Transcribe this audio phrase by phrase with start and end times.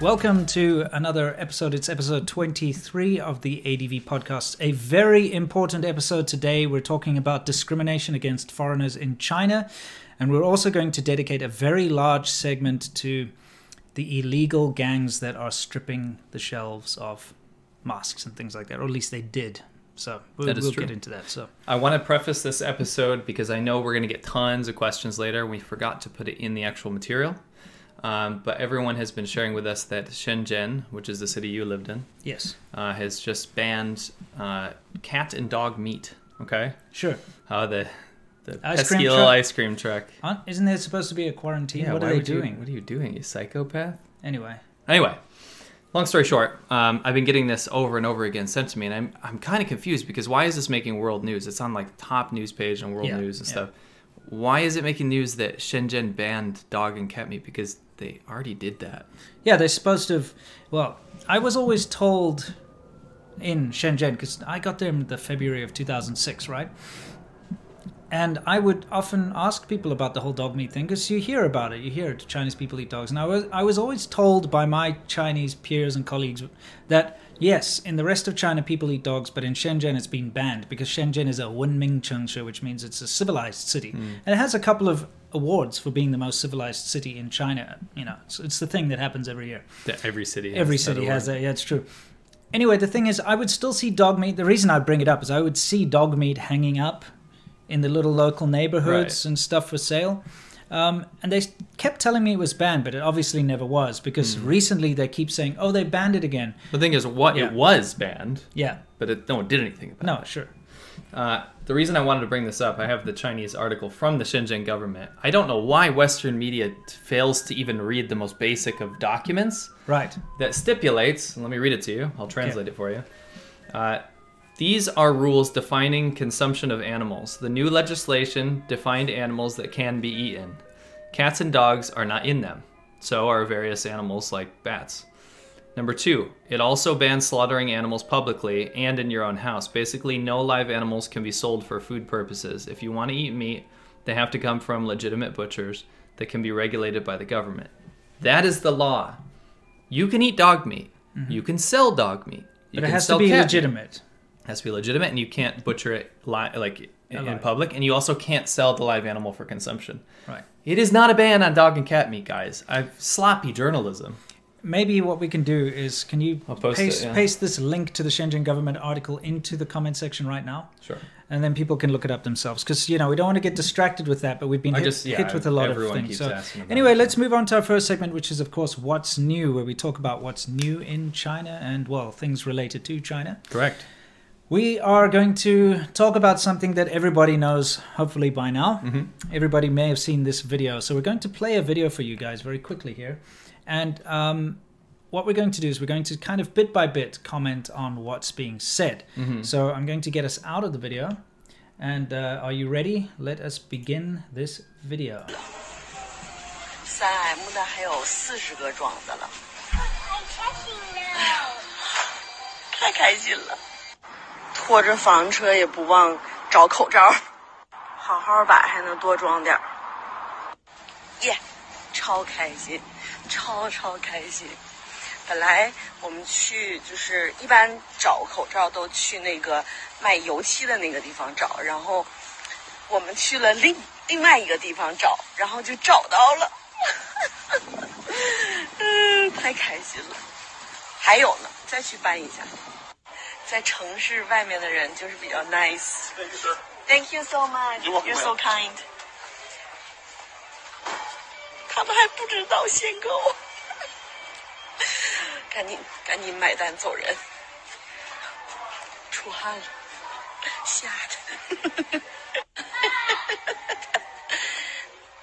[0.00, 1.74] Welcome to another episode.
[1.74, 4.56] It's episode 23 of the ADV podcast.
[4.60, 6.66] A very important episode today.
[6.66, 9.68] We're talking about discrimination against foreigners in China.
[10.20, 13.30] And we're also going to dedicate a very large segment to
[13.94, 17.34] the illegal gangs that are stripping the shelves of
[17.82, 19.62] masks and things like that, or at least they did.
[19.96, 21.28] So we'll, we'll get into that.
[21.28, 24.68] So I want to preface this episode because I know we're going to get tons
[24.68, 25.44] of questions later.
[25.44, 27.34] We forgot to put it in the actual material.
[28.04, 31.64] Um, but everyone has been sharing with us that Shenzhen, which is the city you
[31.64, 34.70] lived in, yes, uh, has just banned uh,
[35.02, 36.14] cat and dog meat.
[36.40, 37.16] Okay, sure.
[37.50, 37.88] uh, the
[38.44, 39.28] the Ice cream pesky little truck?
[39.28, 40.04] ice cream truck.
[40.22, 41.92] Aren't- Isn't there supposed to be a quarantine?
[41.92, 42.58] what are they would you- doing?
[42.58, 43.98] what are you doing, you psychopath?
[44.22, 44.54] Anyway,
[44.86, 45.14] Anyway,
[45.92, 48.86] long story short, um, I've been getting this over and over again sent to me,
[48.86, 51.48] and I'm I'm kind of confused because why is this making world news?
[51.48, 53.52] It's on like top news page on world Yeah, news and yeah.
[53.52, 53.70] stuff.
[54.30, 57.44] Why is it making news that Shenzhen banned dog and cat meat?
[57.44, 59.06] Because they already did that.
[59.44, 60.34] Yeah, they're supposed to have.
[60.70, 62.54] Well, I was always told
[63.40, 66.70] in Shenzhen because I got there in the February of 2006, right?
[68.10, 71.44] And I would often ask people about the whole dog meat thing because you hear
[71.44, 71.80] about it.
[71.80, 74.64] You hear it, Chinese people eat dogs, and I was I was always told by
[74.64, 76.42] my Chinese peers and colleagues
[76.88, 80.30] that yes, in the rest of China people eat dogs, but in Shenzhen it's been
[80.30, 84.20] banned because Shenzhen is a Wenming Chengshi, which means it's a civilized city, mm.
[84.24, 87.78] and it has a couple of awards for being the most civilized city in China.
[87.94, 89.62] You know, it's, it's the thing that happens every year.
[89.84, 90.50] That every city.
[90.50, 91.40] Has Every that city has that.
[91.40, 91.84] Yeah, it's true.
[92.54, 94.36] Anyway, the thing is, I would still see dog meat.
[94.36, 97.04] The reason I bring it up is I would see dog meat hanging up
[97.68, 99.28] in the little local neighborhoods Right.
[99.28, 100.24] and stuff for sale.
[100.70, 101.42] Um, and they
[101.78, 104.46] kept telling me it was banned, but it obviously never was because Hmm.
[104.46, 107.46] recently they keep saying, "Oh, they banned it again." The thing is, what Yeah.
[107.46, 110.02] it was banned, Yeah, but it no one did anything about.
[110.02, 110.06] It.
[110.20, 110.48] No, sure.
[111.12, 114.18] Uh, the reason I wanted to bring this up, I have the Chinese article from
[114.18, 115.10] the Shenzhen government.
[115.22, 116.74] I don't know why Western media
[117.04, 120.16] fails to even read the most basic of documents Right.
[120.38, 123.02] that stipulates, let me read it to you, I'll translate it for you.
[123.72, 124.00] Uh,
[124.58, 127.36] these are rules defining consumption of animals.
[127.38, 130.56] The new legislation defined animals that can be eaten.
[131.12, 132.62] Cats and dogs are not in them,
[133.00, 135.06] so are various animals like bats.
[135.78, 139.68] Number two, it also bans slaughtering animals publicly and in your own house.
[139.68, 142.66] Basically, no live animals can be sold for food purposes.
[142.66, 143.64] If you want to eat meat,
[144.04, 145.84] they have to come from legitimate butchers
[146.16, 147.70] that can be regulated by the government.
[148.20, 149.18] That is the law.
[149.88, 150.90] You can eat dog meat.
[151.28, 152.40] You can sell dog meat.
[152.40, 152.72] Mm-hmm.
[152.72, 153.42] You But it has to be cat meat.
[153.42, 154.02] legitimate.
[154.46, 157.84] has to be legitimate, and you can't butcher it li- like in, in public, and
[157.84, 160.00] you also can't sell the live animal for consumption.
[160.26, 160.42] Right.
[160.64, 162.64] It is not a ban on dog and cat meat, guys.
[162.68, 164.16] I've sloppy journalism.
[164.68, 167.14] Maybe what we can do is, can you I'll it, paste, yeah.
[167.14, 170.68] paste this link to the Shenzhen government article into the comment section right now?
[170.80, 170.98] Sure.
[171.30, 173.46] and then people can look it up themselves because you know we don't want to
[173.48, 175.76] get distracted with that but we've been hit, just- yeah, hit with a lot of
[175.92, 176.26] things so
[176.70, 179.66] anyway let's move on to our first segment which is of course what's new where
[179.70, 183.84] we talk about what's new in china and well things related to china Correct.
[184.48, 187.66] we are going to talk about something that everybody knows
[188.00, 189.02] hopefully by now Mm-hmm.
[189.38, 192.16] everybody may have seen this video so we're going to play a video for you
[192.16, 193.18] guys very quickly here
[193.67, 194.57] and um,
[195.09, 197.69] what we're going to do is we're going to kind of bit by bit comment
[197.75, 199.43] on what's being said Mm-hmm.
[199.43, 201.17] so i'm going to get us out of the video
[201.79, 205.25] and uh, are you ready let us begin this video
[206.83, 209.29] 三 M 的还有四十个庄子了，
[212.79, 213.57] 太开心了！
[214.53, 216.17] 拖着房车也不忘
[216.51, 217.11] 找口罩，
[217.97, 219.61] 好好摆还能多装点儿。
[221.21, 221.35] 耶，
[221.93, 222.79] 超开心，
[223.28, 224.48] 超超开心！
[225.28, 225.70] 本来
[226.00, 229.62] 我们去就是一般找口罩都去那个
[230.00, 232.06] 卖油漆的那个地方找，然后
[232.88, 233.76] 我们去了另
[234.06, 236.52] 另外一个地方找，然后就找到了，
[238.78, 240.16] 嗯， 太开心了。
[240.98, 242.42] 还有呢，再去搬一下，
[243.46, 246.08] 在城市外面的人就是比较 nice。
[246.86, 247.82] Thank you so much.
[247.82, 248.72] You're so kind.
[251.78, 253.36] 他们还不知道限购，
[255.54, 257.14] 赶紧赶紧买单走人。
[259.12, 259.62] 出汗了，
[260.64, 262.02] 吓的。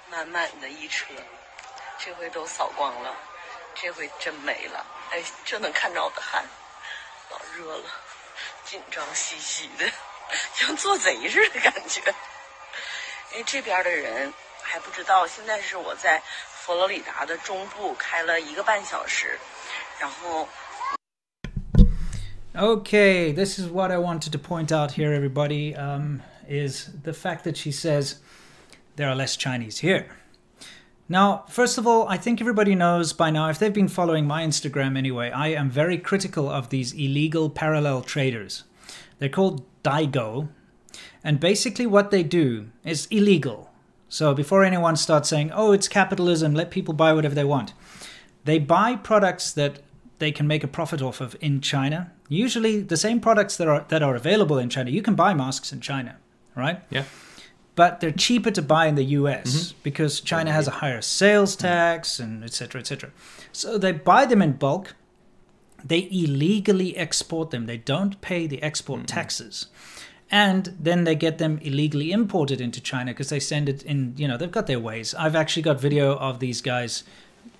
[0.08, 1.04] 满满的一车，
[1.98, 3.14] 这回都扫光了，
[3.74, 4.86] 这回真没了。
[5.10, 6.42] 哎，这能看着我的汗，
[7.28, 7.90] 老热了，
[8.64, 9.92] 紧张兮兮的，
[10.54, 12.00] 像做贼似的感觉。
[13.34, 14.32] 哎，这边的人
[14.68, 15.26] 还不知道。
[15.26, 16.20] 现在是我在
[16.50, 19.38] 佛罗里达的中部开了一个半小时，
[20.00, 20.48] 然后。
[22.54, 27.56] Okay, this is what I wanted to point out here, everybody, um, is the fact that
[27.56, 28.16] she says
[28.96, 30.06] there are less Chinese here.
[31.08, 34.42] Now, first of all, I think everybody knows by now, if they've been following my
[34.42, 38.64] Instagram anyway, I am very critical of these illegal parallel traders.
[39.18, 40.48] They're called Daigou,
[41.22, 43.65] and basically what they do is illegal.
[44.08, 47.72] So, before anyone starts saying, oh, it's capitalism, let people buy whatever they want,
[48.44, 49.80] they buy products that
[50.18, 52.12] they can make a profit off of in China.
[52.28, 54.90] Usually, the same products that are, that are available in China.
[54.90, 56.16] You can buy masks in China,
[56.54, 56.80] right?
[56.90, 57.04] Yeah.
[57.74, 59.78] but they're cheaper to buy in the US Mm-hmm.
[59.82, 63.10] because China has a higher sales tax and et cetera, et cetera.
[63.52, 64.94] So they buy them in bulk.
[65.84, 67.66] They illegally export them.
[67.66, 69.06] They don't pay the export Mm-hmm.
[69.16, 69.66] taxes.
[70.30, 74.26] And then they get them illegally imported into China because they send it in, you
[74.26, 75.14] know, they've got their ways.
[75.14, 77.04] I've actually got video of these guys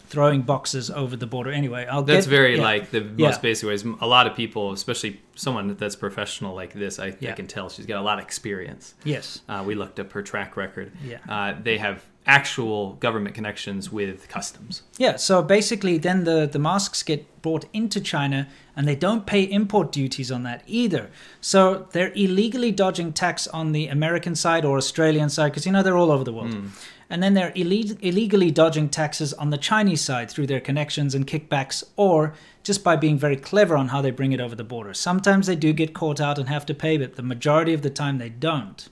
[0.09, 1.51] throwing boxes over the border.
[1.51, 2.63] Anyway, I'll get That's get, very yeah.
[2.63, 3.27] like the Yeah.
[3.29, 3.85] most basic ways.
[4.01, 7.87] A lot of people, especially someone that's professional like this, I, I can tell she's
[7.87, 8.95] got a lot of experience.
[9.05, 9.43] Yes.
[9.49, 10.93] Uh, we looked up her track record.
[11.05, 11.19] Yeah.
[11.29, 14.83] Uh, they have actual government connections with customs.
[14.99, 19.43] Yeah, so basically, then the, the masks get brought into China and they don't pay
[19.43, 21.11] import duties on that either.
[21.41, 25.85] So they're illegally dodging tax on the American side or Australian side because, you know,
[25.85, 26.53] they're all over the world.
[26.53, 26.69] Hmm.
[27.09, 31.25] And then they're ille- illegally dodging taxes on the Chinese side through their connections and
[31.25, 32.35] kickbacks or
[32.65, 34.93] just by being very clever on how they bring it over the border.
[34.93, 37.91] Sometimes they do get caught out and have to pay, but the majority of the
[37.91, 38.89] time they don't.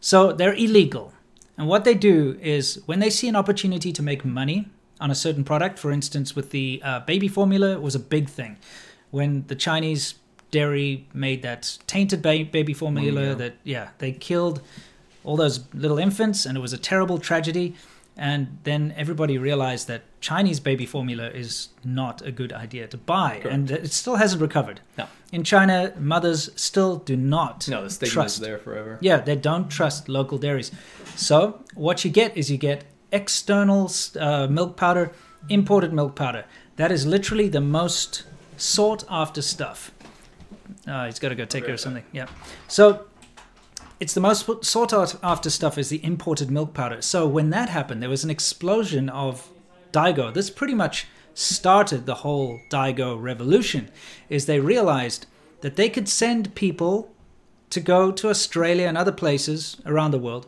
[0.00, 1.12] So they're illegal.
[1.58, 4.68] And what they do is when they see an opportunity to make money
[5.00, 8.28] on a certain product, for instance, with the uh, baby formula, it was a big
[8.28, 8.56] thing.
[9.10, 10.14] When the Chinese
[10.50, 13.34] dairy made that tainted ba- baby formula, yeah.
[13.34, 14.62] that, yeah, they killed
[15.24, 17.74] all those little infants, and it was a terrible tragedy.
[18.16, 23.42] And then everybody realized that Chinese baby formula is not a good idea to buy,
[23.48, 24.80] and it still hasn't recovered.
[24.96, 25.06] No.
[25.32, 28.98] In China, mothers still do not No, the stigma's trust there forever.
[29.00, 30.70] yeah, they don't trust local dairies.
[31.16, 35.12] So what you get is you get external uh, milk powder,
[35.48, 36.44] imported milk powder.
[36.76, 38.24] That is literally the most
[38.56, 39.90] sought after stuff.
[40.86, 42.04] Uh, he's got to go take care of something.
[42.12, 42.26] Yeah.
[42.66, 43.06] So
[44.00, 44.92] it's the most sought
[45.22, 47.02] after stuff is the imported milk powder.
[47.02, 49.50] So when that happened, there was an explosion of
[49.92, 50.32] Daigou.
[50.32, 51.06] This pretty much
[51.38, 53.90] started the whole Daigou revolution.
[54.28, 55.26] Is they realized
[55.60, 57.10] that they could send people
[57.70, 60.46] to go to Australia and other places around the world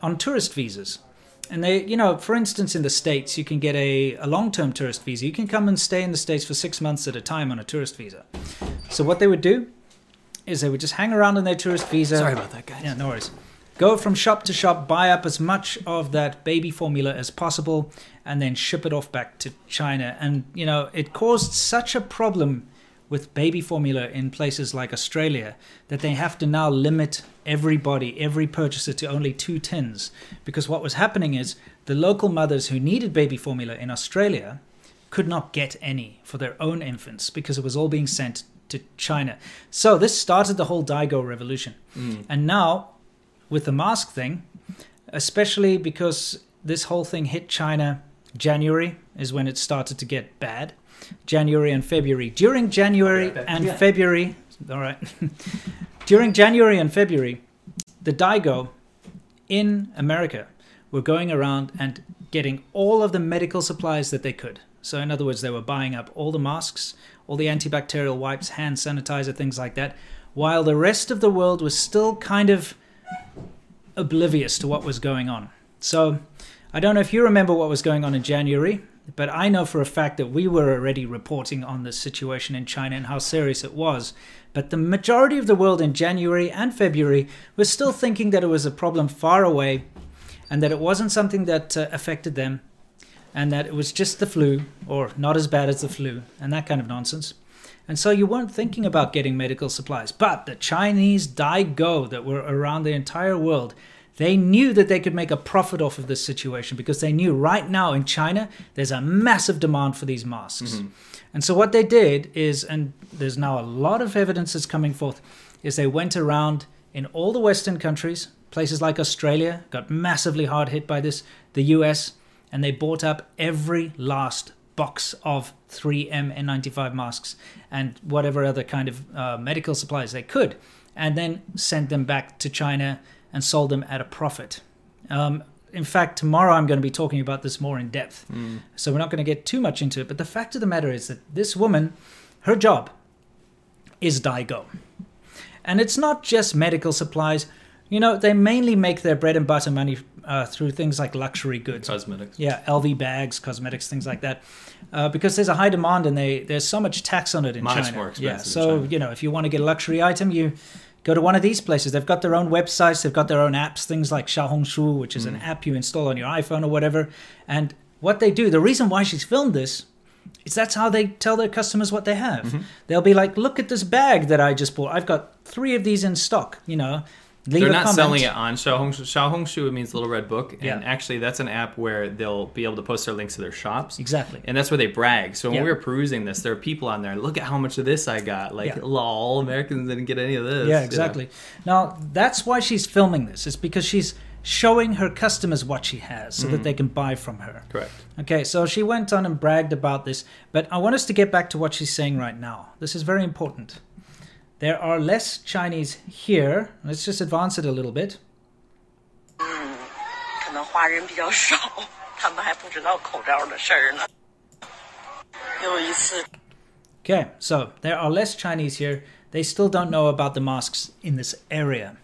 [0.00, 0.98] on tourist visas.
[1.50, 4.50] And they, you know, for instance, in the States, you can get a, a long
[4.50, 5.26] term tourist visa.
[5.26, 7.58] You can come and stay in the States for six months at a time on
[7.58, 8.24] a tourist visa.
[8.88, 9.68] So, what they would do
[10.46, 12.18] is they would just hang around on their tourist visa.
[12.18, 12.82] Sorry about that, guys.
[12.82, 13.30] Yeah, no worries.
[13.78, 17.90] Go from shop to shop, buy up as much of that baby formula as possible,
[18.24, 20.16] and then ship it off back to China.
[20.20, 22.66] And, you know, it caused such a problem
[23.08, 25.54] with baby formula in places like Australia
[25.88, 30.12] that they have to now limit everybody, every purchaser to only two tins.
[30.44, 34.60] Because what was happening is the local mothers who needed baby formula in Australia
[35.10, 38.80] could not get any for their own infants because it was all being sent to
[38.96, 39.36] China.
[39.70, 41.74] So this started the whole Daigou revolution.
[41.94, 42.24] Mm.
[42.28, 42.92] And now,
[43.50, 44.42] with the mask thing,
[45.08, 48.02] especially because this whole thing hit China
[48.36, 50.72] January is when it started to get bad.
[51.26, 52.30] January and February.
[52.30, 53.76] During January and yeah.
[53.76, 54.36] February,
[54.70, 54.98] all right.
[56.06, 57.42] During January and February,
[58.00, 58.68] the Daigou
[59.48, 60.46] in America
[60.90, 64.60] were going around and getting all of the medical supplies that they could.
[64.80, 66.94] So, in other words, they were buying up all the masks,
[67.26, 69.96] all the antibacterial wipes, hand sanitizer, things like that,
[70.34, 72.74] while the rest of the world was still kind of
[73.96, 75.50] oblivious to what was going on.
[75.78, 76.18] So,
[76.74, 78.80] I don't know if you remember what was going on in January,
[79.14, 82.64] but I know for a fact that we were already reporting on the situation in
[82.64, 84.14] China and how serious it was.
[84.54, 88.46] But the majority of the world in January and February was still thinking that it
[88.46, 89.84] was a problem far away
[90.48, 92.62] and that it wasn't something that uh, affected them
[93.34, 96.50] and that it was just the flu or not as bad as the flu and
[96.54, 97.34] that kind of nonsense.
[97.86, 100.10] And so you weren't thinking about getting medical supplies.
[100.10, 103.74] But the Chinese Daigou that were around the entire world,
[104.16, 107.34] they knew that they could make a profit off of this situation because they knew
[107.34, 110.82] right now in China there's a massive demand for these masks.
[111.32, 114.92] And so what they did is, and there's now a lot of evidence that's coming
[114.92, 115.22] forth,
[115.62, 120.68] is they went around in all the Western countries, places like Australia got massively hard
[120.68, 121.22] hit by this,
[121.54, 122.12] the US,
[122.50, 127.36] and they bought up every last box of 3M N95 masks
[127.70, 130.56] and whatever other kind of uh, medical supplies they could,
[130.94, 133.00] and then sent them back to China
[133.32, 134.60] and sold them at a profit.
[135.10, 138.26] Um, in fact, tomorrow I'm going to be talking about this more in depth.
[138.76, 140.08] So we're not going to get too much into it.
[140.08, 141.94] But the fact of the matter is that this woman,
[142.40, 142.90] her job
[144.00, 144.64] is Daigou.
[145.64, 147.46] And it's not just medical supplies.
[147.88, 151.58] You know, they mainly make their bread and butter money uh, through things like luxury
[151.58, 151.88] goods.
[151.88, 152.38] Cosmetics.
[152.38, 154.42] Yeah, LV bags, cosmetics, things like that,
[154.92, 157.64] uh, because there's a high demand and they there's so much tax on it in
[157.64, 157.96] Much China.
[157.96, 158.88] more yeah, expensive in so China.
[158.90, 160.52] you know if you want to get a luxury item, you
[161.04, 161.92] go to one of these places.
[161.92, 165.26] They've got their own websites, they've got their own apps, things like Xiaohongshu, which is
[165.26, 165.42] an Mm.
[165.46, 167.08] app you install on your iPhone or whatever.
[167.48, 169.86] And what they do, the reason why she's filmed this.
[170.44, 172.44] is that's how they tell their customers what they have.
[172.46, 172.58] Mm-hmm.
[172.86, 174.92] They'll be like, "Look at this bag that I just bought.
[174.94, 177.02] I've got three of these in stock." You know,
[177.46, 177.96] leave They're not comment.
[177.96, 179.02] selling it on Xiaohongshu.
[179.02, 180.80] Xiaohongshu it means Little Red Book, and Yeah.
[180.84, 183.98] actually that's an app where they'll be able to post their links to their shops.
[183.98, 184.40] Exactly.
[184.44, 185.34] And that's where they brag.
[185.34, 185.64] So when Yeah.
[185.64, 187.16] we were perusing this, there are people on there.
[187.16, 188.54] Look at how much of this I got.
[188.54, 188.82] Like, Yeah.
[188.82, 190.68] lol, Americans didn't get any of this.
[190.68, 190.84] Yeah, you know.
[190.84, 191.30] exactly.
[191.66, 193.46] Now, that's why she's filming this.
[193.46, 196.62] It's because she's showing her customers what she has so that mm-hmm.
[196.64, 197.62] they can buy from her.
[197.68, 197.92] Correct.
[198.18, 201.30] Okay, so she went on and bragged about this, but I want us to get
[201.30, 202.70] back to what she's saying right now.
[202.80, 203.80] This is very important.
[204.61, 206.69] There are less Chinese here.
[206.83, 208.17] Let's just advance it a little bit.
[209.37, 211.55] 可能华人比较少，
[212.17, 214.01] 他们还不知道口罩的事儿呢。
[215.63, 216.23] 有一次
[217.03, 219.03] Okay, so there are less Chinese here.
[219.31, 221.95] They still don't know about the masks in this area.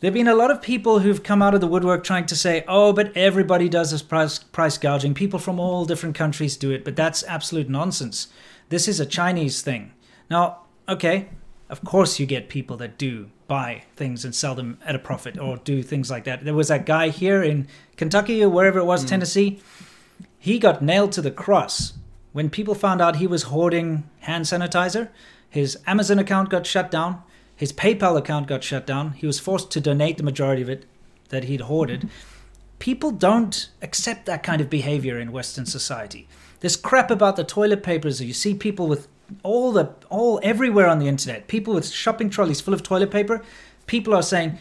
[0.00, 2.36] There have been a lot of people who've come out of the woodwork trying to
[2.36, 5.14] say, oh, but everybody does this price, price gouging.
[5.14, 8.26] People from all different countries do it, but that's absolute nonsense.
[8.68, 9.92] This is a Chinese thing.
[10.28, 11.29] Now, okay,
[11.69, 15.39] of course you get people that do buy things and sell them at a profit
[15.39, 16.43] or do things like that.
[16.43, 19.07] There was that guy here in Kentucky or wherever it was, hmm.
[19.07, 19.59] Tennessee.
[20.37, 21.93] He got nailed to the cross
[22.33, 25.09] when people found out he was hoarding hand sanitizer.
[25.49, 27.23] His Amazon account got shut down.
[27.55, 29.13] His PayPal account got shut down.
[29.13, 30.85] He was forced to donate the majority of it
[31.29, 32.09] that he'd hoarded.
[32.79, 36.27] People don't accept that kind of behavior in Western society.
[36.59, 39.07] This crap about the toilet papers, you see people with
[39.43, 43.43] all the all everywhere on the internet, people with shopping trolleys full of toilet paper.
[43.85, 44.59] People are saying,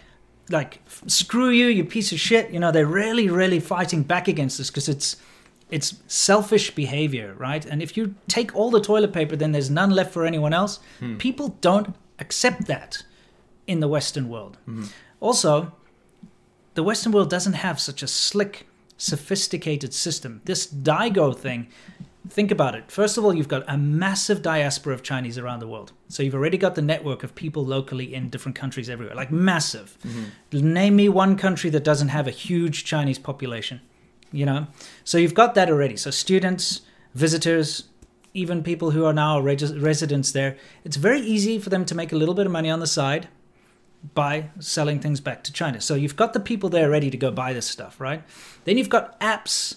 [0.50, 2.50] like, screw you, you piece of shit.
[2.50, 5.16] You know, they're really, really fighting back against this because it's
[5.70, 7.64] it's selfish behavior, right?
[7.64, 10.78] And if you take all the toilet paper, then there's none left for anyone else.
[11.00, 11.16] Hmm.
[11.16, 13.02] People don't accept that
[13.66, 14.58] in the Western world.
[14.64, 14.84] Hmm.
[15.20, 15.72] Also,
[16.74, 20.40] the Western world doesn't have such a slick, sophisticated system.
[20.44, 21.66] This Daigou thing,
[22.28, 22.90] think about it.
[22.90, 25.92] First of all, you've got a massive diaspora of Chinese around the world.
[26.08, 29.96] So you've already got the network of people locally in different countries everywhere, like massive.
[30.04, 30.72] Mm-hmm.
[30.72, 33.80] Name me one country that doesn't have a huge Chinese population,
[34.32, 34.66] you know?
[35.04, 35.96] So you've got that already.
[35.96, 36.82] So students,
[37.14, 37.84] visitors,
[38.34, 42.12] even people who are now reg- residents there, it's very easy for them to make
[42.12, 43.28] a little bit of money on the side
[44.14, 45.80] by selling things back to China.
[45.80, 48.22] So you've got the people there ready to go buy this stuff, right?
[48.64, 49.76] Then you've got apps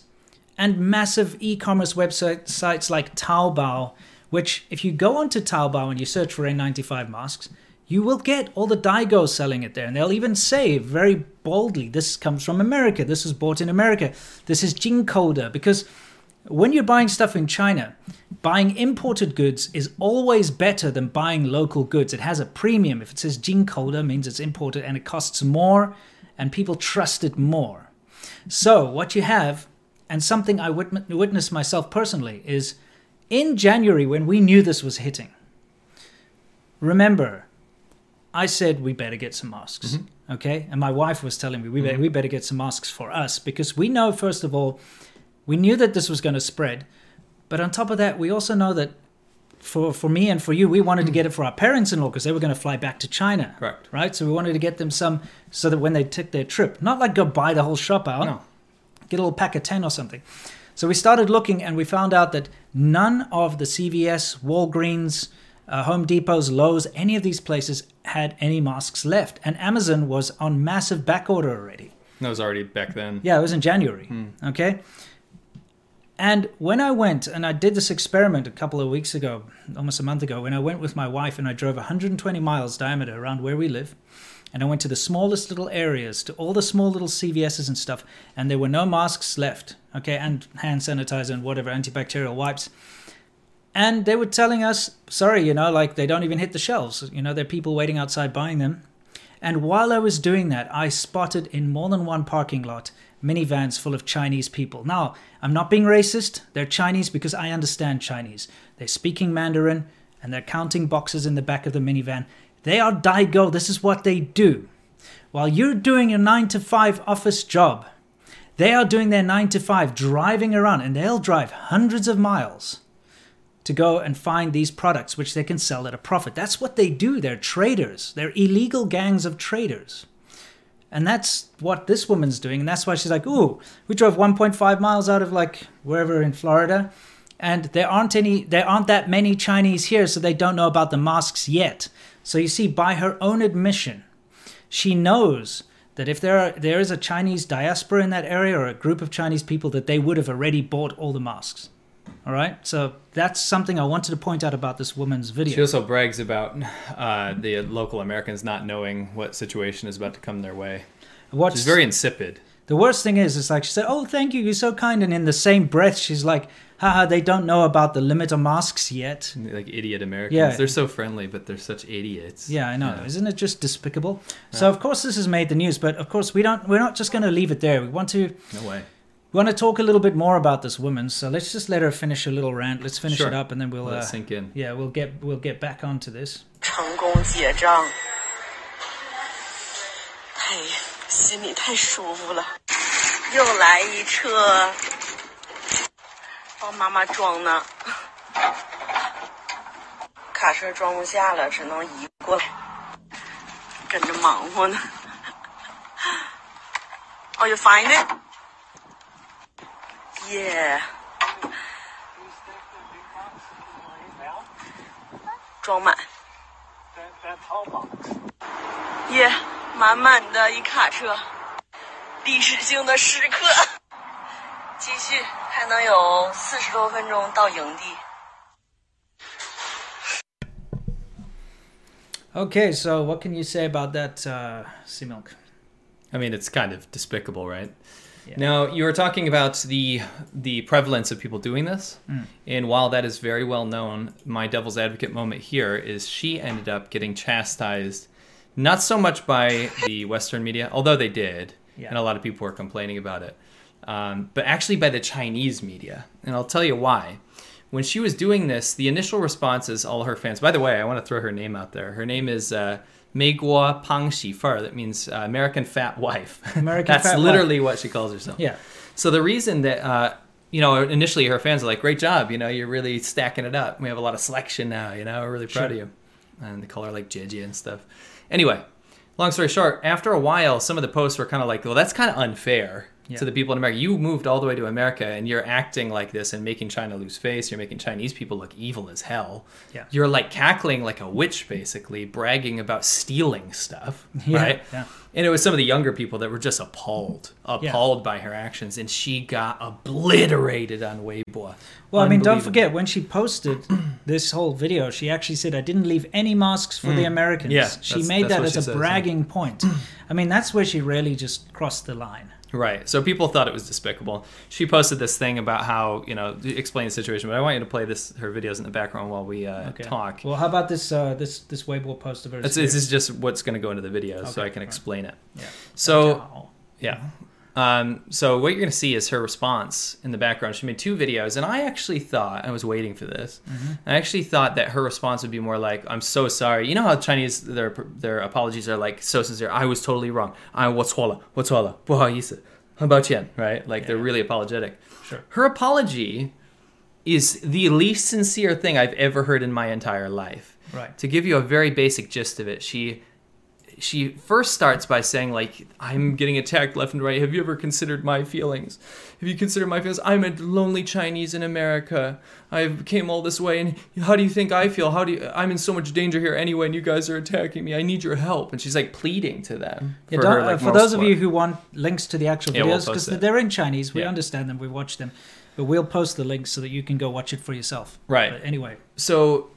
[0.60, 3.94] and massive e-commerce website sites like Taobao,
[4.30, 7.50] which if you go onto Taobao and you search for N95 masks,
[7.88, 9.88] you will get all the Daigou selling it there.
[9.88, 14.14] And they'll even say very boldly, this comes from America, this was bought in America,
[14.46, 15.86] this is Jinkoda, because
[16.44, 17.96] when you're buying stuff in China,
[18.42, 22.14] buying imported goods is always better than buying local goods.
[22.14, 23.02] It has a premium.
[23.02, 25.96] If it says Jinkoda, means it's imported and it costs more
[26.38, 27.92] and people trust it more.
[28.48, 29.68] So, what you have,
[30.10, 32.76] and something I wit- witnessed myself personally, is
[33.30, 35.30] in January when we knew this was hitting,
[36.80, 37.46] remember,
[38.34, 39.94] I said we better get some masks.
[39.94, 40.34] Mm-hmm.
[40.34, 40.68] Okay?
[40.72, 42.02] And my wife was telling me we, better, mm-hmm.
[42.02, 44.80] we better get some masks for us because we know, first of all,
[45.46, 46.86] we knew that this was going to spread.
[47.48, 48.92] But on top of that, we also know that
[49.60, 51.16] for, for me and for you, we wanted to mm.
[51.16, 53.08] get it for our parents in law because they were going to fly back to
[53.08, 53.56] China.
[53.60, 53.90] Correct.
[53.92, 54.16] Right?
[54.16, 57.00] So we wanted to get them some so that when they took their trip, not
[57.00, 58.42] like go buy the whole shop out, No.
[59.10, 60.22] Get a little pack of 10 or something.
[60.76, 65.28] So we started looking and we found out that none of the CVS, Walgreens,
[65.68, 69.40] uh, Home Depots, Lowe's, any of these places had any masks left.
[69.44, 71.92] And Amazon was on massive back order already.
[72.22, 73.22] That was already back then.
[73.24, 74.10] Yeah, it was in January.
[74.44, 74.80] Okay.
[76.18, 79.44] And when I went and I did this experiment a couple of weeks ago,
[79.78, 82.78] almost a month ago, when I went with my wife and I drove 120 miles
[82.78, 83.96] diameter around where we live,
[84.54, 87.78] and I went to the smallest little areas, to all the small little CVSs and
[87.78, 88.04] stuff,
[88.36, 92.70] and there were no masks left, okay, and hand sanitizer and whatever, antibacterial wipes.
[93.76, 97.10] And they were telling us, sorry, you know, like they don't even hit the shelves.
[97.14, 98.82] You know, there are people waiting outside buying them.
[99.42, 102.92] And while I was doing that, I spotted in more than one parking lot
[103.24, 104.86] minivans full of Chinese people.
[104.86, 106.42] Now, I'm not being racist.
[106.54, 108.48] They're Chinese because I understand Chinese.
[108.78, 109.88] They're speaking Mandarin
[110.22, 112.26] and they're counting boxes in the back of the minivan.
[112.64, 113.52] They are Daigou.
[113.52, 114.68] This is what they do.
[115.32, 117.86] While you're doing your 9 to 5 office job,
[118.58, 122.82] they are doing their 9 to 5 driving around and they'll drive hundreds of miles
[123.64, 126.34] to go and find these products which they can sell at a profit.
[126.34, 127.22] That's what they do.
[127.22, 128.14] They're traders.
[128.14, 130.08] They're illegal gangs of traders.
[130.92, 132.62] And that's what this woman's doing.
[132.62, 136.34] And that's why she's like, ooh, we drove 1.5 miles out of like wherever in
[136.34, 136.92] Florida.
[137.40, 140.90] And there aren't any, there aren't that many Chinese here, so they don't know about
[140.90, 141.90] the masks yet.
[142.24, 144.04] So you see, by her own admission,
[144.68, 145.64] she knows
[145.96, 149.02] that if there are, there is a Chinese diaspora in that area or a group
[149.02, 151.70] of Chinese people, that they would have already bought all the masks.
[152.26, 155.56] All right, so that's something I wanted to point out about this woman's video.
[155.56, 156.62] She also brags about
[156.96, 160.84] uh, the local Americans not knowing what situation is about to come their way.
[161.32, 162.40] What's very insipid.
[162.69, 165.13] the worst thing is, it's like she said, "Oh, thank you, you're so kind," and
[165.13, 166.49] in the same breath, she's like,
[166.79, 170.37] "Haha, they don't know about the limit of masks yet." Like idiot Americans.
[170.39, 170.57] Yeah.
[170.57, 172.49] They're so friendly, but they're such idiots.
[172.49, 173.03] Yeah, I know.
[173.05, 174.21] Isn't it just despicable?
[174.51, 176.67] So of course this has made the news, but of course we don't.
[176.69, 177.81] We're not just going to leave it there.
[177.83, 178.33] We want to.
[178.55, 178.83] No way.
[179.33, 181.09] We want to talk a little bit more about this woman.
[181.11, 182.83] So let's just let her finish a little rant.
[182.83, 183.27] Let's finish Sure.
[183.29, 183.83] it up, and then we'll.
[183.85, 184.53] Let Uh, it sink in.
[184.55, 186.45] yeah, we'll get we'll get back onto this.
[186.63, 187.85] 成功结账，
[190.37, 192.46] 哎呀， 心里太舒服了。
[193.34, 194.74] 又来一车，
[196.60, 197.66] 帮妈妈装呢。
[200.32, 202.44] 卡车装不下了，只能移过来，
[203.90, 204.78] 跟着忙活呢。
[207.40, 208.08] Oh, you find it?
[210.30, 210.82] Yeah.
[215.62, 215.98] 装满。
[219.10, 219.32] 耶，
[219.80, 221.16] 满满的一卡车，
[222.26, 223.48] 历史性的时刻。
[224.78, 225.16] 继续，
[225.50, 227.86] 还能有四十多分钟到营地。
[232.34, 235.34] Okay, so what can you say about that, uh, C-Milk?
[236.12, 237.72] I mean, it's kind of despicable, right?
[238.28, 238.36] Yeah.
[238.36, 240.02] Now, you were talking about the
[240.34, 242.26] the prevalence of people doing this, mm.
[242.46, 246.68] and while that is very well known, my devil's advocate moment here is she ended
[246.68, 248.10] up getting chastised
[248.56, 251.90] not so much by the Western media, although they did, Yeah.
[251.90, 253.36] and a lot of people were complaining about it,
[253.88, 257.20] um, but actually by the Chinese media, and I'll tell you why.
[257.72, 260.40] When she was doing this, the initial responses, all her fans.
[260.40, 261.92] By the way, I want to throw her name out there.
[261.92, 262.80] Her name is uh,
[263.14, 264.10] Mei Guo Pang.
[264.64, 266.42] That means uh, American fat wife.
[266.58, 267.24] American That's fat wife.
[267.26, 268.40] literally what she calls herself.
[268.40, 268.56] Yeah.
[268.96, 270.16] So the reason that uh,
[270.50, 272.32] you know initially her fans are like, "Great job!
[272.32, 273.80] You know, you're really stacking it up.
[273.80, 274.94] We have a lot of selection now.
[274.94, 275.72] You know, we're really proud Sure.
[275.72, 275.90] of you."
[276.42, 277.82] And they call her like Gigi and stuff.
[278.32, 278.64] Anyway,
[279.18, 281.74] long story short, after a while, some of the posts were kind of like, "Well,
[281.74, 283.18] that's kind of unfair." Yeah.
[283.18, 285.90] To the people in America, you moved all the way to America and you're acting
[285.90, 287.50] like this and making China lose face.
[287.50, 289.46] You're making Chinese people look evil as hell.
[289.74, 289.86] Yeah.
[289.90, 294.08] You're like cackling like a witch, basically, bragging about stealing stuff.
[294.28, 294.64] Yeah, Right?
[294.72, 294.86] yeah.
[295.16, 298.32] And it was some of the younger people that were just appalled, appalled by her
[298.32, 299.58] actions, and she got
[300.04, 301.56] obliterated on Weibo.
[301.92, 303.66] Well, I mean, don't forget when she posted
[304.06, 307.56] this whole video, she actually said, "I didn't leave any masks for the Americans." Mm.
[307.58, 309.64] Yeah, she made that as a says, bragging point.
[310.10, 312.32] I mean, that's where she really just crossed the line.
[312.52, 312.90] Right.
[312.90, 314.26] So people thought it was despicable.
[314.50, 317.60] She posted this thing about how you know explain the situation, but I want you
[317.60, 319.84] to play this her videos in the background while we uh, Okay.
[319.84, 320.22] talk.
[320.24, 320.92] Well, how about this?
[320.92, 322.56] Uh, this this Weibo post of hers?
[322.56, 324.68] This, is just what's going to go into the videos, so I can right.
[324.68, 325.16] explain it.
[325.36, 325.44] Yeah.
[325.76, 326.50] So.
[326.80, 327.02] Yeah.
[327.59, 330.57] Um, so what you're going to see is her response in the background.
[330.57, 333.41] She made two videos, and I actually thought I was waiting for this.
[333.87, 336.83] I actually thought that her response would be more like, "I'm so sorry." You know
[336.83, 339.51] how Chinese their their apologies are like so sincere.
[339.51, 340.33] I was totally wrong.
[340.53, 342.43] I 我错了,我错了,不好意思,
[342.75, 343.63] 很抱歉, right?
[343.69, 344.03] Like they're Yeah.
[344.03, 344.73] really apologetic.
[345.09, 345.21] Sure.
[345.37, 346.33] Her apology
[347.05, 350.57] is the least sincere thing I've ever heard in my entire life.
[350.73, 350.97] Right.
[350.99, 353.03] To give you a very basic gist of it, she
[353.80, 357.20] she first starts by saying like i'm getting attacked left and right.
[357.22, 358.78] Have you ever considered my feelings?
[359.20, 360.00] Have you considered my feelings?
[360.04, 362.20] I'm a lonely chinese in america.
[362.52, 364.92] I came all this way and how do you think i feel?
[364.92, 367.64] How do you i'm in so much danger here anyway and you guys are attacking
[367.64, 367.74] me.
[367.76, 368.52] I need your help.
[368.52, 371.16] And she's like pleading to them Yeah, for, her, uh, like, for those of you
[371.16, 373.22] who want links to the actual Yeah, we'll videos, because it.
[373.22, 374.08] they're in Chinese, we Yeah.
[374.10, 375.12] understand them, we watch them,
[375.56, 378.00] but we'll post the links so that you can go watch it for yourself.
[378.08, 378.32] Right.
[378.32, 379.50] But anyway, so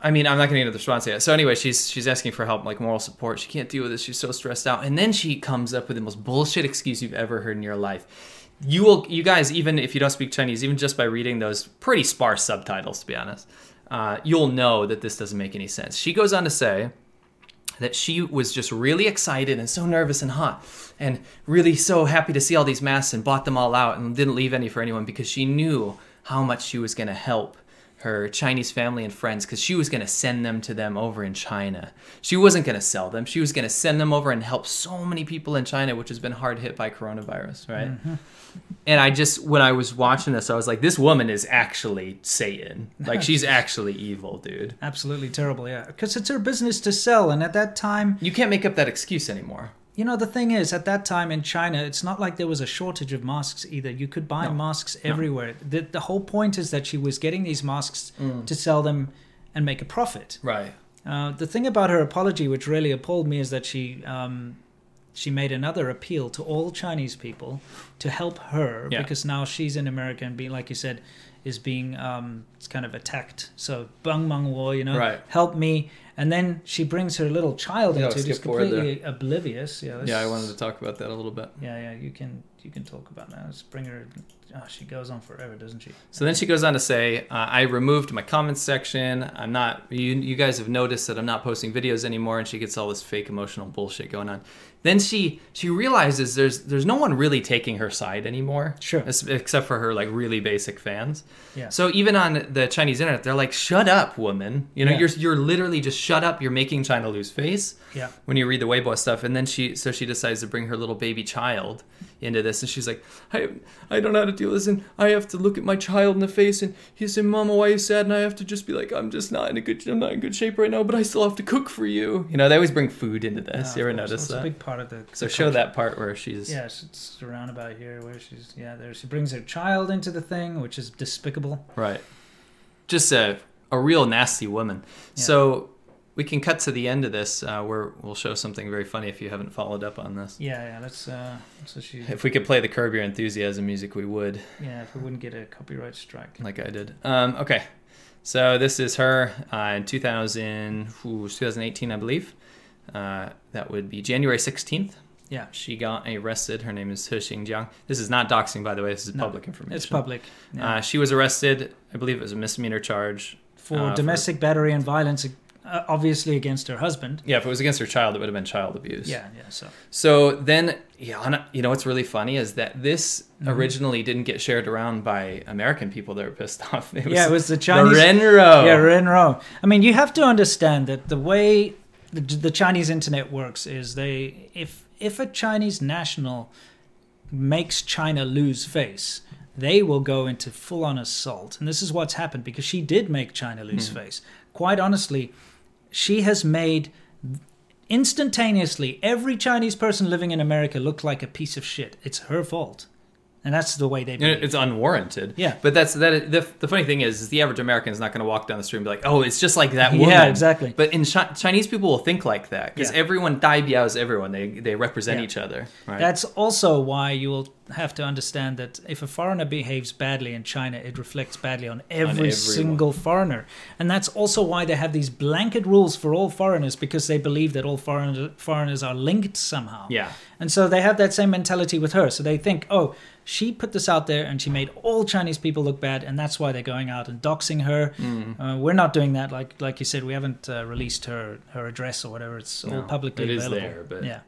[0.00, 1.22] I mean, I'm not going to get into the response yet.
[1.22, 3.40] So anyway, she's she's asking for help, like moral support.
[3.40, 4.02] She can't deal with this.
[4.02, 7.14] She's so stressed out, and then she comes up with the most bullshit excuse you've
[7.14, 8.48] ever heard in your life.
[8.64, 11.66] You will, you guys, even if you don't speak Chinese, even just by reading those
[11.66, 13.48] pretty sparse subtitles, to be honest,
[13.90, 15.96] uh, you'll know that this doesn't make any sense.
[15.96, 16.90] She goes on to say
[17.78, 20.64] that she was just really excited and so nervous and hot
[20.98, 24.16] and really so happy to see all these masks and bought them all out and
[24.16, 27.56] didn't leave any for anyone because she knew how much she was going to help
[27.98, 31.24] her Chinese family and friends because she was going to send them to them over
[31.24, 31.92] in China.
[32.20, 33.24] She wasn't going to sell them.
[33.24, 36.08] She was going to send them over and help so many people in China, which
[36.08, 37.88] has been hard hit by coronavirus, right?
[37.88, 38.14] Mm-hmm.
[38.86, 42.18] And I just, when I was watching this, I was like, this woman is actually
[42.22, 42.90] Satan.
[43.00, 44.74] Like, she's actually evil, dude.
[44.80, 45.84] absolutely terrible, yeah.
[45.86, 48.88] Because it's her business to sell, and at that time, You can't make up that
[48.88, 49.72] excuse anymore.
[49.98, 52.60] You know, the thing is, at that time in China, it's not like there was
[52.60, 53.90] a shortage of masks either.
[53.90, 54.54] You could buy No.
[54.54, 55.54] masks everywhere.
[55.74, 58.12] The, the whole point is that she was getting these masks
[58.46, 59.08] to sell them
[59.54, 60.38] and make a profit.
[60.54, 60.72] Right.
[61.04, 63.82] Uh, the thing about her apology, which really appalled me, is that she
[64.16, 64.56] um,
[65.14, 67.60] she made another appeal to all Chinese people
[67.98, 69.02] to help her Yeah.
[69.02, 71.00] because now she's in America and being like you said
[71.44, 73.50] is being um, it's kind of attacked.
[73.56, 75.20] So bang mang wo, you know, Right.
[75.28, 75.90] help me.
[76.18, 79.84] And then she brings her little child Yeah, into it, skip who's completely oblivious.
[79.84, 81.48] Yeah, Yeah, I wanted to talk about that a little bit.
[81.62, 83.42] Yeah, yeah, you can you can talk about that.
[83.46, 84.08] Let's bring her.
[84.56, 85.92] Oh, she goes on forever, doesn't she?
[86.10, 89.30] So then she goes on to say, uh, "I removed my comments section.
[89.36, 89.84] I'm not.
[89.90, 92.88] You, you guys have noticed that I'm not posting videos anymore." And she gets all
[92.88, 94.40] this fake emotional bullshit going on.
[94.84, 98.76] Then she she realizes there's there's no one really taking her side anymore.
[98.80, 99.02] Sure.
[99.28, 101.24] except for her like really basic fans.
[101.56, 101.68] Yeah.
[101.70, 104.68] So even on the Chinese internet, they're like, "Shut up, woman!
[104.74, 104.98] You know, Yeah.
[105.00, 106.40] you're you're literally just shut up.
[106.40, 108.08] You're making China lose face." Yeah.
[108.26, 110.76] when you read the Weibo stuff, and then she so she decides to bring her
[110.76, 111.82] little baby child
[112.20, 113.48] into this, and she's like, I
[113.90, 115.76] I don't know how to deal with this, and I have to look at my
[115.76, 118.06] child in the face, and he said, Mama, why are you sad?
[118.06, 120.12] And I have to just be like, I'm just not in a good I'm not
[120.12, 122.26] in good shape right now, but I still have to cook for you.
[122.30, 123.76] You know, they always bring food into this.
[123.76, 124.40] Yeah, you ever notice that?
[124.40, 125.04] a big part of the.
[125.12, 125.50] so the show culture.
[125.54, 129.06] that part where she's Yeah, it's- it's around about here where she's yeah there she
[129.06, 131.64] brings her child into the thing, which is despicable.
[131.76, 132.00] right,
[132.88, 133.38] just a
[133.70, 134.82] a real nasty woman.
[135.14, 135.22] Yeah.
[135.22, 135.70] So.
[136.18, 139.08] We can cut to the end of this, uh, where we'll show something very funny
[139.08, 140.34] if you haven't followed up on this.
[140.40, 140.78] Yeah, yeah.
[140.82, 141.06] Let's.
[141.06, 142.00] Uh, so she.
[142.00, 144.40] If we could play the Curb Your Enthusiasm music, we would.
[144.60, 146.40] Yeah, if we wouldn't get a copyright strike.
[146.40, 146.96] like I did.
[147.04, 147.62] Um, okay,
[148.24, 152.34] so this is her uh, in 2000, ooh, 2018, I believe.
[152.92, 154.94] Uh, that would be January 16th.
[155.28, 156.62] Yeah, She got arrested.
[156.62, 157.68] Her name is He Xingjiang.
[157.86, 158.90] This is not doxing, by the way.
[158.90, 159.76] This is No, public information.
[159.76, 160.22] it's public.
[160.52, 160.76] Yeah.
[160.76, 161.76] Uh, she was arrested.
[161.94, 163.38] I believe it was a misdemeanor charge.
[163.54, 165.24] for uh, for- domestic battery and violence,
[165.68, 167.22] uh, obviously against her husband.
[167.24, 169.08] Yeah, if it was against her child, it would have been child abuse.
[169.08, 169.42] Yeah, yeah.
[169.50, 173.50] So So then, yeah, you know what's really funny is that this Mm-hmm.
[173.50, 176.92] originally didn't get shared around by American people that were pissed off.
[176.92, 177.94] It yeah, it was the Chinese.
[177.96, 178.64] The Renro.
[178.66, 179.40] Yeah, Renro.
[179.62, 181.74] I mean, you have to understand that the way
[182.12, 186.50] the, the Chinese internet works is they if if a Chinese national
[187.30, 189.20] makes China lose face,
[189.56, 191.58] they will go into full on assault.
[191.60, 194.20] And this is what's happened because she did make China lose face.
[194.52, 195.32] Quite honestly,
[195.90, 196.92] she has made
[197.88, 201.96] instantaneously every Chinese person living in America look like a piece of shit.
[202.02, 202.86] It's her fault.
[203.44, 204.42] And that's the way they behave.
[204.42, 205.34] It's unwarranted.
[205.36, 205.56] Yeah.
[205.62, 206.30] But that's that.
[206.30, 208.58] The, the funny thing is, is the average American is not going to walk down
[208.58, 210.74] the street and be like, "Oh, it's just like that woman." Yeah, exactly.
[210.76, 212.98] But in Chi- Chinese people will think like that because Yeah.
[212.98, 214.32] everyone Dai is everyone.
[214.32, 215.24] They they represent Yeah.
[215.24, 215.68] each other.
[215.86, 216.00] Right.
[216.00, 220.42] That's also why you will have to understand that if a foreigner behaves badly in
[220.44, 222.30] China, it reflects badly on every everyone.
[222.32, 223.46] single foreigner.
[223.78, 227.52] And that's also why they have these blanket rules for all foreigners because they believe
[227.52, 229.86] that all foreign, foreigners are linked somehow.
[229.90, 230.12] yeah.
[230.40, 232.10] And so they have that same mentality with her.
[232.10, 235.64] So they think, oh, she put this out there and she made all Chinese people
[235.64, 237.92] look bad, and that's why they're going out and doxing her.
[237.98, 238.38] Mm.
[238.38, 239.32] Uh, we're not doing that.
[239.32, 242.38] Like like you said, we haven't uh, released her her address or whatever.
[242.38, 243.68] It's all No, publicly it is available.
[243.68, 244.20] there, but- yeah.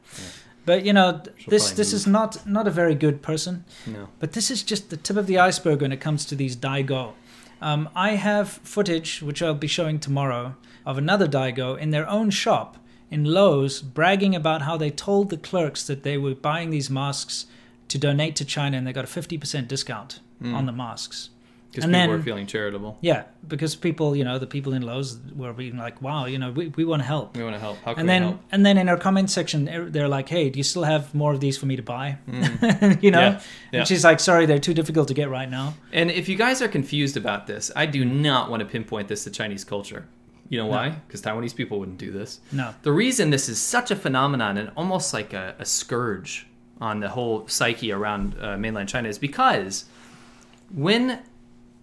[0.65, 3.65] But you know, She'll this this is not not a very good person.
[3.85, 4.09] No.
[4.19, 7.13] But this is just the tip of the iceberg when it comes to these Daigou.
[7.61, 12.29] Um, I have footage, which I'll be showing tomorrow, of another Daigou in their own
[12.31, 12.77] shop
[13.11, 17.45] in Lowe's bragging about how they told the clerks that they were buying these masks
[17.89, 21.29] to donate to China and they got a 50% discount on the masks.
[21.71, 22.97] Because people then- were feeling charitable.
[22.99, 26.51] Yeah, because people, you know, the people in Lowe's were being like, wow, you know,
[26.51, 27.37] we, we want to help.
[27.37, 27.77] We want to help.
[27.85, 28.39] How can And we then, help?
[28.51, 31.39] and then in our comment section, they're- like, "Hey, do you still have more of
[31.39, 33.33] these for me to buy?" you know, Mm.
[33.33, 33.79] Yeah, yeah.
[33.79, 36.61] and she's like, "Sorry, they're too difficult to get right now." And if you guys
[36.61, 40.03] are confused about this, I do not want to pinpoint this to Chinese culture.
[40.49, 40.89] You know why?
[41.07, 42.41] Because Taiwanese people wouldn't do this.
[42.51, 46.45] No, The reason this is such a phenomenon and almost like a, a scourge
[46.81, 49.85] on the whole psyche around uh, mainland China is because
[50.73, 51.19] when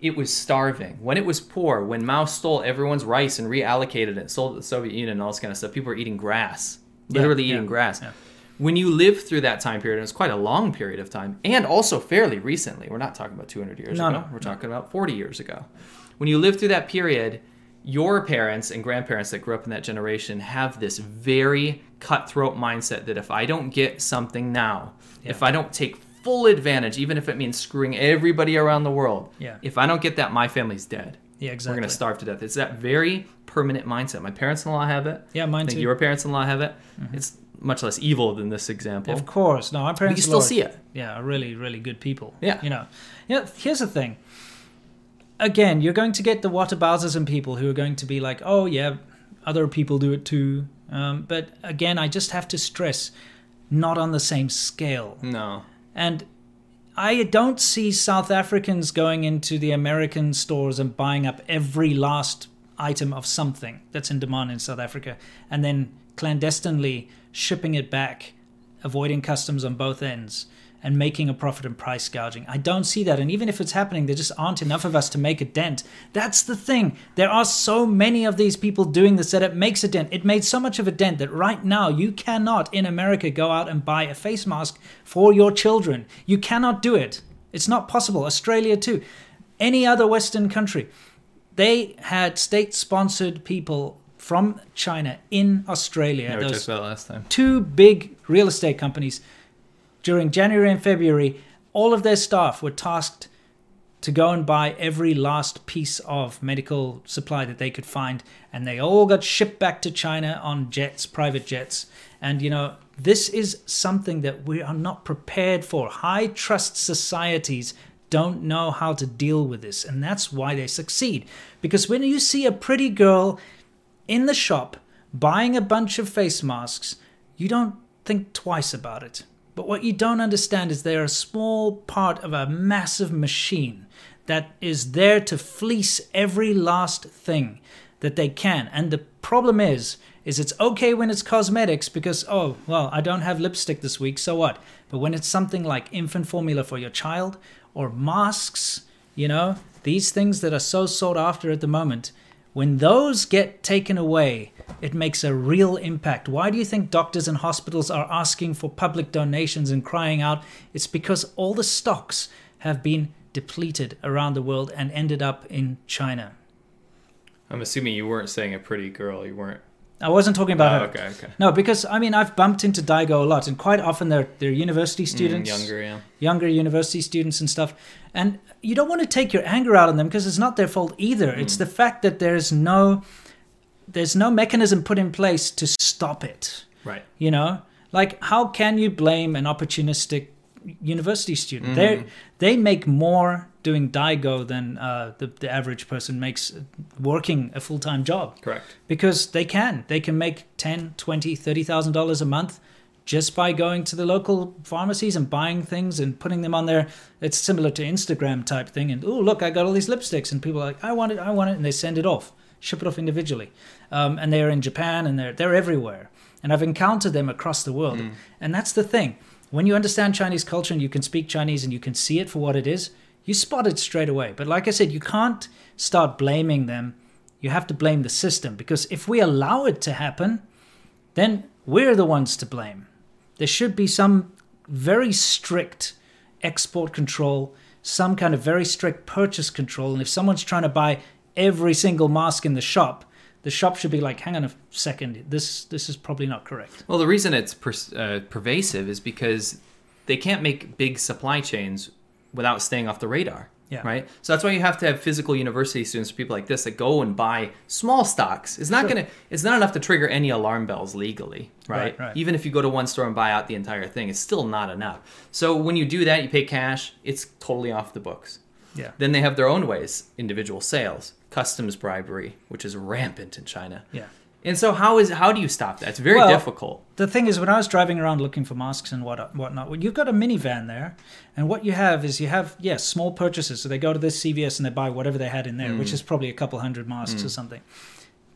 [0.00, 4.30] it was starving, when it was poor, when Mao stole everyone's rice and reallocated it,
[4.30, 6.16] sold it to the Soviet Union and all this kind of stuff, people were eating
[6.16, 8.00] grass, literally yeah, eating grass.
[8.00, 8.12] yeah.
[8.58, 11.38] When you live through that time period, and it's quite a long period of time,
[11.44, 14.38] and also fairly recently, we're not talking about 200 years No, ago, no, we're no.
[14.38, 15.64] talking about 40 years ago.
[16.18, 17.40] When you live through that period,
[17.84, 23.04] your parents and grandparents that grew up in that generation have this very cutthroat mindset
[23.06, 24.92] that if I don't get something now,
[25.24, 25.96] if I don't take
[26.28, 29.56] full advantage, even if it means screwing everybody around the world, Yeah.
[29.62, 31.16] if I don't get that, my family's dead.
[31.38, 31.70] yeah, exactly.
[31.76, 32.42] We're going to starve to death.
[32.42, 34.20] It's that very permanent mindset.
[34.22, 35.22] My parents in law have it.
[35.32, 35.74] Yeah, mine I think too.
[35.76, 35.82] Mm-hmm.
[35.82, 36.72] your parents in law have it.
[37.12, 39.14] It's much less evil than this example.
[39.14, 40.76] Of course, no, my but parents you still see it.
[40.94, 42.34] Yeah, really, really good people.
[42.40, 42.58] Yeah.
[42.62, 42.86] you know,
[43.28, 43.46] yeah.
[43.56, 44.16] Here's the thing.
[45.40, 48.40] Again, you're going to get the whataboutism and people who are going to be like,
[48.44, 48.96] "Oh yeah,
[49.46, 53.12] other people do it too." Um, but again, I just have to stress,
[53.70, 55.16] not on the same scale.
[55.22, 55.62] No.
[55.94, 56.24] And
[56.96, 62.48] I don't see South Africans going into the American stores and buying up every last
[62.79, 65.16] item of something that's in demand in South Africa
[65.51, 68.33] and then clandestinely shipping it back,
[68.83, 70.46] avoiding customs on both ends
[70.82, 72.44] and making a profit and price gouging.
[72.48, 73.18] I don't see that.
[73.18, 75.82] And even if it's happening, there just aren't enough of us to make a dent.
[76.12, 76.96] That's the thing.
[77.16, 80.08] There are so many of these people doing this that it makes a dent.
[80.12, 83.50] It made so much of a dent that right now you cannot in America go
[83.50, 86.06] out and buy a face mask for your children.
[86.26, 87.22] You cannot do it.
[87.52, 88.24] It's not possible.
[88.24, 89.02] Australia, too.
[89.58, 90.88] Any other Western country.
[91.56, 96.28] They had state sponsored people from China in Australia.
[96.28, 97.24] Yeah, we Those talked about last time.
[97.28, 99.20] two big real estate companies
[100.02, 101.40] during January and February,
[101.72, 103.28] all of their staff were tasked
[104.00, 108.66] to go and buy every last piece of medical supply that they could find, and
[108.66, 111.87] they all got shipped back to China on jets, private jets.
[112.20, 115.88] And you know, this is something that we are not prepared for.
[115.88, 117.74] High trust societies
[118.11, 121.26] don't know how to deal with this, and that's why they succeed.
[121.61, 123.38] Because when you see a pretty girl
[124.06, 124.76] in the shop
[125.12, 126.96] buying a bunch of face masks,
[127.37, 129.24] you don't think twice about it.
[129.59, 133.87] But what you don't understand is they're a small part of a massive machine
[134.27, 137.59] that is there to fleece every last thing
[137.99, 138.71] that they can.
[138.73, 143.23] And the problem is, is it's okay when it's cosmetics because oh well I don't
[143.23, 144.62] have lipstick this week, so what?
[144.90, 147.37] But when it's something like infant formula for your child
[147.75, 148.83] or masks,
[149.16, 152.12] you know, these things that are so sought after at the moment,
[152.59, 156.29] when those get taken away, it makes a real impact.
[156.29, 160.42] Why do you think doctors and hospitals are asking for public donations and crying out?
[160.75, 165.77] It's because all the stocks have been depleted around the world and ended up in
[165.87, 166.33] China.
[167.49, 169.25] I'm assuming you weren't saying a pretty girl.
[169.25, 169.61] You weren't.
[170.00, 170.90] I wasn't talking about Oh, her.
[170.90, 171.32] okay, okay.
[171.40, 174.52] No, because I mean I've bumped into Daigou a lot, and quite often they're they're
[174.52, 175.98] university Mm, students, younger, yeah.
[176.20, 177.74] younger university students and stuff.
[178.14, 180.68] And you don't want to take your anger out on them because it's not their
[180.68, 181.30] fault either.
[181.32, 181.58] It's Mm.
[181.58, 183.02] the fact that there's no
[183.90, 186.64] there's no mechanism put in place to stop it.
[186.84, 187.02] Right.
[187.18, 190.26] You know, like how can you blame an opportunistic
[190.82, 191.74] university student?
[191.74, 192.04] They
[192.38, 196.53] they make more doing Daigou than uh, the the average person makes
[197.01, 198.40] working a full time job.
[198.40, 198.77] Correct.
[198.87, 199.85] because they can.
[199.88, 202.61] They can make 10 20 30000 dollars a month
[203.05, 206.88] just by going to the local pharmacies and buying things and putting them on there.
[207.21, 210.31] It's similar to instagram type thing and oh look i got all these lipsticks.
[210.33, 211.57] And people are like i want it i want it.
[211.57, 213.51] And they send it off ship it off individually.
[213.90, 216.11] Um, and they're in japan and they're they're everywhere.
[216.42, 218.01] And i've encountered them across the world.
[218.40, 219.16] And that's the thing.
[219.51, 222.29] When you understand chinese culture and you can speak chinese and you can see it
[222.29, 222.90] for what it is
[223.28, 226.94] you spot it straight away but like i said you can't start blaming them
[227.40, 230.42] you have to blame the system because if we allow it to happen,
[231.14, 232.86] then we're the ones to blame.
[233.36, 234.32] There should be some
[234.66, 235.94] very strict
[236.42, 239.92] export control, some kind of very strict purchase control.
[239.92, 241.00] And if someone's trying to buy
[241.36, 243.04] every single mask in the shop,
[243.42, 246.84] the shop should be like, hang on a second, this this is probably not correct.
[246.88, 249.60] Well, the reason it's per- uh, pervasive is because
[250.06, 251.90] they can't make big supply chains
[252.34, 253.50] without staying off the radar.
[253.70, 253.82] Yeah.
[253.84, 254.08] Right.
[254.22, 257.02] So that's why you have to have physical university students, people like this, that go
[257.02, 258.58] and buy small stocks.
[258.58, 258.88] It's not Sure.
[258.94, 259.06] gonna.
[259.28, 261.50] It's not enough to trigger any alarm bells legally.
[261.68, 261.98] Right?
[261.98, 262.16] Right, right.
[262.16, 264.44] Even if you go to one store and buy out the entire thing, it's still
[264.46, 265.00] not enough.
[265.32, 266.94] So when you do that, you pay cash.
[267.04, 268.38] It's totally off the books.
[268.74, 268.92] Yeah.
[268.96, 273.84] Then they have their own ways: individual sales, customs bribery, which is rampant in China.
[273.92, 274.04] Yeah.
[274.44, 275.88] And so how is how do you stop that?
[275.90, 276.85] It's very Well, difficult.
[276.96, 279.79] The thing is, when I was driving around looking for masks and what whatnot, well,
[279.79, 280.96] you've got a minivan there,
[281.37, 283.61] and what you have is you have yes small purchases.
[283.61, 285.90] So they go to this CVS and they buy whatever they had in there, which
[285.90, 285.94] mm.
[285.94, 287.31] is probably a couple hundred masks or mm.
[287.31, 287.62] something.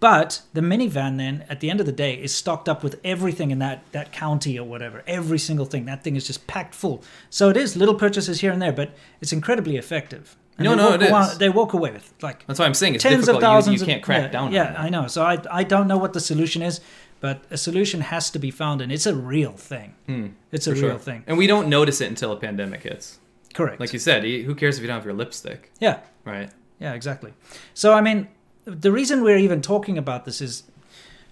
[0.01, 3.53] But the minivan then, at the end of the day, is stocked up with everything
[3.53, 5.05] in that that county or whatever.
[5.07, 5.85] Every single thing.
[5.85, 7.05] That thing is just packed full.
[7.31, 10.37] So it is little purchases here and there, but it's incredibly effective.
[10.62, 11.38] No, no, it is.
[11.38, 13.37] They walk away with like That's why I'm saying it's tens difficult.
[13.37, 13.81] of thousands.
[13.81, 15.07] you, you can't crack yeah, down Yeah, I know.
[15.07, 16.81] So I I don't know what the solution is,
[17.20, 19.94] but a solution has to be found, and it's a real thing.
[20.07, 20.98] Hmm, it's a real sure.
[20.98, 21.25] thing.
[21.27, 23.18] And we don't notice it until a pandemic hits.
[23.55, 23.81] Correct.
[23.81, 26.51] Like you said, who cares if you don't have your lipstick, yeah, right?
[26.81, 27.33] yeah, exactly.
[27.75, 28.29] So I mean,
[28.64, 30.64] the reason we're even talking about this is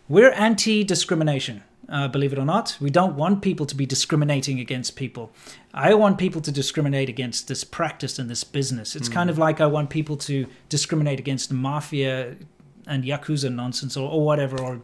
[0.08, 1.62] we're anti-discrimination.
[1.90, 5.33] Uh, believe it or not, we don't want people to be discriminating against people.
[5.74, 8.94] I want people to discriminate against this practice and this business.
[8.94, 9.14] It's Hmm.
[9.14, 12.37] kind of like I want people to discriminate against the mafia
[12.87, 14.74] and yakuza nonsense or, or whatever or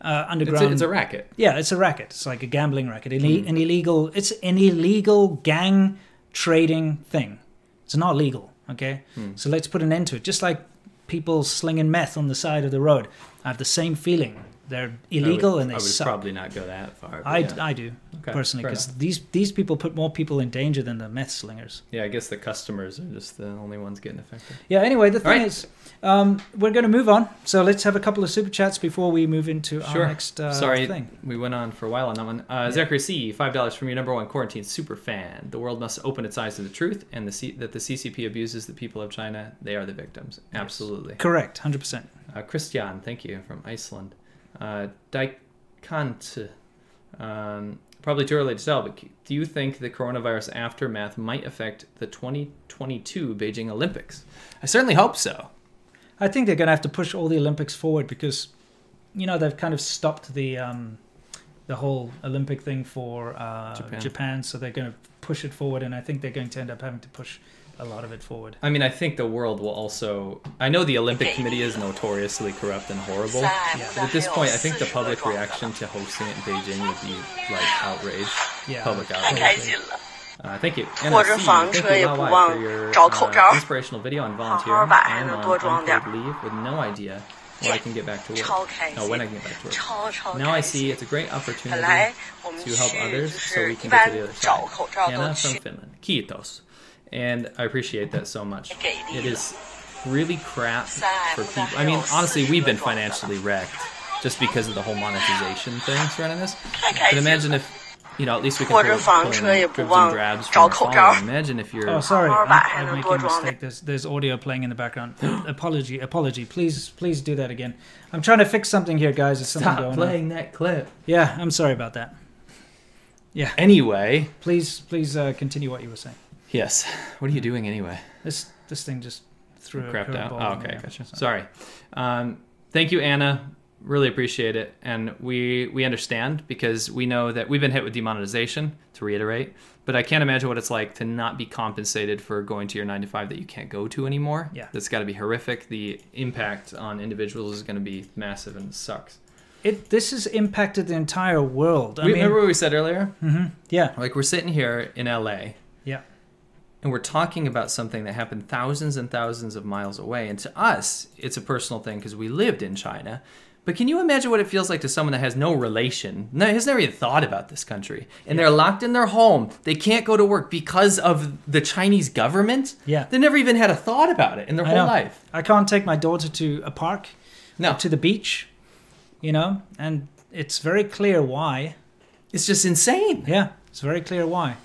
[0.00, 0.66] uh, It's underground.
[0.68, 1.30] a, it's a racket.
[1.36, 2.06] Yeah, it's a racket.
[2.06, 3.12] It's like a gambling racket.
[3.12, 4.10] Ille- An illegal.
[4.14, 5.98] It's an illegal gang
[6.32, 7.38] trading thing.
[7.84, 8.50] It's not legal.
[8.70, 9.02] Okay,
[9.34, 10.22] so let's put an end to it.
[10.24, 10.60] Just like
[11.08, 13.08] people slinging meth on the side of the road,
[13.44, 14.44] I have the same feeling.
[14.70, 16.06] They're illegal would, and they I would suck.
[16.06, 17.22] probably not go that far.
[17.24, 17.54] I, yeah.
[17.60, 17.92] I do.
[18.22, 21.82] Okay, personally, because these these people put more people in danger than the meth slingers.
[21.90, 24.56] Yeah, I guess the customers are just the only ones getting affected.
[24.68, 24.80] Yeah.
[24.82, 25.46] Anyway, the thing right.
[25.46, 25.66] is,
[26.02, 27.28] um, we're going to move on.
[27.44, 30.02] So let's have a couple of super chats before we move into Sure.
[30.02, 31.08] our next uh, Sorry, thing.
[31.24, 32.44] we went on for a while on that one.
[32.48, 35.48] Uh, Zachary C, five dollars from your number one quarantine super fan.
[35.50, 38.26] The world must open its eyes to the truth, and the C- that the CCP
[38.26, 39.52] abuses the people of China.
[39.60, 40.40] They are the victims.
[40.54, 41.14] Absolutely.
[41.16, 41.58] Correct.
[41.58, 42.08] Hundred percent.
[42.34, 44.14] Uh, Christian, thank you from Iceland.
[44.58, 46.48] Uh, Dikant,
[47.18, 51.86] um, probably too early to tell, but do you think the coronavirus aftermath might affect
[51.98, 54.24] the 2022 Beijing Olympics?
[54.62, 55.50] I certainly hope so.
[56.18, 58.48] I think they're going to have to push all the Olympics forward because,
[59.14, 60.98] you know, they've kind of stopped the um,
[61.66, 64.00] the whole Olympic thing for uh, Japan.
[64.00, 64.42] Japan.
[64.42, 66.82] so they're going to push it forward, and I think they're going to end up
[66.82, 67.38] having to push
[67.79, 68.55] a lot of it forward.
[68.61, 70.41] I mean, I think the world will also.
[70.59, 74.57] I know the Olympic Committee is notoriously corrupt and horrible, but at this point, I
[74.57, 77.15] think the public reaction to hosting it in Beijing would be
[77.53, 78.31] like outrage,
[78.67, 78.83] Yeah.
[78.83, 79.39] public 太 outrage.
[79.39, 79.99] 开心了，
[80.43, 80.85] Uh, thank you.
[81.11, 84.01] 或者 NSC, 房 thank 车也 you, 不 Lao Wai, 忘 for your 找口罩 uh, inspirational
[84.01, 84.75] video on 好 volunteer.
[84.77, 87.19] 好把 I 孩 am 子 on 多装点 unpaid leave with no idea
[87.61, 88.67] when I can get back to 超 work.
[88.67, 89.71] 开 Oh, when I 心， can get back to work.
[89.73, 90.95] 超超 Now I 开 see 心。
[90.95, 93.75] it's a great 本 opportunity 来我们 to 去 help 就 others so 是 we 一
[93.75, 94.67] can get 般 to the other 找 side.
[94.69, 95.89] 口罩都 Anna from 去 Finland.
[96.03, 96.59] Kiitos.
[97.12, 98.72] and I appreciate that so much.
[98.84, 99.54] It is
[100.06, 101.68] really crap for people.
[101.76, 103.74] I mean, honestly, we've been financially wrecked
[104.22, 106.56] just because of the whole monetization thing surrounding this.
[106.82, 107.80] But imagine if
[108.20, 110.70] you know, at least we can pull, pull in dribs and drabs from.
[111.26, 111.88] Imagine if you're...
[111.88, 113.60] Oh, sorry, I, am making a mistake.
[113.60, 115.14] There's, there's audio playing in the background.
[115.22, 116.44] apology, apology.
[116.44, 117.74] Please, please do that again.
[118.12, 119.38] I'm trying to fix something here, guys.
[119.38, 120.28] There's something Stop going playing on.
[120.36, 120.88] that clip.
[121.06, 122.14] Yeah, I'm sorry about that.
[123.32, 123.52] Yeah.
[123.56, 124.28] Anyway.
[124.42, 126.16] Please, please uh, continue what you were saying
[126.50, 126.84] yes.
[127.18, 127.98] What are you doing anyway?
[128.24, 129.22] This this thing just
[129.56, 130.32] threw a crapped out.
[130.32, 131.04] Oh, okay, gotcha.
[131.04, 131.44] so- Sorry.
[131.92, 132.38] Um,
[132.70, 133.50] thank you, Anna.
[133.82, 137.94] Really appreciate it, and we we understand because we know that we've been hit with
[137.94, 138.76] demonetization.
[138.94, 139.54] To reiterate,
[139.86, 142.84] but I can't imagine what it's like to not be compensated for going to your
[142.84, 144.50] nine to five that you can't go to anymore.
[144.52, 144.68] Yeah.
[144.72, 145.68] that's got to be horrific.
[145.68, 149.16] The impact on individuals is going to be massive, and it sucks.
[149.64, 151.98] It this has impacted the entire world.
[151.98, 153.12] I we, mean, remember what we said earlier?
[153.70, 155.52] yeah, Like we're sitting here in LA,
[156.82, 160.28] and we're talking about something that happened thousands and thousands of miles away.
[160.28, 163.22] And to us, it's a personal thing because we lived in China.
[163.66, 166.46] But can you imagine what it feels like to someone that has no relation, no,
[166.46, 169.50] has never even thought about this country, and they're locked in their home?
[169.64, 172.74] They can't go to work because of the Chinese government.
[172.86, 173.04] Yeah.
[173.10, 174.86] they never even had a thought about it in their I whole know.
[174.86, 175.22] life.
[175.34, 177.08] I can't take my daughter to a park,
[177.58, 178.48] No, to the beach,
[179.20, 181.74] you know, and it's very clear why.
[182.32, 183.24] it's just insane.
[183.26, 184.56] Yeah, it's very clear why.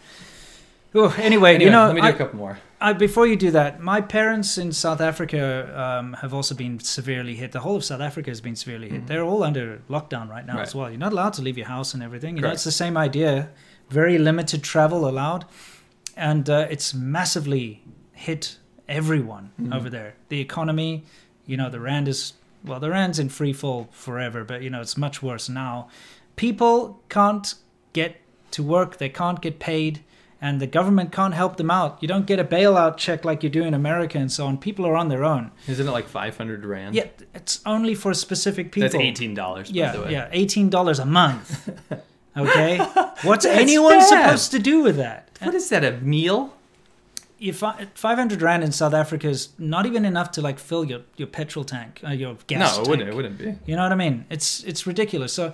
[0.95, 2.58] Oh, anyway, Anyway, you know, let me do I- a couple more.
[2.81, 5.41] I, before you do that, my parents in South Africa
[5.81, 7.51] um, have also been severely hit.
[7.51, 9.08] The whole of South Africa has been severely hit.
[9.08, 10.58] They're all under lockdown right now Mm-hmm.
[10.58, 10.67] Right.
[10.67, 10.89] as well.
[10.89, 12.36] You're not allowed to leave your house and everything.
[12.36, 13.49] You know, it's the same idea.
[13.89, 15.45] Very limited travel allowed,
[16.15, 17.81] and uh, it's massively
[18.13, 19.73] hit everyone Mm-hmm.
[19.73, 20.13] over there.
[20.29, 21.05] The economy,
[21.47, 24.81] you know, the rand is well, the rand's in free fall forever, but you know,
[24.81, 25.88] it's much worse now.
[26.36, 27.53] People can't
[27.93, 28.17] get
[28.51, 28.97] to work.
[28.97, 30.03] They can't get paid
[30.45, 31.91] and the government can't help them out.
[32.02, 34.58] You don't get a bailout check like you do in America and so on.
[34.67, 35.43] People are on their own.
[35.67, 36.96] Isn't it like five hundred rand?
[36.96, 37.08] Yeah,
[37.39, 38.89] it's only for specific people.
[38.89, 39.67] that's eighteen dollars.
[39.69, 40.12] by the Yeah, way.
[40.17, 41.48] yeah, eighteen dollars a month.
[42.37, 42.77] Okay,
[43.23, 44.10] what's anyone bad.
[44.10, 45.29] supposed to do with that?
[45.41, 45.83] What is that?
[45.85, 46.52] A meal?
[47.39, 51.02] If five hundred rand in South Africa is not even enough to like fill your,
[51.15, 53.10] your petrol tank, uh, your gas no, it wouldn't.
[53.10, 53.56] It wouldn't be.
[53.65, 54.25] You know what I mean?
[54.29, 55.31] It's it's ridiculous.
[55.31, 55.54] So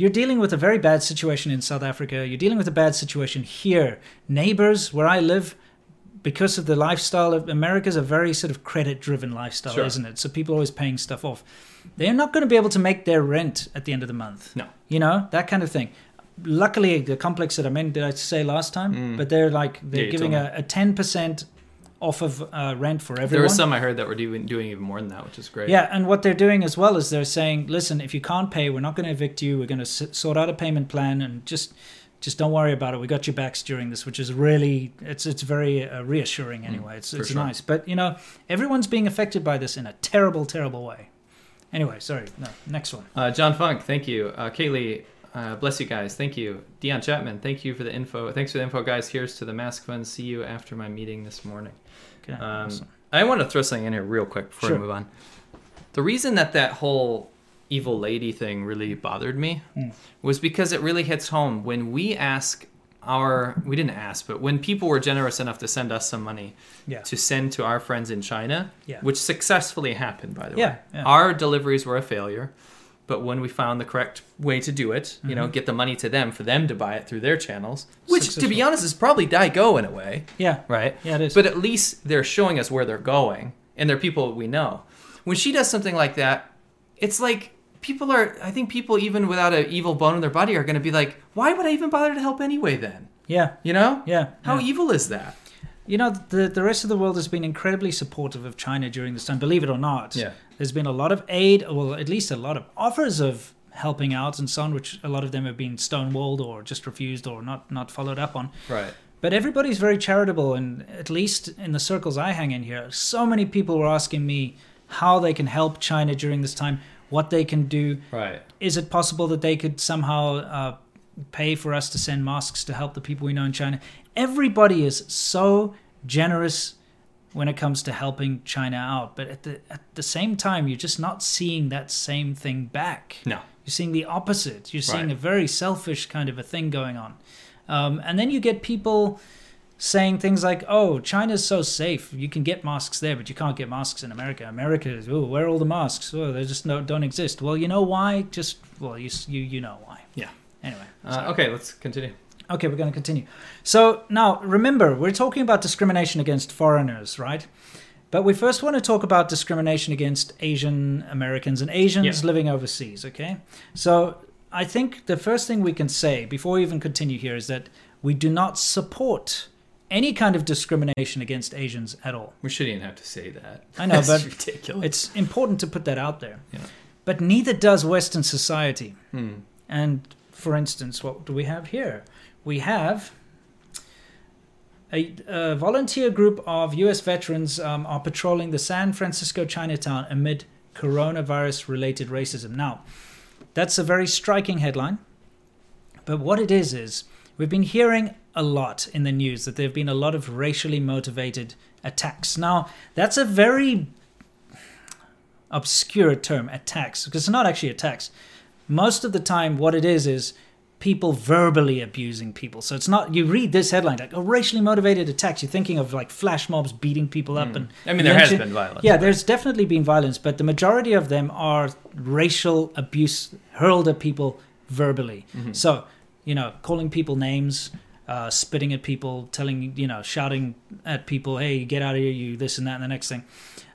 [0.00, 2.26] you're dealing with a very bad situation in South Africa.
[2.26, 3.98] You're dealing with a bad situation here.
[4.28, 5.54] Neighbors, where I live,
[6.22, 9.84] because of the lifestyle of America's a very sort of credit driven lifestyle, Sure.
[9.84, 10.18] isn't it?
[10.18, 11.42] So people are always paying stuff off.
[11.96, 14.14] They're not going to be able to make their rent at the end of the
[14.14, 14.54] month.
[14.56, 14.66] No.
[14.88, 15.88] You know, that kind of thing.
[16.44, 19.16] Luckily, the complex that I'm in, did I say last time?
[19.18, 20.06] But they're like, they're Mm.
[20.06, 21.44] you giving a, a 10%
[22.00, 23.30] off of uh, rent for everyone.
[23.30, 25.48] There were some I heard that were doing doing even more than that, which is
[25.48, 25.68] great.
[25.68, 28.70] Yeah, and what they're doing as well is they're saying, listen, if you can't pay,
[28.70, 29.58] we're not going to evict you.
[29.58, 31.74] We're going to s- sort out a payment plan, and just
[32.22, 33.00] just don't worry about it.
[33.00, 36.96] We got your backs during this, which is really it's it's very uh, reassuring anyway.
[36.96, 37.44] It's Mm, for it's sure.
[37.44, 38.16] nice, but you know
[38.48, 41.08] everyone's being affected by this in a terrible, terrible way.
[41.72, 42.24] Anyway, sorry.
[42.38, 43.04] No, next one.
[43.14, 44.28] Uh, John Funk, thank you.
[44.36, 45.04] Uh, Kaylee,
[45.34, 46.14] uh, bless you guys.
[46.16, 46.64] Thank you.
[46.80, 48.32] Dion Chapman, thank you for the info.
[48.32, 49.08] Thanks for the info, guys.
[49.08, 50.06] Here's to the mask fund.
[50.06, 51.72] See you after my meeting this morning.
[52.22, 52.88] Okay, Um, awesome.
[53.12, 54.76] I want to throw something in here real quick before Sure.
[54.78, 55.06] we move on.
[55.94, 57.30] The reason that that whole
[57.68, 59.92] evil lady thing really bothered me Mm.
[60.22, 62.66] was because it really hits home when we ask
[63.02, 66.54] our we didn't ask but when people were generous enough to send us some money
[66.86, 67.00] Yeah.
[67.00, 68.98] to send to our friends in China Yeah.
[69.00, 71.02] which successfully happened by the Yeah, way yeah.
[71.04, 72.52] our deliveries were a failure
[73.10, 75.50] but when we found the correct way to do it, you know, Mm-hmm.
[75.58, 78.46] get the money to them for them to buy it through their channels, which to
[78.48, 80.60] be honest is probably Daigou in a way, Yeah.
[80.68, 80.96] right?
[81.02, 81.34] Yeah, it is.
[81.34, 84.82] But at least they're showing us where they're going, and they're people we know.
[85.24, 86.36] When she does something like that,
[86.96, 87.50] it's like
[87.80, 88.36] people are.
[88.42, 90.92] I think people even without an evil bone in their body are going to be
[91.00, 93.48] like, "Why would I even bother to help anyway?" Then Yeah.
[93.62, 94.02] you know?
[94.06, 94.24] Yeah.
[94.42, 94.66] How yeah.
[94.70, 95.36] evil is that?
[95.90, 99.12] You know, the the rest of the world has been incredibly supportive of China during
[99.14, 99.38] this time.
[99.40, 100.30] Believe it or not, Yeah.
[100.56, 104.14] there's been a lot of aid, well, at least a lot of offers of helping
[104.14, 107.26] out and so on, which a lot of them have been stonewalled or just refused
[107.26, 108.50] or not not followed up on.
[108.68, 108.94] Right.
[109.20, 113.26] But everybody's very charitable, and at least in the circles I hang in here, so
[113.26, 116.78] many people were asking me how they can help China during this time,
[117.08, 117.96] what they can do.
[118.12, 118.40] Right.
[118.60, 120.76] Is it possible that they could somehow uh,
[121.32, 123.80] pay for us to send masks to help the people we know in China?
[124.16, 125.74] Everybody is so
[126.06, 126.74] generous
[127.32, 130.76] when it comes to helping China out, but at the at the same time, you're
[130.76, 133.18] just not seeing that same thing back.
[133.24, 133.40] No.
[133.64, 134.74] You're seeing the opposite.
[134.74, 135.12] You're seeing Right.
[135.12, 137.14] a very selfish kind of a thing going on.
[137.68, 139.20] Um, and then you get people
[139.78, 142.12] saying things like, oh, China's so safe.
[142.12, 144.44] You can get masks there, but you can't get masks in America.
[144.48, 146.12] America is, oh, where are all the masks?
[146.12, 147.40] Oh, they just no, don't exist.
[147.40, 148.22] Well, you know why?
[148.30, 150.02] Just, well, you, you, you know why.
[150.16, 150.30] Yeah.
[150.64, 150.84] Anyway.
[151.04, 152.12] Uh, okay, let's continue.
[152.50, 153.24] Okay, we're going to continue.
[153.62, 157.46] So now, remember, we're talking about discrimination against foreigners, right?
[158.10, 162.26] But we first want to talk about discrimination against Asian Americans and Asians Yeah.
[162.26, 163.36] living overseas, okay?
[163.74, 164.16] So
[164.50, 167.68] I think the first thing we can say before we even continue here is that
[168.02, 169.46] we do not support
[169.92, 172.32] any kind of discrimination against Asians at all.
[172.42, 173.64] We shouldn't even have to say that.
[173.78, 174.84] I know, but ridiculous.
[174.84, 176.40] It's important to put that out there.
[176.52, 176.60] Yeah.
[177.04, 178.94] But neither does Western society.
[179.12, 179.34] Hmm.
[179.68, 180.00] And
[180.32, 182.02] for instance, what do we have here?
[182.50, 183.12] We have
[184.92, 190.46] a, a volunteer group of US veterans um, are patrolling the San Francisco Chinatown amid
[190.74, 192.56] coronavirus related racism.
[192.56, 192.82] Now,
[193.54, 194.98] that's a very striking headline.
[196.04, 197.04] But what it is, is
[197.36, 200.36] we've been hearing a lot in the news that there have been a lot of
[200.36, 202.36] racially motivated attacks.
[202.36, 203.86] Now, that's a very
[205.52, 208.10] obscure term, attacks, because it's not actually attacks.
[208.66, 210.32] Most of the time, what it is is
[210.80, 212.62] people verbally abusing people.
[212.62, 215.42] So it's not, you read this headline, like, oh, racially motivated attacks.
[215.42, 217.54] You're thinking of like flash mobs beating people up.
[217.54, 217.88] and Hmm.
[217.88, 218.82] I mean, there has been violence.
[218.82, 224.00] Yeah, there's definitely been violence, but the majority of them are racial abuse hurled at
[224.00, 225.26] people verbally.
[225.36, 225.52] Mm-hmm.
[225.52, 225.84] So,
[226.24, 227.70] you know, calling people names,
[228.08, 230.54] uh, spitting at people, telling, you know, shouting
[230.86, 233.24] at people, hey, get out of here, you this and that, and the next thing.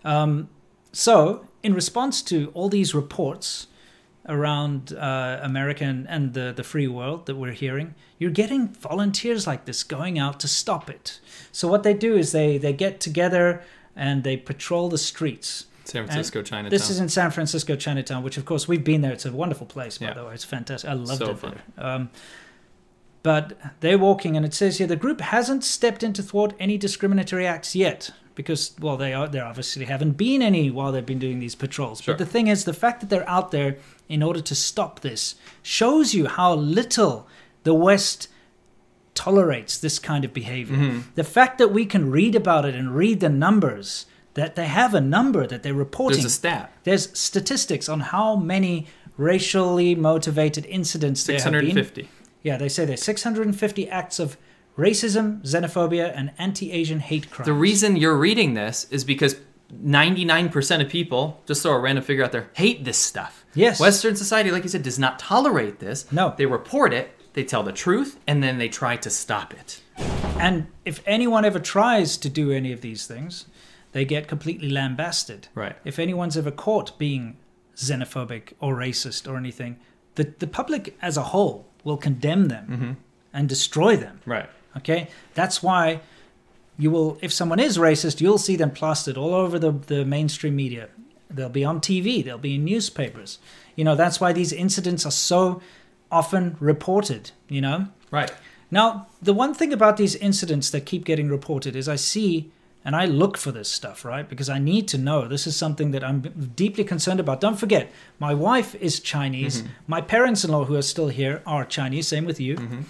[0.04, 0.50] Um,
[0.92, 3.68] so, in response to all these reports
[4.28, 9.46] around uh, America and, and the, the free world that we're hearing, you're getting volunteers
[9.46, 11.20] like this going out to stop it.
[11.52, 13.64] So, what they do is they, they get together
[13.96, 15.68] and they patrol the streets.
[15.86, 16.72] San Francisco, Chinatown.
[16.72, 19.12] This is in San Francisco, Chinatown, which of course we've been there.
[19.14, 20.14] It's a wonderful place, by Yeah.
[20.16, 20.34] the way.
[20.34, 20.90] It's fantastic.
[20.90, 21.62] I loved So it fun.
[21.78, 21.86] there.
[21.86, 22.10] Um,
[23.24, 26.78] but they're walking, and it says here the group hasn't stepped in to thwart any
[26.78, 31.20] discriminatory acts yet, because well, they are there obviously haven't been any while they've been
[31.20, 32.02] doing these patrols.
[32.02, 32.14] Sure.
[32.14, 33.78] But the thing is, the fact that they're out there
[34.08, 37.28] in order to stop this shows you how little
[37.64, 38.28] the West
[39.14, 40.76] tolerates this kind of behavior.
[40.76, 41.00] Mm-hmm.
[41.16, 44.94] The fact that we can read about it and read the numbers, that they have
[44.94, 46.20] a number that they're reporting.
[46.20, 46.74] There's a stat.
[46.84, 48.88] There's statistics on how many
[49.18, 51.62] racially motivated incidents there have been.
[51.62, 52.10] 650.
[52.44, 54.38] Yeah, they say there's 650 acts of
[54.78, 57.48] racism, xenophobia, and anti-Asian hate crimes.
[57.48, 59.38] The reason you're reading this is because
[59.84, 63.46] 99% of people, just throw a random figure out there, hate this stuff.
[63.54, 63.80] Yes.
[63.80, 66.12] Western society, like you said, does not tolerate this.
[66.12, 66.34] No.
[66.38, 69.82] They report it, they tell the truth, and then they try to stop it.
[70.40, 73.46] And if anyone ever tries to do any of these things,
[73.94, 75.48] they get completely lambasted.
[75.56, 75.76] Right.
[75.86, 77.38] If anyone's ever caught being
[77.76, 79.80] xenophobic or racist or anything,
[80.16, 82.92] the, the public as a whole will condemn them mm-hmm.
[83.34, 84.20] and destroy them.
[84.26, 84.50] Right.
[84.78, 85.08] Okay?
[85.34, 86.02] That's why
[86.78, 90.56] you will, if someone is racist, you'll see them plastered all over the, the mainstream
[90.56, 90.90] media.
[91.30, 93.40] They'll be on TV, they'll be in newspapers.
[93.76, 95.62] You know, that's why these incidents are so
[96.12, 97.88] often reported, you know?
[98.12, 98.32] Right.
[98.72, 102.52] Now, the one thing about these incidents that keep getting reported is I see
[102.84, 104.30] and I look for this stuff, right?
[104.30, 105.28] Because I need to know.
[105.28, 106.22] This is something that I'm
[106.56, 107.42] deeply concerned about.
[107.42, 109.64] Don't forget, my wife is Chinese.
[109.64, 109.72] Mm-hmm.
[109.88, 112.08] My parents in law, who are still here, are Chinese.
[112.08, 112.58] Same with you.
[112.58, 112.82] Mm-hmm.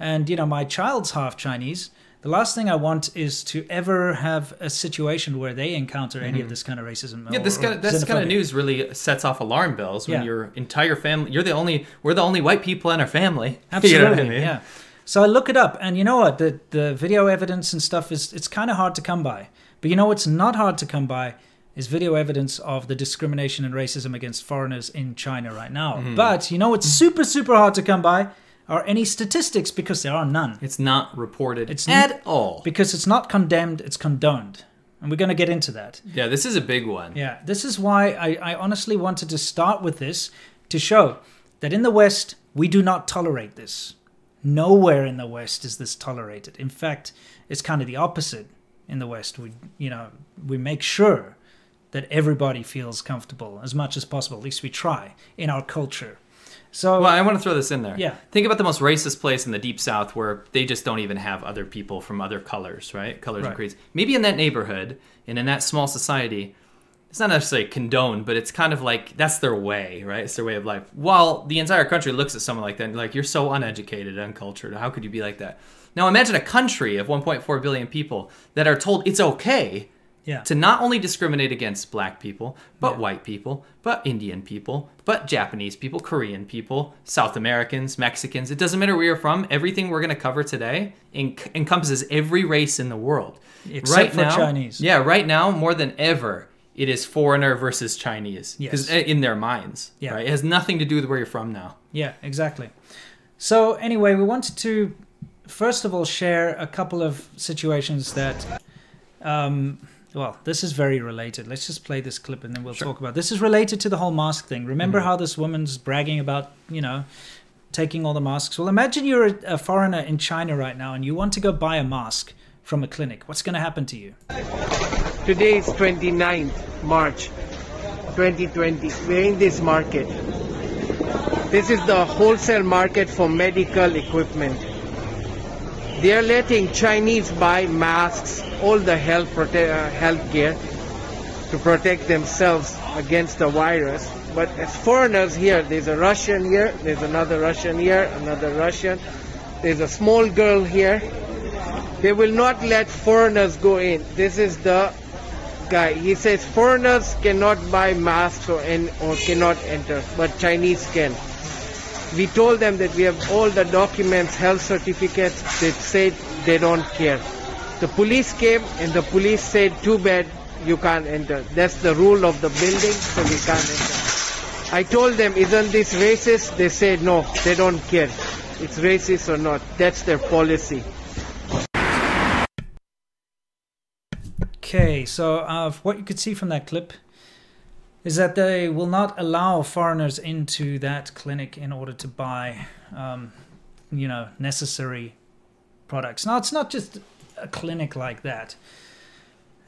[0.00, 1.90] And, you know, my child's half Chinese.
[2.22, 6.40] The last thing I want is to ever have a situation where they encounter any
[6.40, 7.30] of this kind of racism.
[7.32, 10.20] Yeah, or- this kind of this kind of news really sets off alarm bells when
[10.20, 10.24] Yeah.
[10.26, 11.32] your entire family.
[11.32, 11.84] You're the only.
[12.02, 13.58] We're the only white people in our family.
[13.72, 14.40] Absolutely, You know I mean?
[14.42, 14.60] yeah.
[15.04, 16.38] So I look it up, and you know what?
[16.38, 19.48] The the video evidence and stuff is it's kind of hard to come by.
[19.80, 21.34] But you know what's not hard to come by?
[21.74, 25.94] is video evidence of the discrimination and racism against foreigners in China right now.
[25.94, 26.14] Mm-hmm.
[26.16, 28.28] But you know what's super, super hard to come by
[28.72, 30.58] are any statistics because there are none.
[30.62, 32.62] It's not reported It's at n- all.
[32.64, 34.64] Because it's not condemned, it's condoned.
[35.00, 36.00] And we're going to get into that.
[36.06, 37.14] Yeah, this is a big one.
[37.14, 40.30] Yeah, this is why I, I honestly wanted to start with this
[40.70, 41.18] to show
[41.60, 43.94] that in the West, we do not tolerate this.
[44.42, 46.56] Nowhere in the West is this tolerated.
[46.56, 47.12] In fact,
[47.50, 48.46] it's kind of the opposite
[48.88, 49.38] in the West.
[49.38, 50.08] We, you know,
[50.46, 51.36] we make sure
[51.90, 54.38] that everybody feels comfortable as much as possible.
[54.38, 56.16] At least we try in our culture.
[56.72, 57.94] So, Well, I want to throw this in there.
[57.98, 58.14] Yeah.
[58.32, 61.18] Think about the most racist place in the deep south where they just don't even
[61.18, 63.20] have other people from other colors, right?
[63.20, 63.48] Colors Right.
[63.48, 63.76] and creeds.
[63.94, 64.98] Maybe in that neighborhood
[65.28, 66.54] and in that small society,
[67.10, 70.24] it's not necessarily condoned, but it's kind of like that's their way, right?
[70.24, 70.84] It's their way of life.
[70.94, 74.74] While the entire country looks at someone like that and like, you're so uneducated, uncultured.
[74.74, 75.60] How could you be like that?
[75.94, 79.90] Now imagine a country of 1.4 billion people that are told it's okay
[80.24, 80.40] yeah.
[80.42, 82.98] to not only discriminate against black people, but Yeah.
[82.98, 88.50] white people, but Indian people, but Japanese people, Korean people, South Americans, Mexicans.
[88.50, 89.46] It doesn't matter where you're from.
[89.50, 93.38] Everything we're going to cover today en- encompasses every race in the world.
[93.70, 94.80] Except for Chinese.
[94.80, 98.56] Yeah, right now, more than ever, it is foreigner versus Chinese.
[98.58, 98.88] Yes.
[98.90, 99.92] In their minds.
[99.98, 100.14] Yeah.
[100.14, 100.26] Right?
[100.26, 101.76] It has nothing to do with where you're from now.
[101.92, 102.70] Yeah, exactly.
[103.38, 104.94] So anyway, we wanted to
[105.48, 108.62] first of all share a couple of situations that,
[109.20, 109.78] um,
[110.14, 111.46] well, this is very related.
[111.46, 112.88] Let's just play this clip and then we'll Sure.
[112.88, 113.14] talk about.
[113.14, 114.66] This is related to the whole mask thing.
[114.66, 115.04] Remember mm.
[115.04, 117.04] how this woman's bragging about, you know,
[117.72, 118.58] taking all the masks?
[118.58, 121.52] Well, imagine you're a, a foreigner in China right now and you want to go
[121.52, 122.32] buy a mask
[122.62, 123.24] from a clinic.
[123.26, 124.14] What's going to happen to you?
[125.26, 127.26] Today is 29th March
[128.16, 128.90] 2020.
[129.08, 130.08] We're in this market.
[131.50, 134.71] This is the wholesale market for medical equipment.
[136.02, 140.56] They are letting Chinese buy masks, all the health prote- uh, health gear
[141.50, 144.10] to protect themselves against the virus.
[144.34, 148.98] But as foreigners here, there's a Russian here, there's another Russian here, another Russian.
[149.62, 150.98] There's a small girl here.
[152.00, 154.04] They will not let foreigners go in.
[154.16, 154.92] This is the
[155.70, 155.92] guy.
[155.94, 161.14] He says foreigners cannot buy masks or, en- or cannot enter, but Chinese can.
[162.16, 165.60] We told them that we have all the documents, health certificates.
[165.60, 166.12] They said
[166.44, 167.18] they don't care.
[167.80, 170.26] The police came and the police said, too bad,
[170.66, 171.40] you can't enter.
[171.54, 174.74] That's the rule of the building, so we can't enter.
[174.74, 176.56] I told them, isn't this racist?
[176.56, 178.10] They said, no, they don't care.
[178.60, 179.60] It's racist or not.
[179.78, 180.84] That's their policy.
[184.58, 186.92] Okay, so uh, what you could see from that clip
[188.04, 193.32] is that they will not allow foreigners into that clinic in order to buy, um,
[193.92, 195.14] you know, necessary
[195.88, 196.26] products.
[196.26, 196.98] Now, it's not just
[197.36, 198.56] a clinic like that.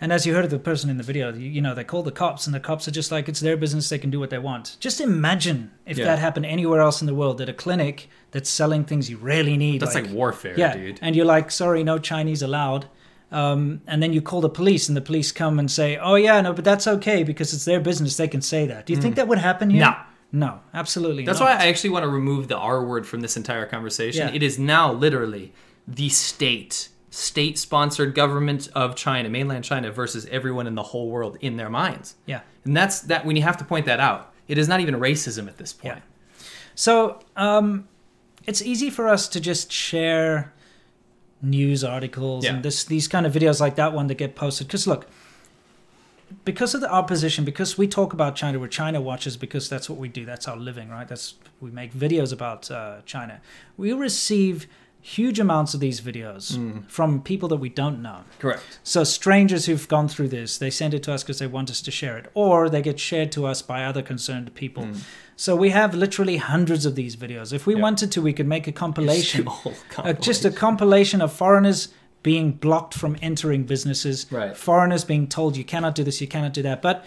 [0.00, 2.02] And as you heard of the person in the video, you, you know, they call
[2.02, 4.28] the cops, and the cops are just like, it's their business, they can do what
[4.30, 4.76] they want.
[4.80, 6.06] Just imagine if Yeah.
[6.06, 9.56] that happened anywhere else in the world, that a clinic that's selling things you really
[9.56, 9.80] need.
[9.80, 10.98] That's like, warfare, Yeah, dude.
[11.00, 12.86] and you're like, sorry, no Chinese allowed.
[13.32, 16.40] Um, and then you call the police, and the police come and say, "Oh yeah,
[16.40, 19.16] no, but that's okay because it's their business; they can say that." Do you think
[19.16, 19.80] that would happen here?
[19.80, 19.96] No.
[20.30, 21.24] no, absolutely.
[21.24, 21.26] Mm.
[21.26, 21.46] That's not.
[21.46, 24.28] why I actually want to remove the R word from this entire conversation.
[24.28, 24.34] Yeah.
[24.34, 25.52] It is now literally
[25.86, 31.36] the state, state sponsored government of China, mainland China, versus everyone in the whole world
[31.40, 32.14] in their minds.
[32.26, 32.40] Yeah.
[32.64, 34.32] And that's that when you have to point that out.
[34.46, 35.96] It is not even racism at this point.
[35.96, 36.44] Yeah.
[36.74, 37.88] So um,
[38.46, 40.52] it's easy for us to just share
[41.42, 42.54] news articles Yeah.
[42.54, 44.66] and this these kind of videos like that one that get posted.
[44.66, 45.06] Because look,
[46.44, 49.98] because of the opposition, because we talk about China, we're China watchers, because that's what
[49.98, 50.24] we do.
[50.24, 51.06] That's our living, right?
[51.06, 53.40] That's we make videos about uh, China.
[53.76, 54.66] We receive
[55.06, 58.20] huge amounts of these videos from people that we don't know.
[58.38, 58.62] Correct.
[58.82, 61.82] So strangers who've gone through this, they send it to us because they want us
[61.82, 64.88] to share it, or they get shared to us by other concerned people.
[65.36, 67.52] So we have literally hundreds of these videos.
[67.52, 67.82] If we Yeah.
[67.82, 71.88] wanted to, we could make a compilation, whole uh, just a compilation of foreigners
[72.22, 74.56] being blocked from entering businesses, Right.
[74.56, 76.80] foreigners being told you cannot do this, you cannot do that.
[76.80, 77.04] But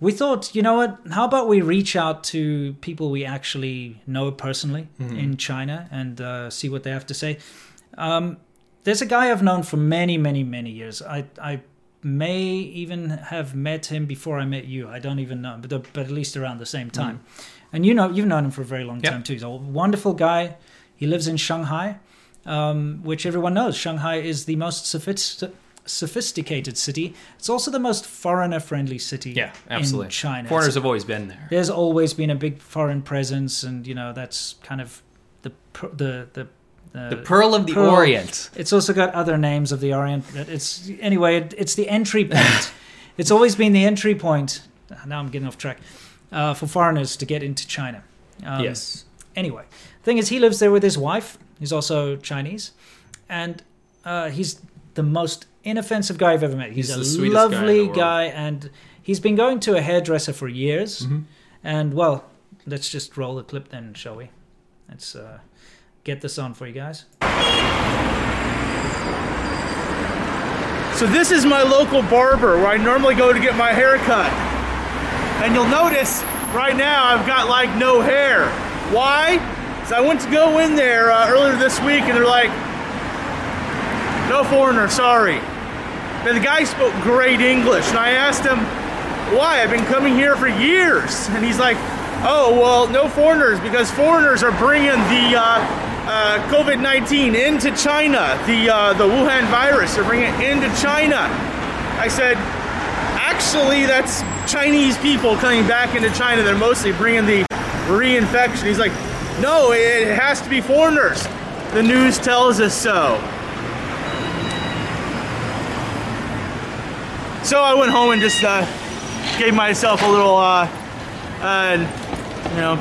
[0.00, 0.98] we thought, you know what?
[1.10, 6.48] How about we reach out to people we actually know personally in China and uh,
[6.50, 7.38] see what they have to say?
[7.98, 8.38] Um,
[8.84, 11.02] there's a guy I've known for many, many, many years.
[11.02, 11.60] I, I
[12.02, 12.40] may
[12.82, 14.88] even have met him before I met you.
[14.88, 17.20] I don't even know, but, but at least around the same time.
[17.72, 19.10] And you know, you've known him for a very long Yeah.
[19.10, 19.34] time too.
[19.34, 20.56] He's a wonderful guy.
[20.96, 21.98] He lives in Shanghai,
[22.46, 23.76] um, which everyone knows.
[23.76, 25.44] Shanghai is the most sophist-
[25.90, 27.14] sophisticated city.
[27.38, 30.06] It's also the most foreigner-friendly city Yeah, absolutely.
[30.06, 30.48] in China.
[30.48, 31.46] Foreigners have always been there.
[31.50, 35.02] There's always been a big foreign presence, and you know that's kind of
[35.42, 35.52] the
[35.96, 36.46] the the.
[36.92, 37.90] Uh, The Pearl of the Pearl.
[37.90, 38.50] Orient.
[38.56, 40.24] it's also got other names of the Orient.
[40.34, 41.36] It's anyway.
[41.36, 42.72] It, it's the entry point.
[43.16, 44.62] it's always been the entry point.
[45.06, 45.78] Now I'm getting off track
[46.32, 48.02] uh, for foreigners to get into China.
[48.44, 49.04] Um, yes.
[49.36, 49.64] Anyway,
[50.02, 52.72] thing is, he lives there with his wife, who's also Chinese,
[53.28, 53.62] and
[54.04, 54.60] uh, he's
[54.94, 56.72] the most inoffensive guy I've ever met.
[56.72, 58.70] He's, He's a sweetest guy lovely guy, and
[59.02, 61.00] he's been going to a hairdresser for years.
[61.00, 61.20] Mm-hmm.
[61.62, 62.24] And well,
[62.66, 64.30] let's just roll the clip then, shall we?
[64.88, 65.40] Let's uh,
[66.04, 67.04] get this on for you guys.
[70.96, 74.30] So this is my local barber where I normally go to get my hair cut.
[75.42, 78.50] And you'll notice right now I've got like no hair.
[78.92, 79.38] Why?
[79.86, 82.50] So I went to go in there uh, earlier this week and they're like,
[84.28, 85.40] no foreigner, sorry.
[86.24, 88.58] But the guy spoke great English and I asked him,
[89.36, 89.62] why?
[89.62, 91.28] I've been coming here for years.
[91.28, 91.76] And he's like,
[92.24, 98.68] oh, well, no foreigners because foreigners are bringing the uh, uh, COVID-19 into China, the
[98.68, 99.94] uh, the Wuhan virus.
[99.94, 101.28] They're bringing it into China.
[101.98, 102.36] I said,
[103.16, 106.42] actually, that's Chinese people coming back into China.
[106.42, 107.44] They're mostly bringing the
[107.86, 108.66] reinfection.
[108.66, 108.92] He's like,
[109.40, 111.22] no, it has to be foreigners.
[111.72, 113.16] The news tells us so.
[117.42, 118.64] So I went home and just uh,
[119.38, 120.68] gave myself a little, uh,
[121.40, 122.76] uh, you know,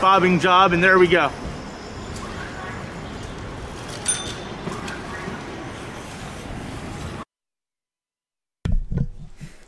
[0.00, 1.30] bobbing job, and there we go.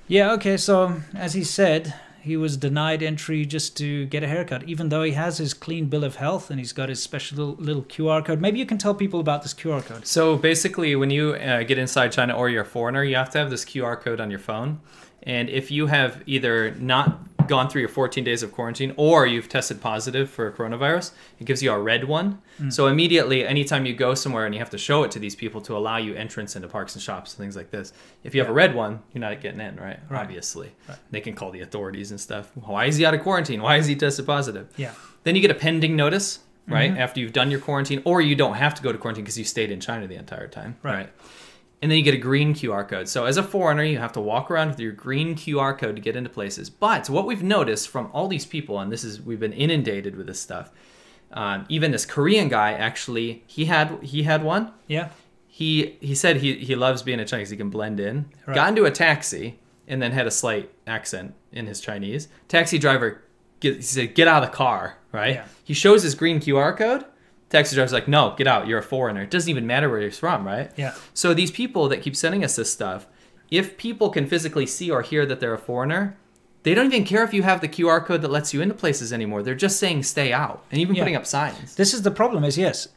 [0.09, 4.65] Yeah, okay, so as he said, he was denied entry just to get a haircut,
[4.65, 7.83] even though he has his clean bill of health and he's got his special little,
[7.83, 8.41] QR code.
[8.41, 10.07] Maybe you can tell people about this QR code.
[10.07, 13.39] So basically, when you uh, get inside China or you're a foreigner, you have to
[13.39, 14.81] have this QR code on your phone.
[15.23, 19.49] And if you have either not gone through your 14 days of quarantine or you've
[19.49, 22.41] tested positive for coronavirus, it gives you a red one.
[22.61, 22.73] Mm.
[22.73, 25.61] So immediately, anytime you go somewhere and you have to show it to these people
[25.63, 27.93] to allow you entrance into parks and shops and things like this,
[28.23, 29.99] if you have a red one, you're not getting in, right?
[30.09, 30.23] Right.
[30.23, 30.71] Obviously.
[31.11, 32.51] They can call the authorities and stuff.
[32.55, 33.61] Why is he out of quarantine?
[33.63, 34.69] Why is he tested positive?
[34.77, 34.93] Yeah.
[35.25, 36.91] Then you get a pending notice, right?
[36.93, 37.01] Mm-hmm.
[37.01, 39.45] After you've done your quarantine, or you don't have to go to quarantine because you
[39.45, 41.11] stayed in China the entire time, Right.
[41.83, 43.09] And then you get a green QR code.
[43.09, 46.03] So as a foreigner, you have to walk around with your green QR code to
[46.03, 46.69] get into places.
[46.69, 50.27] But what we've noticed from all these people, and this is we've been inundated with
[50.27, 50.71] this stuff.
[51.33, 54.73] Um, even this Korean guy actually, he had he had one.
[54.89, 55.09] Yeah.
[55.49, 57.51] He he said he he loves being a Chinese.
[57.51, 58.27] He can blend in.
[58.47, 58.55] Right.
[58.55, 59.59] Got into a taxi
[59.89, 62.29] and then had a slight accent in his Chinese.
[62.49, 63.23] Taxi driver,
[63.59, 65.35] get, he said, "Get out of the car!" Right?
[65.35, 65.47] Yeah.
[65.65, 67.05] He shows his green QR code.
[67.51, 68.67] Taxi driver's like, "No, get out.
[68.67, 70.71] You're a foreigner." It doesn't even matter where you're from, right?
[70.77, 70.95] Yeah.
[71.13, 73.07] So these people that keep sending us this stuff,
[73.51, 76.17] if people can physically see or hear that they're a foreigner,
[76.63, 79.13] they don't even care if you have the QR code that lets you into places
[79.13, 79.43] anymore.
[79.43, 81.03] They're just saying stay out and even Yeah.
[81.03, 81.75] putting up signs.
[81.75, 82.89] This is the problem is yes,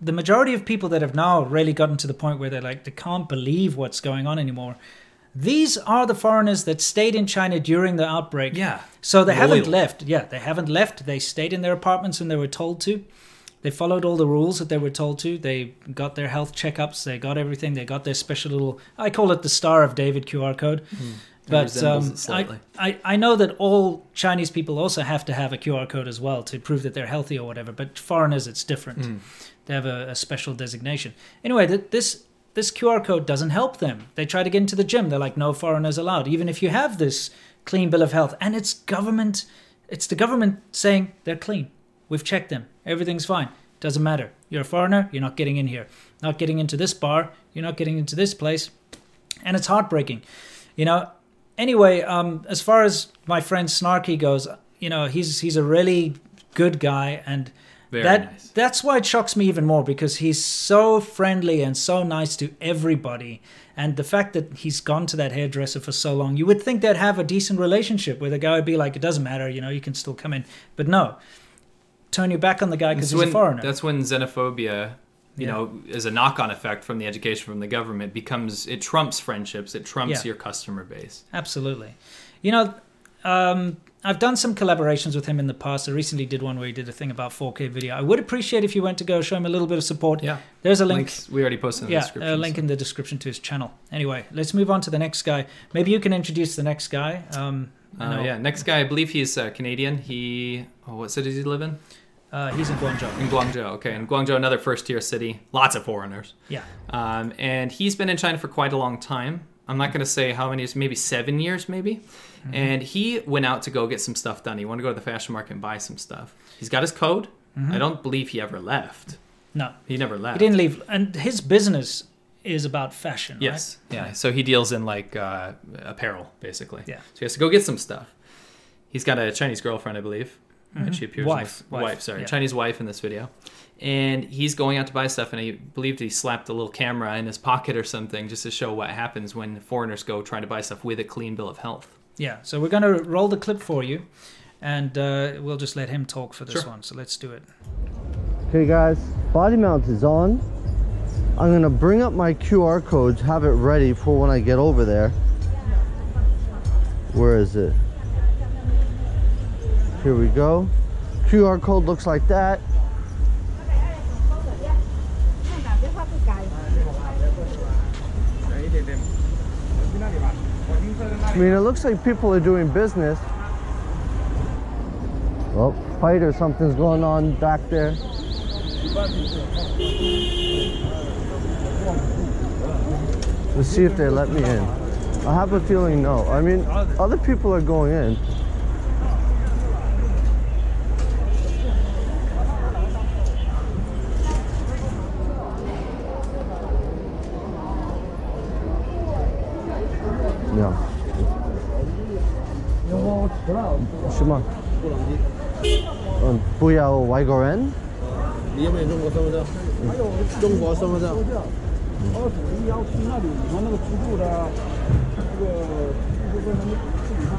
[0.00, 2.84] the majority of people that have now really gotten to the point where they're like
[2.84, 4.76] they can't believe what's going on anymore.
[5.34, 8.54] These are the foreigners that stayed in China during the outbreak.
[8.56, 8.80] Yeah.
[9.00, 10.02] So they haven't left.
[10.02, 11.06] Yeah, they haven't left.
[11.06, 13.04] They stayed in their apartments when they were told to.
[13.62, 15.38] They followed all the rules that they were told to.
[15.38, 17.04] They got their health checkups.
[17.04, 17.74] They got everything.
[17.74, 18.80] They got their special little.
[18.96, 20.82] I call it the Star of David QR code.
[21.48, 22.02] But um.
[22.78, 26.08] I, I, I know that all Chinese people also have to have a QR code
[26.08, 27.72] as well to prove that they're healthy or whatever.
[27.72, 29.20] But foreigners, it's different.
[29.66, 31.14] They have a, a special designation.
[31.44, 34.06] Anyway, th- this this QR code doesn't help them.
[34.14, 35.08] They try to get into the gym.
[35.08, 37.30] They're like, no foreigners allowed, even if you have this
[37.64, 38.34] clean bill of health.
[38.40, 39.44] And it's government.
[39.88, 41.70] It's the government saying they're clean.
[42.08, 42.66] We've checked them.
[42.86, 43.48] Everything's fine.
[43.80, 44.30] Doesn't matter.
[44.48, 45.08] You're a foreigner.
[45.12, 45.86] You're not getting in here.
[46.22, 47.30] Not getting into this bar.
[47.52, 48.70] You're not getting into this place.
[49.42, 50.22] And it's heartbreaking.
[50.76, 51.10] You know,
[51.58, 56.14] anyway, um, as far as my friend Snarky goes, you know, he's he's a really
[56.54, 57.50] good guy, and
[57.90, 58.48] Very that nice.
[58.50, 62.54] that's why it shocks me even more because he's so friendly and so nice to
[62.60, 63.40] everybody.
[63.76, 66.80] And the fact that he's gone to that hairdresser for so long, you would think
[66.80, 69.60] they'd have a decent relationship where the guy would be like, "It doesn't matter, you
[69.60, 70.44] know, you can still come in."
[70.76, 71.16] But no,
[72.10, 73.62] turn your back on the guy because he's a foreigner.
[73.62, 74.92] That's when xenophobia,
[75.36, 75.52] you Yeah.
[75.52, 79.74] know, as a knock-on effect from the education from the government, becomes it trumps friendships.
[79.74, 80.28] It trumps Yeah.
[80.30, 81.24] your customer base.
[81.32, 81.94] Absolutely.
[82.42, 82.74] You know,
[83.24, 85.88] um, I've done some collaborations with him in the past.
[85.88, 87.96] I recently did one where he did a thing about 4K video.
[87.96, 90.22] I would appreciate if you went to go show him a little bit of support.
[90.22, 90.38] Yeah.
[90.62, 90.98] There's a link.
[90.98, 92.32] Links we already posted in the yeah, description.
[92.32, 93.72] a link in the description to his channel.
[93.90, 95.46] Anyway, let's move on to the next guy.
[95.74, 97.24] Maybe you can introduce the next guy.
[97.36, 99.96] Um, Uh, yeah, next guy, I believe he's uh, Canadian.
[99.98, 101.78] He, oh, what city does he live in?
[102.32, 103.18] Uh, he's in Guangzhou.
[103.20, 103.64] In Guangzhou.
[103.76, 105.40] Okay, in Guangzhou, another first-tier city.
[105.52, 106.34] Lots of foreigners.
[106.48, 109.46] Yeah, Um, and he's been in China for quite a long time.
[109.68, 111.96] I'm not going to say how many years, maybe seven years, maybe.
[111.96, 112.54] Mm-hmm.
[112.54, 114.58] And he went out to go get some stuff done.
[114.58, 116.34] He wanted to go to the fashion market and buy some stuff.
[116.58, 117.28] He's got his code.
[117.70, 119.16] I don't believe he ever left.
[119.54, 120.38] no, He never left.
[120.40, 120.44] Mm-hmm.
[120.44, 120.82] he didn't leave.
[120.88, 122.04] And his business
[122.44, 123.78] is about fashion, Yes.
[123.90, 123.96] right?
[123.96, 124.12] Yeah.
[124.12, 126.82] So he deals in like uh, apparel, basically.
[126.86, 126.98] Yeah.
[127.14, 128.14] So he has to go get some stuff.
[128.90, 130.38] He's got a Chinese girlfriend, I believe.
[130.76, 131.24] And she appears.
[131.26, 131.38] in Mm-hmm.
[131.38, 131.58] Wife.
[131.58, 132.00] this- Wife, wife.
[132.00, 132.26] Sorry, yeah.
[132.26, 133.30] Chinese wife in this video.
[133.80, 137.16] And he's going out to buy stuff, and he believed he slapped a little camera
[137.18, 140.48] in his pocket or something just to show what happens when foreigners go trying to
[140.48, 141.88] buy stuff with a clean bill of health.
[142.16, 144.06] Yeah, so we're going to roll the clip for you,
[144.62, 146.70] and uh, we'll just let him talk for this Sure.
[146.70, 146.82] one.
[146.82, 147.42] So let's do it.
[148.48, 148.98] Okay guys,
[149.34, 150.40] body mount is on.
[151.38, 154.84] I'm gonna bring up my QR code, have it ready for when I get over
[154.86, 155.10] there.
[157.12, 157.74] Where is it?
[160.06, 160.68] Here we go.
[161.26, 162.60] QR code looks like that.
[171.24, 173.18] I mean, it looks like people are doing business.
[175.56, 177.90] Well, fight or something's going on back there.
[183.56, 184.60] Let's see if they let me in.
[185.26, 186.24] I have a feeling no.
[186.28, 188.35] I mean, other people are going in.
[200.56, 200.72] Yeah.
[204.10, 204.40] 什么？
[206.24, 207.60] 嗯，不要外国人。
[208.56, 209.44] 你有没有中国身份证？
[209.86, 210.06] 还有
[210.40, 211.10] 中国身份证。
[212.14, 214.24] 哦，主一要去那里，你看那个居住的
[215.16, 215.44] 这个
[216.08, 216.72] 居住证，他们
[217.04, 217.36] 自己看，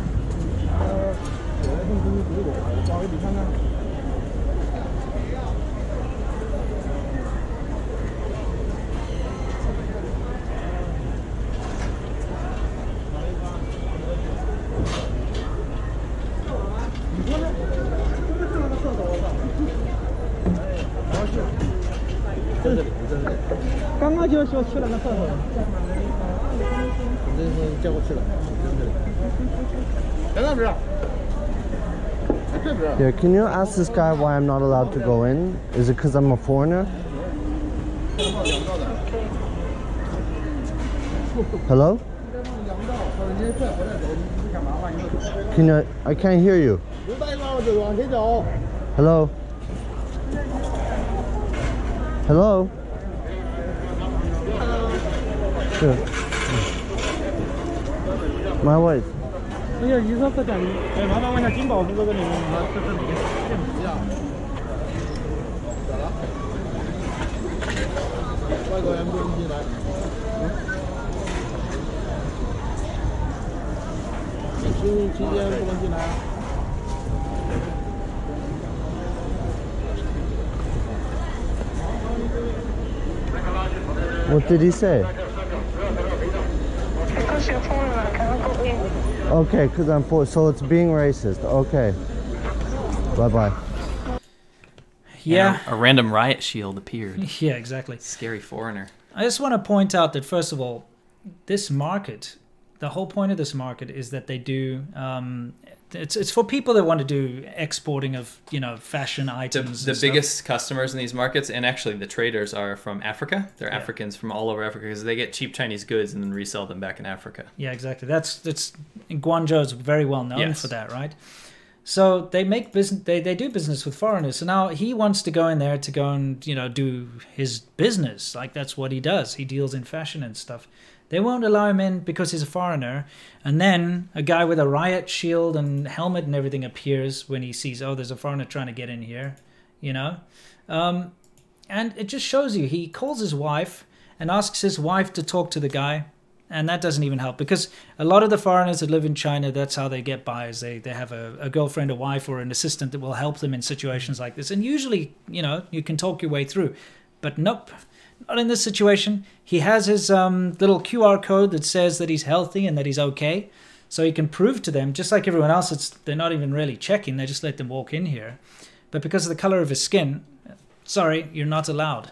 [0.77, 0.85] 呃，
[1.63, 3.39] 九月份给你给我，我发给你看看。
[32.99, 35.59] Yeah, can you ask this guy why I'm not allowed to go in?
[35.73, 36.85] Is it because I'm a foreigner?
[41.67, 41.99] Hello?
[45.53, 46.79] Can you, I can't hear you.
[48.95, 49.29] Hello?
[52.27, 52.69] Hello?
[55.77, 55.83] My
[58.79, 59.03] wife.
[59.83, 60.71] Yeah, you have to tell me.
[60.71, 61.81] I'm going to Jimbo.
[61.81, 62.33] I'm going to Jimbo.
[62.33, 62.77] I'm
[84.33, 85.26] What did he say?
[89.31, 90.25] Okay, because I'm poor.
[90.25, 91.43] so it's being racist.
[91.43, 91.93] Okay.
[93.17, 94.19] Bye bye.
[95.23, 95.59] Yeah.
[95.67, 97.29] A, a random riot shield appeared.
[97.41, 97.97] Yeah, exactly.
[97.99, 98.87] Scary foreigner.
[99.13, 100.85] I just want to point out that, first of all,
[101.47, 102.37] this market,
[102.79, 105.53] the whole point of this market is that they do um,
[105.93, 109.85] it's it's for people that want to do exporting of you know fashion items.
[109.85, 110.01] the stuff.
[110.09, 113.49] biggest customers in these markets, and actually the traders, are from Africa.
[113.57, 116.65] They're Africans from all over Africa because they get cheap Chinese goods and then resell
[116.65, 117.45] them back in Africa.
[117.55, 118.07] Yeah, exactly.
[118.07, 118.73] That's that's
[119.09, 120.61] Guangzhou is very well known Yes.
[120.61, 121.15] for that, right?
[121.83, 123.03] So they make business.
[123.03, 124.35] They, they do business with foreigners.
[124.35, 127.59] So now he wants to go in there to go and you know do his
[127.59, 128.35] business.
[128.35, 129.35] Like that's what he does.
[129.35, 130.67] He deals in fashion and stuff.
[131.09, 133.05] They won't allow him in because he's a foreigner.
[133.43, 137.53] And then a guy with a riot shield and helmet and everything appears when he
[137.53, 139.35] sees, oh, there's a foreigner trying to get in here.
[139.79, 140.17] You know,
[140.67, 141.11] um,
[141.69, 143.85] and it just shows you he calls his wife
[144.19, 146.05] and asks his wife to talk to the guy
[146.49, 149.51] and that doesn't even help because a lot of the foreigners that live in china
[149.51, 152.39] that's how they get by is they, they have a, a girlfriend a wife or
[152.39, 155.83] an assistant that will help them in situations like this and usually you know you
[155.83, 156.73] can talk your way through
[157.21, 157.69] but nope
[158.27, 162.23] not in this situation he has his um, little qr code that says that he's
[162.23, 163.49] healthy and that he's okay
[163.89, 166.75] so he can prove to them just like everyone else it's they're not even really
[166.77, 168.39] checking they just let them walk in here
[168.91, 170.23] but because of the color of his skin
[170.83, 172.11] sorry you're not allowed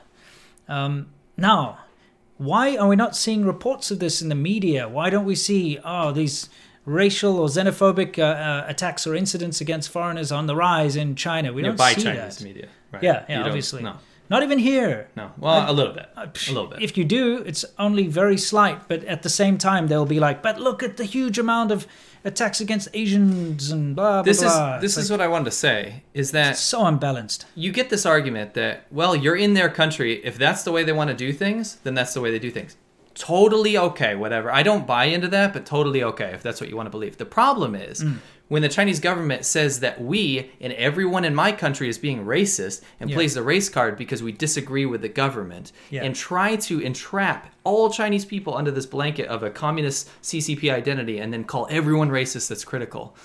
[0.67, 1.79] um, now
[2.37, 4.89] why are we not seeing reports of this in the media?
[4.89, 6.49] Why don't we see, oh, these
[6.83, 11.53] racial or xenophobic uh, uh, attacks or incidents against foreigners on the rise in China?
[11.53, 12.43] We Yeah, don't by see Chinese that.
[12.43, 12.67] media.
[12.91, 13.01] Right.
[13.03, 13.83] Yeah, You yeah, don't- obviously.
[13.83, 13.93] No,
[14.29, 15.07] Not even here.
[15.15, 15.31] no.
[15.37, 16.07] Well, a little bit.
[16.17, 16.81] Uh, A little bit.
[16.81, 20.41] If you do, it's only very slight, but at the same time, they'll be like,
[20.41, 21.85] but look at the huge amount of
[22.23, 24.51] attacks against Asians and blah, blah, this is
[24.81, 26.03] this It's is like, what I wanted to say.
[26.13, 27.45] Is that so unbalanced.
[27.55, 30.25] you get this argument that well, you're in their country.
[30.25, 32.49] If that's the way they want to do things, then that's the way they do
[32.51, 32.77] things.
[33.13, 34.51] totally okay, whatever.
[34.51, 37.17] I don't buy into that, but totally okay if that's what you want to believe.
[37.17, 38.17] The problem is Mm.
[38.47, 42.81] When the Chinese government says that we and everyone in my country is being racist
[42.99, 43.15] and Yeah.
[43.15, 46.03] plays the race card because we disagree with the government Yeah.
[46.03, 51.17] and try to entrap all Chinese people under this blanket of a communist CCP identity
[51.17, 53.15] and then call everyone racist that's critical.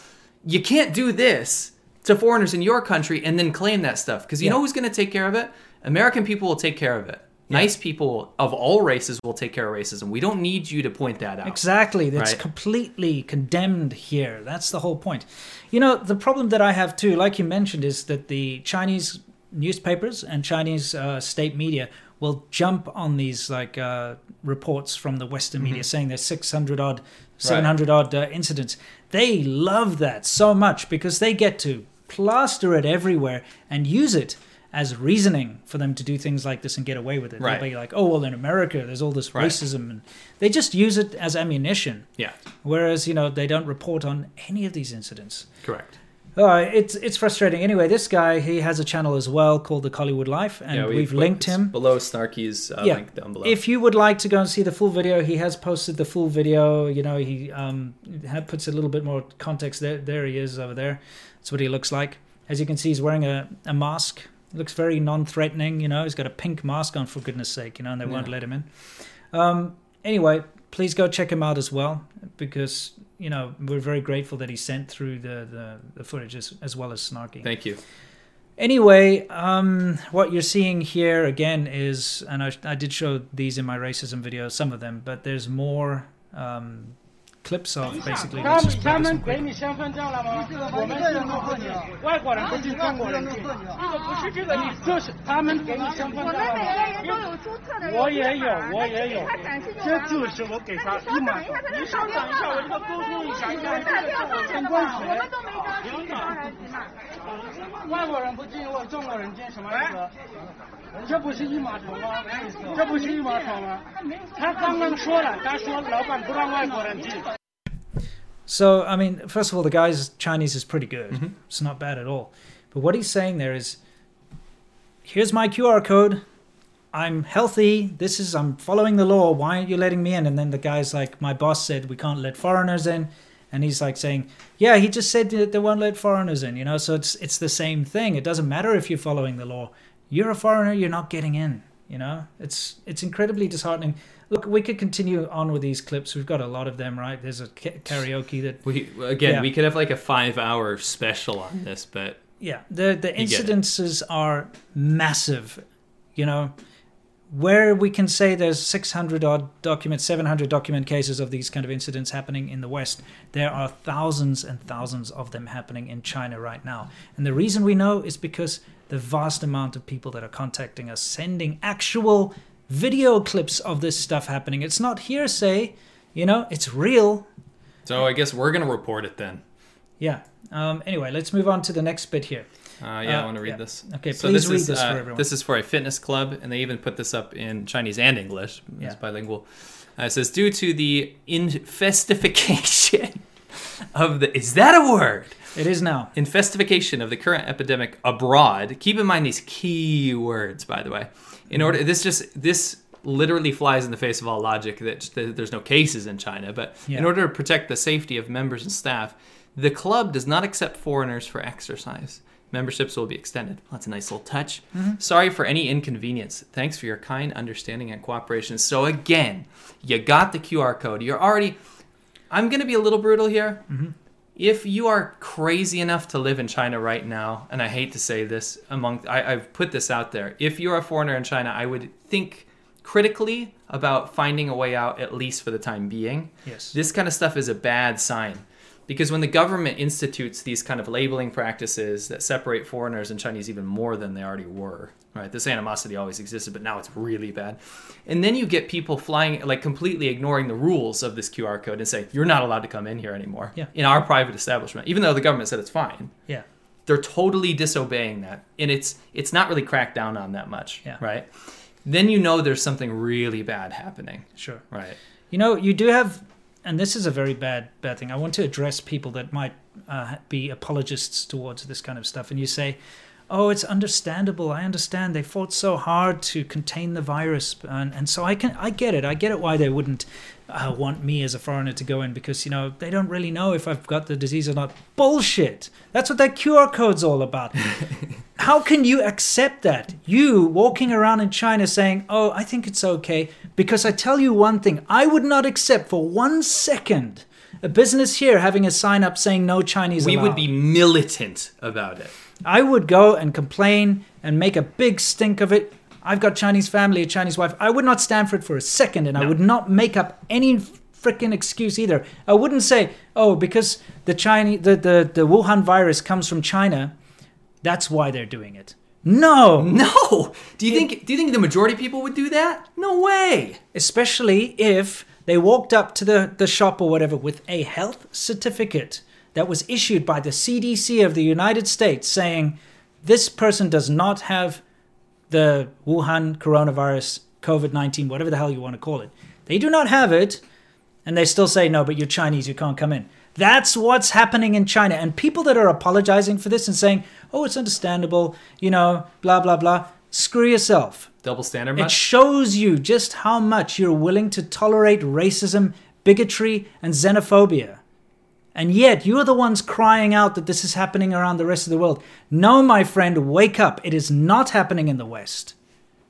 [0.46, 1.72] You can't do this
[2.04, 4.52] to foreigners in your country and then claim that stuff because you Yeah.
[4.52, 5.50] know who's going to take care of it?
[5.84, 7.20] American people will take care of it.
[7.50, 10.04] Nice people of all races will take care of racism.
[10.08, 11.48] We don't need you to point that out.
[11.48, 12.08] Exactly.
[12.08, 12.40] That's Right.
[12.40, 14.40] completely condemned here.
[14.44, 15.26] That's the whole point.
[15.70, 19.18] You know, the problem that I have too, like you mentioned, is that the Chinese
[19.52, 21.88] newspapers and Chinese uh, state media
[22.20, 27.00] will jump on these like uh, reports from the Western media saying there's 600 odd,
[27.38, 28.76] 700 odd uh, incidents.
[29.10, 34.36] They love that so much because they get to plaster it everywhere and use it
[34.72, 37.40] as reasoning for them to do things like this and get away with it.
[37.40, 37.60] Right.
[37.60, 39.46] They'll be like, oh, well, in America, there's all this Right.
[39.46, 39.90] racism.
[39.90, 40.00] And
[40.38, 42.06] they just use it as ammunition.
[42.16, 45.46] Yeah, Whereas, you know, they don't report on any of these incidents.
[45.64, 45.98] correct.
[46.36, 47.60] Uh, it's it's frustrating.
[47.60, 50.86] Anyway, this guy, he has a channel as well called The Collywood Life, and yeah,
[50.86, 51.70] we we've linked him.
[51.70, 52.94] below Snarky's uh, Yeah.
[52.94, 53.44] link down below.
[53.46, 56.04] If you would like to go and see the full video, he has posted the
[56.04, 56.86] full video.
[56.86, 57.94] You know, he um,
[58.46, 59.98] puts a little bit more context there.
[59.98, 61.00] There he is over there.
[61.40, 62.18] That's what he looks like.
[62.48, 64.22] As you can see, he's wearing a, a mask.
[64.52, 65.80] Looks very non-threatening.
[65.80, 67.78] You know, he's got a pink mask on for goodness sake.
[67.78, 68.64] You know, and they won't let him in.
[69.32, 72.04] Um, anyway, please go check him out as well
[72.36, 76.54] because you know we're very grateful that he sent through the the, the footage as,
[76.62, 77.42] as well as Snarky.
[77.42, 77.76] Thank you.
[78.58, 83.64] Anyway, um, what you're seeing here again is, and I, I did show these in
[83.64, 86.94] my racism video, some of them, but there's more um,
[87.42, 88.42] clips of basically.
[88.42, 90.46] 他们他们给你身份证了吗？
[90.72, 91.04] 我们是
[92.04, 93.42] 外国人不进，中国人进。
[93.42, 93.48] 这
[93.88, 96.50] 个不是这个你，就是他们给你身份证了吗？
[97.92, 99.26] 我也有，我也有。
[99.84, 101.52] 这就是我给他一码头。
[101.78, 104.98] 你稍等一下，我跟他沟通一下，因为这个是我参观学。
[105.90, 106.14] 领导，
[107.88, 109.96] 外国人不进，我中国人进，什么意思？
[111.06, 112.08] 这不是一码头吗？
[112.76, 113.80] 这不是一码头吗？
[114.36, 117.10] 他刚刚说了，他说老板不让外国人进。
[118.50, 121.12] So, I mean, first of all, the guy's Chinese is pretty good.
[121.12, 121.28] Mm-hmm.
[121.46, 122.32] It's not bad at all.
[122.70, 123.76] But what he's saying there is
[125.04, 126.22] here's my QR code.
[126.92, 127.94] I'm healthy.
[127.96, 129.30] This is, I'm following the law.
[129.30, 130.26] Why aren't you letting me in?
[130.26, 133.10] And then the guy's like, my boss said we can't let foreigners in.
[133.52, 134.28] And he's like saying,
[134.58, 136.76] yeah, he just said that they won't let foreigners in, you know?
[136.76, 138.16] So it's, it's the same thing.
[138.16, 139.70] It doesn't matter if you're following the law.
[140.08, 142.26] You're a foreigner, you're not getting in, you know?
[142.40, 143.94] It's, it's incredibly disheartening.
[144.30, 146.14] Look, we could continue on with these clips.
[146.14, 147.20] We've got a lot of them, right?
[147.20, 149.40] There's a karaoke that We again, Yeah.
[149.42, 153.40] we could have like a five-hour special on this, but yeah the the You get
[153.40, 153.46] it.
[153.46, 155.62] incidences are massive
[156.14, 156.52] you know
[157.30, 161.70] where we can say there's 600 odd document 700 document cases of these kind of
[161.70, 163.02] incidents happening in the west
[163.32, 167.62] there are thousands and thousands of them happening in china right now and the reason
[167.62, 172.34] we know is because the vast amount of people that are contacting us sending actual
[172.70, 175.74] video clips of this stuff happening it's not hearsay
[176.14, 177.26] you know it's real
[177.84, 179.42] so I guess we're gonna report it then.
[179.98, 180.20] yeah
[180.52, 182.46] um, anyway let's move on to the next bit here
[182.82, 183.64] Uh, yeah, Uh, I want to read yeah.
[183.64, 183.84] this.
[183.96, 185.18] Okay, so please this read is, this for uh, everyone.
[185.18, 188.16] This is for a fitness club, and they even put this up in Chinese and
[188.16, 188.62] English.
[188.80, 189.00] It's Yeah.
[189.02, 189.44] bilingual.
[189.98, 193.20] Uh, it says, due to the infestification
[193.94, 195.26] of the is that a word?
[195.56, 198.76] it is now Infestification of the current epidemic abroad.
[198.80, 201.08] Keep in mind these key words, by the way.
[201.50, 201.86] In order, mm-hmm.
[201.86, 205.60] this just this literally flies in the face of all logic that that there's no
[205.60, 206.52] cases in China.
[206.52, 209.14] But in order to protect the safety of members and staff,
[209.56, 212.20] the club does not accept foreigners for exercise.
[212.52, 213.58] Memberships will be extended.
[213.58, 214.62] Well, that's a nice little touch.
[214.76, 214.98] Mm-hmm.
[214.98, 216.44] Sorry for any inconvenience.
[216.52, 218.58] Thanks for your kind understanding and cooperation.
[218.58, 219.46] So again,
[219.84, 221.02] you got the QR code.
[221.02, 221.58] You're already.
[222.30, 223.90] I'm gonna be a little brutal here mm-hmm.
[224.36, 227.98] If you are crazy enough to live in China right now, and I hate to
[227.98, 231.50] say this, among I, I've put this out there, if you're a foreigner in China,
[231.50, 232.46] I would think
[232.82, 236.30] critically about finding a way out at least for the time being.
[236.46, 236.72] Yes.
[236.72, 238.46] This kind of stuff is a bad sign.
[238.90, 243.48] Because when the government institutes these kind of labeling practices that separate foreigners and Chinese
[243.48, 245.30] even more than they already were, right?
[245.30, 247.60] This animosity always existed, but now it's really bad.
[248.08, 251.78] And then you get people flying, like completely ignoring the rules of this QR code
[251.78, 253.66] and say, you're not allowed to come in here anymore Yeah.
[253.74, 256.10] in our private establishment, even though the government said it's fine.
[256.26, 256.42] yeah
[256.86, 258.44] They're totally disobeying that.
[258.58, 260.96] And it's it's not really cracked down on that much, Yeah.
[261.00, 261.28] right?
[261.86, 264.96] Then you know there's something really bad happening, sure right?
[265.30, 266.24] You know, you do have,
[266.70, 268.12] and this is a very bad bad thing.
[268.12, 269.54] I want to address people that might
[269.88, 272.78] uh, be apologists towards this kind of stuff, and you say,
[273.28, 274.52] oh, it's understandable.
[274.52, 278.52] I understand they fought so hard to contain the virus, and, and so I can
[278.52, 279.04] I get it.
[279.04, 280.06] I get it why they wouldn't
[280.52, 283.30] uh, want me as a foreigner to go in because you know they don't really
[283.30, 284.72] know if I've got the disease or not.
[284.96, 285.70] Bullshit.
[285.92, 287.54] That's what that QR code's all about.
[288.36, 289.94] How can you accept that?
[290.06, 294.32] You walking around in China saying, "Oh, I think it's okay," because I tell you
[294.32, 297.24] one thing: I would not accept for one second
[297.62, 300.06] a business here having a sign up saying no Chinese.
[300.06, 300.22] We allowed.
[300.22, 302.10] would be militant about it.
[302.44, 305.72] I would go and complain and make a big stink of it.
[306.02, 307.54] I've got Chinese family, a Chinese wife.
[307.60, 310.24] I would not stand for it for a second, and I would not make up
[310.30, 312.04] any freaking excuse either.
[312.26, 316.96] I wouldn't say, "Oh, because the Chinese, the, the the Wuhan virus comes from China,
[317.62, 320.34] that's why they're doing it." No, No.
[320.58, 322.68] Do you think do you think the majority of people would do that?
[322.76, 323.56] No way.
[323.74, 329.00] especially if they walked up to the, the shop or whatever with a health certificate
[329.34, 332.58] that was issued by the CDC of the United States saying
[333.04, 334.60] this person does not have
[335.30, 339.10] the Wuhan coronavirus, COVID 19, whatever the hell you want to call it.
[339.46, 340.40] They do not have it,
[341.06, 343.08] and they still say, no, but you're Chinese, you can't come in.
[343.34, 344.94] That's what's happening in China.
[344.96, 349.40] And people that are apologizing for this and saying, oh, it's understandable, you know, blah,
[349.40, 351.10] blah, blah, screw yourself.
[351.22, 355.74] Double standard It shows you just how much you're willing to tolerate racism,
[356.04, 357.79] bigotry, and xenophobia.
[358.60, 361.70] And yet, you're the ones crying out that this is happening around the rest of
[361.70, 362.02] the world.
[362.30, 363.80] No, my friend, wake up.
[363.82, 365.54] It is not happening in the West.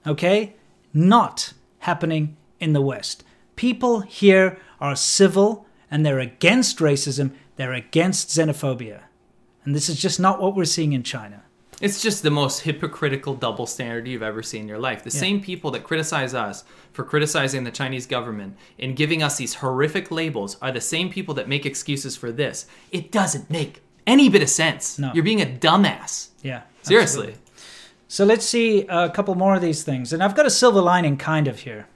[0.04, 0.56] Okay?
[0.92, 3.22] Not happening in the West.
[3.54, 9.02] People here are civil and they're against racism, they're against xenophobia.
[9.64, 11.44] And this is just not what we're seeing in China.
[11.80, 15.02] It's just the most hypocritical double standard you've ever seen in your life.
[15.02, 19.54] The same people that criticize us for criticizing the Chinese government and giving us these
[19.54, 22.66] horrific labels are the same people that make excuses for this.
[22.90, 24.98] It doesn't make any bit of sense.
[24.98, 25.10] No.
[25.14, 26.28] You're being a dumbass.
[26.42, 26.62] Yeah.
[26.82, 27.28] Seriously.
[27.28, 27.34] absolutely.
[28.08, 30.12] So let's see a couple more of these things.
[30.12, 31.86] And I've got a silver lining kind of here.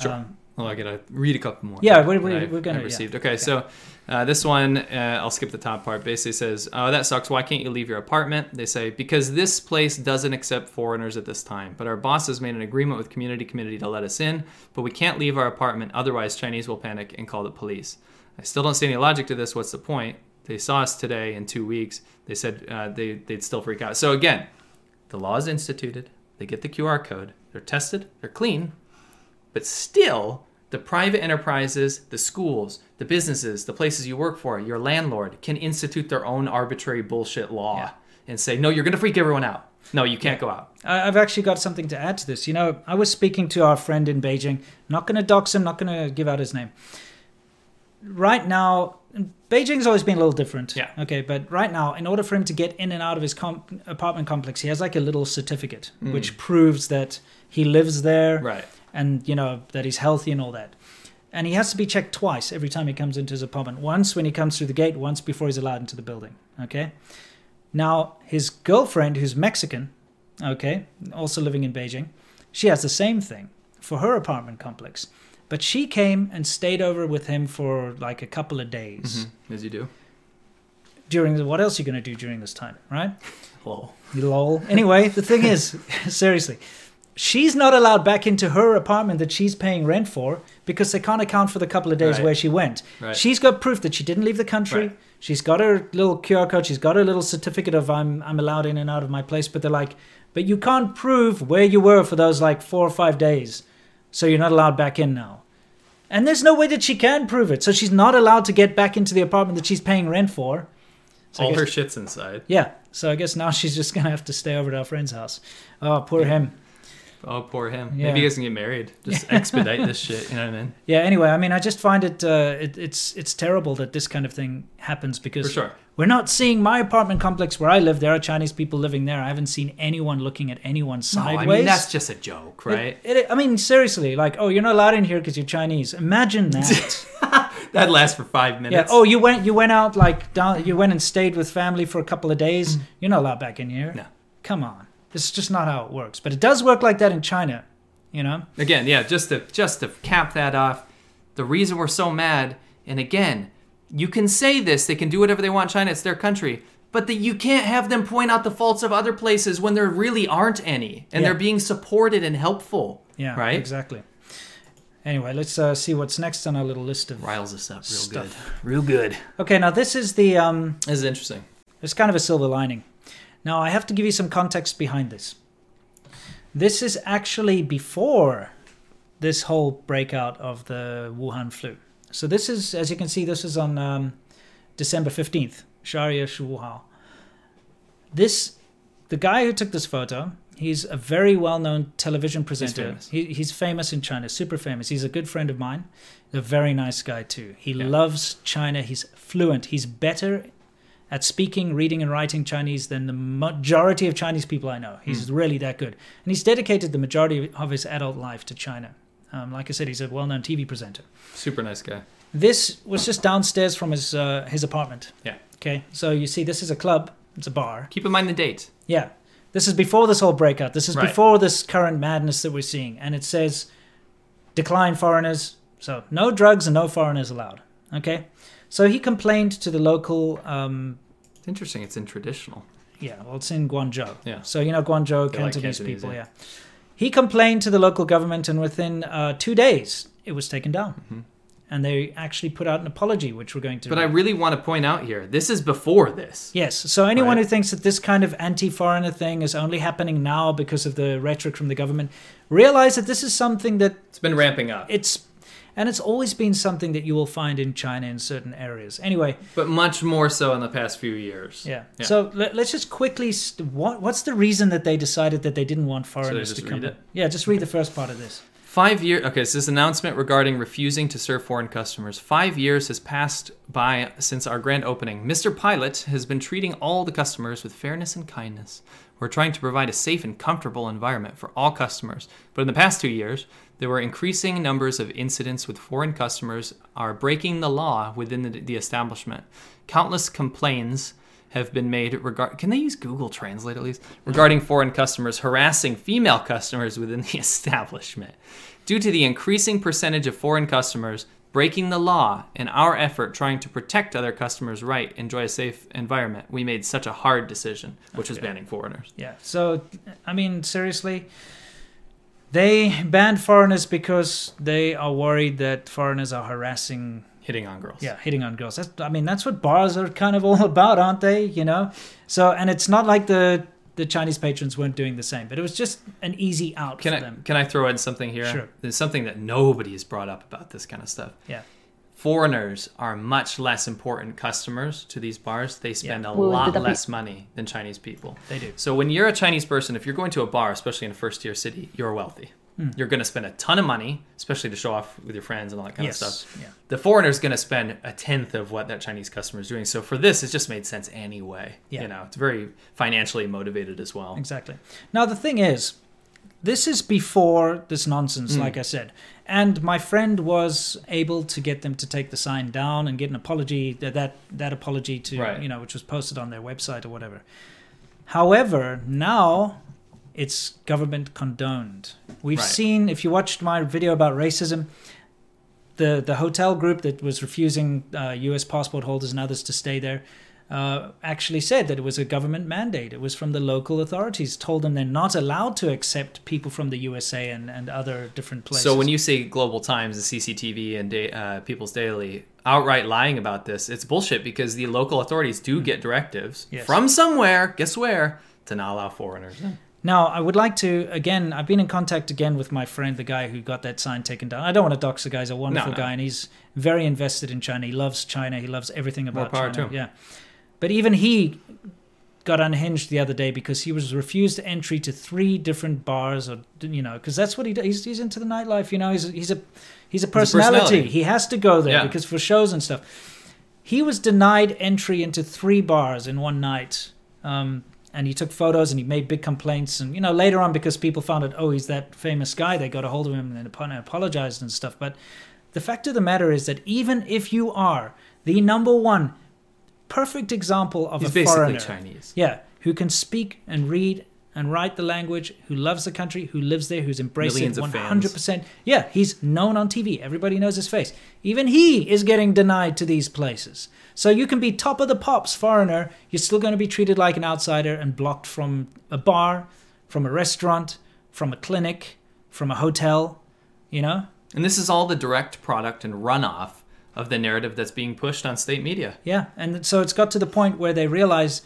[0.00, 0.12] Sure.
[0.12, 1.78] Um, well, I gotta read a couple more.
[1.82, 2.84] Yeah, that we- we- I've- we're gonna- I've yeah.
[2.86, 3.14] received.
[3.14, 3.64] Okay, so
[4.10, 6.02] uh, this one, uh, I'll skip the top part.
[6.02, 7.30] Basically says, "Oh, that sucks.
[7.30, 11.24] Why can't you leave your apartment?" They say because this place doesn't accept foreigners at
[11.24, 11.76] this time.
[11.78, 14.42] But our boss has made an agreement with community Committee to let us in,
[14.74, 15.92] but we can't leave our apartment.
[15.94, 17.98] Otherwise, Chinese will panic and call the police.
[18.36, 19.54] I still don't see any logic to this.
[19.54, 20.16] What's the point?
[20.44, 22.00] They saw us today in two weeks.
[22.26, 23.96] They said uh, they they'd still freak out.
[23.96, 24.48] So again,
[25.10, 26.10] the law is instituted.
[26.38, 27.32] They get the QR code.
[27.52, 28.10] They're tested.
[28.20, 28.72] They're clean.
[29.52, 34.78] But still, the private enterprises, the schools, the businesses, the places you work for, your
[34.78, 37.90] landlord can institute their own arbitrary bullshit law Yeah.
[38.28, 39.68] and say, no, you're going to freak everyone out.
[39.94, 40.74] No, you can't go out.
[40.84, 42.46] I've actually got something to add to this.
[42.46, 44.58] You know, I was speaking to our friend in Beijing.
[44.90, 46.72] Not going to dox him, not going to give out his name.
[48.02, 48.98] Right now,
[49.50, 50.76] Beijing's always been a little different.
[50.76, 50.90] Yeah.
[50.98, 53.32] Okay, but right now, in order for him to get in and out of his
[53.32, 56.36] com- apartment complex, he has like a little certificate which mm.
[56.36, 58.40] proves that he lives there.
[58.40, 58.66] Right.
[58.92, 60.74] and you know that he's healthy and all that.
[61.32, 63.78] And he has to be checked twice every time he comes into his apartment.
[63.78, 66.34] Once when he comes through the gate, once before he's allowed into the building.
[66.60, 66.92] Okay.
[67.72, 69.90] Now his girlfriend, who's Mexican,
[70.42, 72.08] okay, also living in Beijing,
[72.50, 73.50] she has the same thing
[73.80, 75.06] for her apartment complex.
[75.48, 79.54] But she came and stayed over with him for like a couple of days mm-hmm.
[79.54, 79.88] As you do.
[81.08, 81.44] during the.
[81.44, 83.10] What else are you going to do during this time, right?
[83.64, 83.94] Lol.
[84.14, 84.62] You lol.
[84.68, 85.76] Anyway, the thing is,
[86.08, 86.58] seriously,
[87.22, 91.20] she's not allowed back into her apartment that she's paying rent for because they can't
[91.20, 92.24] account for the couple of days Right.
[92.24, 92.82] where she went.
[92.98, 93.14] Right.
[93.14, 94.86] She's got proof that she didn't leave the country.
[94.88, 94.98] Right.
[95.18, 96.64] She's got her little QR code.
[96.64, 99.48] She's got her little certificate of I'm I'm allowed in and out of my place.
[99.48, 99.96] But they're like,
[100.32, 103.64] but you can't prove where you were for those like four or five days,
[104.10, 105.42] so you're not allowed back in now.
[106.08, 108.74] And there's no way that she can prove it, so she's not allowed to get
[108.74, 110.66] back into the apartment that she's paying rent for.
[111.32, 112.42] So All guess- her shit's inside.
[112.48, 115.12] yeah, so I guess now she's just gonna have to stay over at our friend's
[115.12, 115.40] house.
[115.82, 116.50] Oh, poor him.
[117.24, 117.92] Oh, poor him.
[117.96, 118.06] Yeah.
[118.08, 118.92] Maybe he doesn't get married.
[119.04, 120.30] Just expedite this shit.
[120.30, 120.74] You know what I mean?
[120.86, 120.98] Yeah.
[121.00, 124.24] Anyway, I mean, I just find it, uh, it it's it's terrible that this kind
[124.24, 125.72] of thing happens because For sure.
[125.96, 128.00] we're not seeing my apartment complex where I live.
[128.00, 129.20] There are Chinese people living there.
[129.22, 131.46] I haven't seen anyone looking at anyone sideways.
[131.46, 131.52] No.
[131.52, 132.98] I mean, that's just a joke, right?
[133.04, 135.92] It, I mean, seriously, like, oh, you're not allowed in here because you're Chinese.
[135.94, 137.06] Imagine that.
[137.72, 138.90] that lasts for five minutes.
[138.90, 138.96] yeah.
[138.96, 142.00] Oh, you went, you went out like down, you went and stayed with family for
[142.00, 142.78] a couple of days.
[142.98, 143.90] You're not allowed back in here.
[143.92, 143.96] Mm.
[143.96, 144.04] No.
[144.42, 146.20] Come on, this is just not how it works.
[146.20, 147.64] But it does work like that in China.
[148.12, 148.42] You know.
[148.58, 150.84] Again, yeah, just to just to cap that off,
[151.36, 152.56] the reason we're so mad,
[152.86, 153.50] and again,
[153.90, 156.62] you can say this, they can do whatever they want in China, it's their country.
[156.92, 159.88] But that you can't have them point out the faults of other places when there
[159.88, 161.28] really aren't any, and Yeah.
[161.28, 163.04] they're being supported and helpful.
[163.16, 163.54] Yeah, right.
[163.56, 164.02] Exactly.
[165.04, 167.22] Anyway, let's uh, see what's next on our little list of.
[167.22, 168.12] Riles us up real Stuff.
[168.62, 169.16] good, real good.
[169.38, 171.44] Okay, now this is the um, This is interesting.
[171.80, 172.82] it's kind of a silver lining.
[173.44, 175.34] Now, I have to give you some context behind this.
[176.54, 178.50] This is actually before
[179.20, 181.76] this whole breakout of the Wuhan flu.
[182.10, 184.12] So, this is, as you can see, this is on um,
[184.76, 186.80] December 15th, Sharia Shuhao.
[188.12, 188.56] This,
[189.08, 192.84] the guy who took this photo, he's a very well known television presenter.
[192.88, 193.08] famous.
[193.10, 194.88] He, he's famous in China, super famous.
[194.88, 195.84] He's a good friend of mine,
[196.32, 197.54] a very nice guy too.
[197.58, 197.86] He Yeah.
[197.86, 198.82] loves China.
[198.82, 199.66] He's fluent.
[199.66, 200.46] He's better
[201.10, 204.98] at speaking, reading, and writing Chinese than the majority of Chinese people I know.
[205.04, 205.34] He's Hmm.
[205.34, 205.94] really that good.
[206.24, 208.94] And he's dedicated the majority of his adult life to China.
[209.32, 211.02] Um, like I said, he's a well known TV presenter.
[211.34, 212.02] Super nice guy.
[212.32, 215.12] This was just downstairs from his uh, his apartment.
[215.24, 215.34] Yeah.
[215.56, 217.10] Okay, so you see, this is a club.
[217.36, 217.86] It's a bar.
[217.90, 218.70] Keep in mind the date.
[218.86, 219.08] Yeah,
[219.52, 220.72] this is before this whole breakout.
[220.74, 221.06] This is Right.
[221.08, 223.66] before this current madness that we're seeing, and it says
[224.54, 225.56] decline foreigners.
[225.78, 227.60] So no drugs and no foreigners allowed.
[227.92, 228.26] Okay,
[228.70, 230.40] so he complained to the local.
[230.56, 230.98] Um,
[231.38, 231.82] It's interesting.
[231.82, 232.60] It's in traditional.
[233.00, 234.14] yeah, well, it's in Guangzhou.
[234.24, 234.40] Yeah.
[234.42, 236.10] So you know Guangzhou, They like Cantonese, Cantonese, people.
[236.14, 236.26] yeah.
[236.38, 236.46] Yeah.
[237.02, 240.92] He complained to the local government, and within uh, two days, it was taken down.
[240.94, 241.20] Mm-hmm.
[241.72, 243.88] And they actually put out an apology, which we're going to.
[243.88, 246.50] But I really want to point out here, this is before this.
[246.52, 246.74] Yes.
[246.74, 247.44] So anyone Right.
[247.44, 251.20] who thinks that this kind of anti-foreigner thing is only happening now because of the
[251.20, 252.10] rhetoric from the government,
[252.48, 255.20] realize that this is something that It's been ramping up, it's,
[255.80, 259.00] and it's always been something that you will find in China in certain areas.
[259.02, 261.64] Anyway, but much more so in the past few years.
[261.66, 261.84] yeah.
[262.02, 263.32] So let, let's just quickly.
[263.32, 266.72] St- what what's the reason that they decided that they didn't want foreigners to come?
[266.72, 266.90] read in?
[266.90, 266.96] it?
[267.14, 268.42] Yeah, just read the first part of this.
[268.62, 269.24] Five years.
[269.24, 272.18] Okay, so this announcement regarding refusing to serve foreign customers.
[272.18, 275.24] Five years has passed by since our grand opening.
[275.24, 275.56] Mr.
[275.56, 278.82] Pilot has been treating all the customers with fairness and kindness.
[279.18, 282.28] We're trying to provide a safe and comfortable environment for all customers.
[282.54, 283.46] But in the past two years,
[283.80, 288.60] there were increasing numbers of incidents with foreign customers are breaking the law within the,
[288.60, 289.42] the establishment.
[289.86, 291.14] Countless complaints
[291.48, 295.96] have been made regard can they use Google Translate at least regarding foreign customers harassing
[295.96, 298.34] female customers within the establishment.
[298.84, 303.58] Due to the increasing percentage of foreign customers breaking the law and our effort trying
[303.60, 307.96] to protect other customers' right enjoy a safe environment, we made such a hard decision,
[308.14, 309.12] which was banning foreigners.
[309.16, 309.34] Yeah.
[309.42, 309.82] So,
[310.26, 311.26] I mean, seriously,
[312.52, 318.02] they banned foreigners because they are worried that foreigners are harassing Hitting on girls.
[318.02, 318.76] Yeah, hitting on girls.
[318.76, 321.46] That's, I mean, that's what bars are kind of all about, aren't they?
[321.46, 321.90] You know.
[322.26, 325.62] So, and it's not like the the Chinese patrons weren't doing the same, but it
[325.62, 327.42] was just an easy out Can for I them.
[327.44, 328.44] can I throw in something here?
[328.46, 328.68] Sure.
[328.82, 331.32] There's something that nobody has brought up about this kind of stuff.
[331.48, 331.62] Yeah.
[332.24, 335.78] Foreigners are much less important customers to these bars.
[335.78, 338.36] They spend a Well, lot less money than Chinese people.
[338.50, 338.74] They do.
[338.76, 341.14] So when you're a Chinese person, if you're going to a bar, especially in a
[341.14, 342.52] first tier city, you're wealthy.
[342.76, 342.90] Hmm.
[342.94, 345.72] You're going to spend a ton of money, especially to show off with your friends
[345.72, 346.58] and all that kind Yes, of stuff.
[346.60, 346.68] yeah.
[346.88, 349.86] The foreigner's going to spend a tenth of what that Chinese customer is doing.
[349.86, 351.76] So for this, it just made sense anyway.
[351.88, 352.02] Yeah.
[352.02, 354.36] You know, it's very financially motivated as well.
[354.36, 354.74] Exactly.
[355.14, 355.94] Now the thing is,
[356.62, 358.60] this is before this nonsense, Mm.
[358.60, 359.12] like I said,
[359.50, 363.28] and my friend was able to get them to take the sign down and get
[363.30, 365.60] an apology that that, that apology to Right.
[365.62, 367.42] you know which was posted on their website or whatever.
[368.26, 369.82] However, now
[370.34, 372.12] it's government condoned.
[372.42, 372.64] We've Right.
[372.68, 374.86] seen if you watched my video about racism.
[375.96, 378.64] The, the hotel group that was refusing uh, U.S.
[378.64, 380.22] passport holders and others to stay there
[380.70, 383.12] uh, actually said that it was a government mandate.
[383.12, 386.90] It was from the local authorities, told them they're not allowed to accept people from
[386.90, 388.84] the USA and, and other different places.
[388.84, 393.64] So when you say Global Times, the CCTV, and uh, People's Daily outright lying about
[393.64, 396.86] this, it's bullshit because the local authorities do get directives Yes.
[396.86, 399.78] from somewhere, guess where, to not allow foreigners in.
[400.02, 403.24] Now, I would like to, again, I've been in contact again with my friend, the
[403.24, 404.62] guy who got that sign taken down.
[404.62, 405.96] I don't want to dox the guy, he's a wonderful no.
[405.96, 407.86] guy, and he's very invested in China.
[407.86, 409.88] He loves China, he loves everything about More power China.
[409.88, 409.92] to him.
[409.94, 410.08] Yeah.
[410.80, 411.60] But even he
[412.44, 416.60] got unhinged the other day because he was refused entry to three different bars, or
[416.80, 417.84] you know, because that's what he does.
[417.84, 419.12] He's, he's into the nightlife, you know.
[419.12, 419.60] He's he's a
[420.08, 420.80] he's a personality.
[420.80, 421.10] personality.
[421.10, 422.06] He has to go there Yeah.
[422.06, 423.46] because for shows and stuff.
[423.82, 427.12] He was denied entry into three bars in one night.
[427.42, 430.00] Um, and he took photos and he made big complaints.
[430.00, 432.88] And, you know, later on, because people found out, oh, he's that famous guy, they
[432.88, 434.96] got a hold of him and apologized and stuff.
[434.98, 435.14] But
[435.72, 439.34] the fact of the matter is that even if you are the number one
[440.10, 442.34] perfect example of He's a foreigner, Chinese.
[442.36, 446.60] yeah, who can speak and read and write the language, who loves the country, who
[446.60, 448.64] lives there, who's embraced Millions it 100%.
[448.84, 450.18] Yeah, he's known on TV.
[450.20, 451.12] Everybody knows his face.
[451.42, 453.88] Even he is getting denied to these places.
[454.14, 457.16] So you can be top of the pops foreigner, you're still going to be treated
[457.16, 459.68] like an outsider and blocked from a bar,
[460.08, 460.98] from a restaurant,
[461.30, 462.18] from a clinic,
[462.50, 463.40] from a hotel,
[463.88, 464.26] you know?
[464.52, 466.79] And this is all the direct product and runoff
[467.20, 469.18] of the narrative that's being pushed on state media.
[469.24, 471.62] Yeah, and so it's got to the point where they realize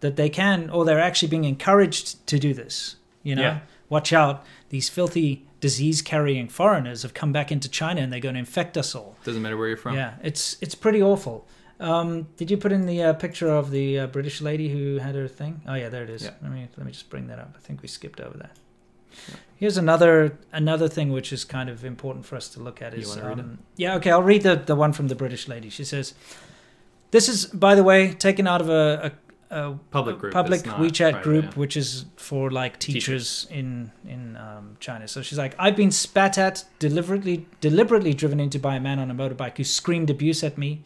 [0.00, 2.96] that they can, or they're actually being encouraged to do this.
[3.22, 3.58] You know, Yeah.
[3.88, 4.44] watch out!
[4.68, 8.94] These filthy disease-carrying foreigners have come back into China and they're going to infect us
[8.94, 9.16] all.
[9.24, 9.96] Doesn't matter where you're from.
[9.96, 11.46] Yeah, it's it's pretty awful.
[11.80, 15.14] Um, did you put in the uh, picture of the uh, British lady who had
[15.14, 15.60] her thing?
[15.66, 16.22] Oh yeah, there it is.
[16.22, 16.30] Yeah.
[16.42, 17.54] Let me let me just bring that up.
[17.56, 18.56] I think we skipped over that.
[19.58, 22.94] Here's another another thing which is kind of important for us to look at.
[22.94, 25.68] Is um, yeah okay I'll read the the one from the British lady.
[25.68, 26.14] She says,
[27.10, 29.12] "This is by the way taken out of a." a
[29.50, 31.50] a Public group, public WeChat private, group, yeah.
[31.52, 35.08] which is for like teachers, in in um, China.
[35.08, 39.10] So she's like, I've been spat at, deliberately deliberately driven into by a man on
[39.10, 40.82] a motorbike who screamed abuse at me,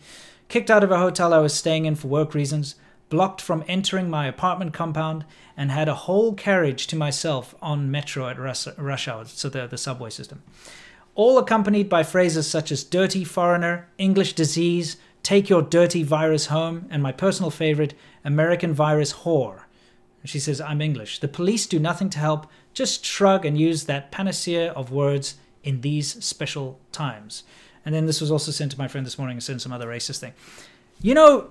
[0.48, 2.76] kicked out of a hotel I was staying in for work reasons,
[3.12, 5.26] blocked from entering my apartment compound,
[5.56, 9.76] and had a whole carriage to myself on metro at rush, hour, so the the
[9.76, 10.42] subway system.
[11.14, 16.86] All accompanied by phrases such as "dirty foreigner," "English disease," "take your dirty virus home,"
[16.90, 17.94] and my personal favorite,
[18.24, 19.60] "American virus whore."
[20.24, 21.18] She says, I'm English.
[21.18, 25.34] The police do nothing to help, just shrug and use that panacea of words
[25.64, 27.42] in these special times.
[27.84, 29.88] And then this was also sent to my friend this morning and sent some other
[29.88, 30.32] racist thing.
[31.00, 31.50] You know,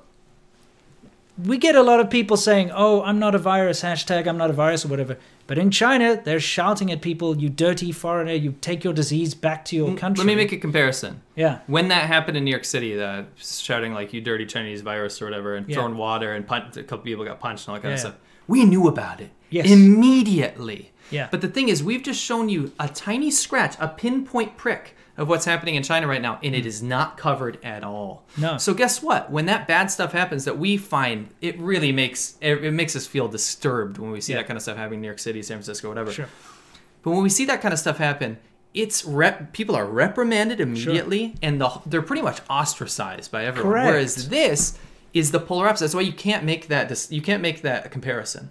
[1.43, 4.49] we get a lot of people saying, oh, I'm not a virus, hashtag I'm not
[4.49, 5.17] a virus or whatever.
[5.47, 9.65] But in China, they're shouting at people, you dirty foreigner, you take your disease back
[9.65, 10.23] to your country.
[10.23, 11.21] Let me make a comparison.
[11.35, 11.59] Yeah.
[11.67, 15.25] When that happened in New York City, the shouting like "you dirty Chinese virus" or
[15.25, 15.75] whatever, and Yeah.
[15.75, 17.95] throwing water and punch, a couple people got punched and all that kind Yeah.
[17.95, 18.15] of stuff.
[18.47, 19.69] We knew about it Yes.
[19.69, 20.91] immediately.
[21.09, 21.27] Yeah.
[21.31, 25.27] But the thing is, we've just shown you a tiny scratch, a pinpoint prick of
[25.27, 26.67] what's happening in China right now, and it hmm.
[26.67, 28.23] is not covered at all.
[28.37, 28.57] No.
[28.57, 29.31] So guess what?
[29.31, 33.27] When that bad stuff happens, that we find it really makes it, makes us feel
[33.27, 34.39] disturbed when we see Yeah.
[34.39, 36.11] that kind of stuff happening in New York City, San Francisco, whatever.
[36.11, 36.27] Sure.
[37.03, 38.37] But when we see that kind of stuff happen,
[38.73, 43.73] it's rep- people are reprimanded immediately, and the, they're pretty much ostracized by everyone.
[43.73, 43.87] Correct.
[43.87, 44.79] Whereas this
[45.13, 45.85] is the polar opposite.
[45.85, 48.49] That's why you can't make that dis- you can't make that comparison.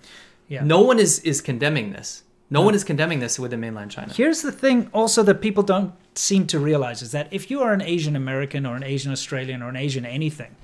[0.48, 0.62] Yeah.
[0.64, 2.22] No one is is condemning this.
[2.52, 4.12] No, one is condemning this within mainland China.
[4.12, 7.72] Here's the thing also that people don't seem to realize is that if you are
[7.72, 10.56] an Asian American or an Asian Australian or an Asian anything,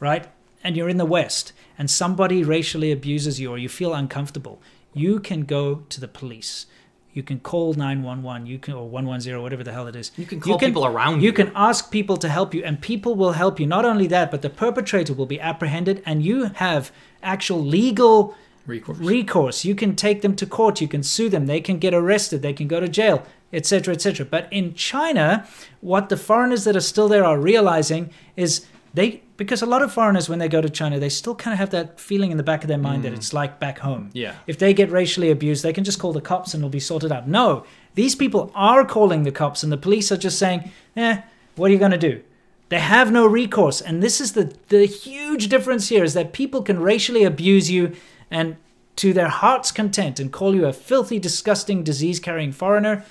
[0.00, 0.26] right,
[0.64, 4.60] and you're in the West and somebody racially abuses you or you feel uncomfortable,
[4.92, 6.66] you can go to the police.
[7.12, 10.10] You can call 911, you can or 110 whatever the hell it is.
[10.16, 11.32] You can call people around You you.
[11.32, 13.66] can ask people to help you and people will help you.
[13.66, 16.92] Not only that, but the perpetrator will be apprehended and you have
[17.22, 18.36] actual legal
[18.68, 18.98] Recourse.
[18.98, 19.64] recourse.
[19.64, 20.80] You can take them to court.
[20.80, 21.46] You can sue them.
[21.46, 22.42] They can get arrested.
[22.42, 24.26] They can go to jail, etc., etc.
[24.26, 25.48] But in China,
[25.80, 29.92] what the foreigners that are still there are realizing is they because a lot of
[29.92, 32.42] foreigners when they go to China, they still kind of have that feeling in the
[32.42, 34.10] back of their mind that it's like back home.
[34.12, 34.34] Yeah.
[34.46, 37.12] If they get racially abused, they can just call the cops and it'll be sorted
[37.12, 37.28] out.
[37.28, 37.64] No,
[37.94, 41.22] these people are calling the cops, and the police are just saying, "Eh,
[41.56, 42.20] what are you going to do?"
[42.68, 46.62] They have no recourse, and this is the the huge difference here: is that people
[46.62, 47.92] can racially abuse you
[48.30, 48.56] and
[48.96, 53.04] to their heart's content and call you a filthy, disgusting, disease-carrying foreigner,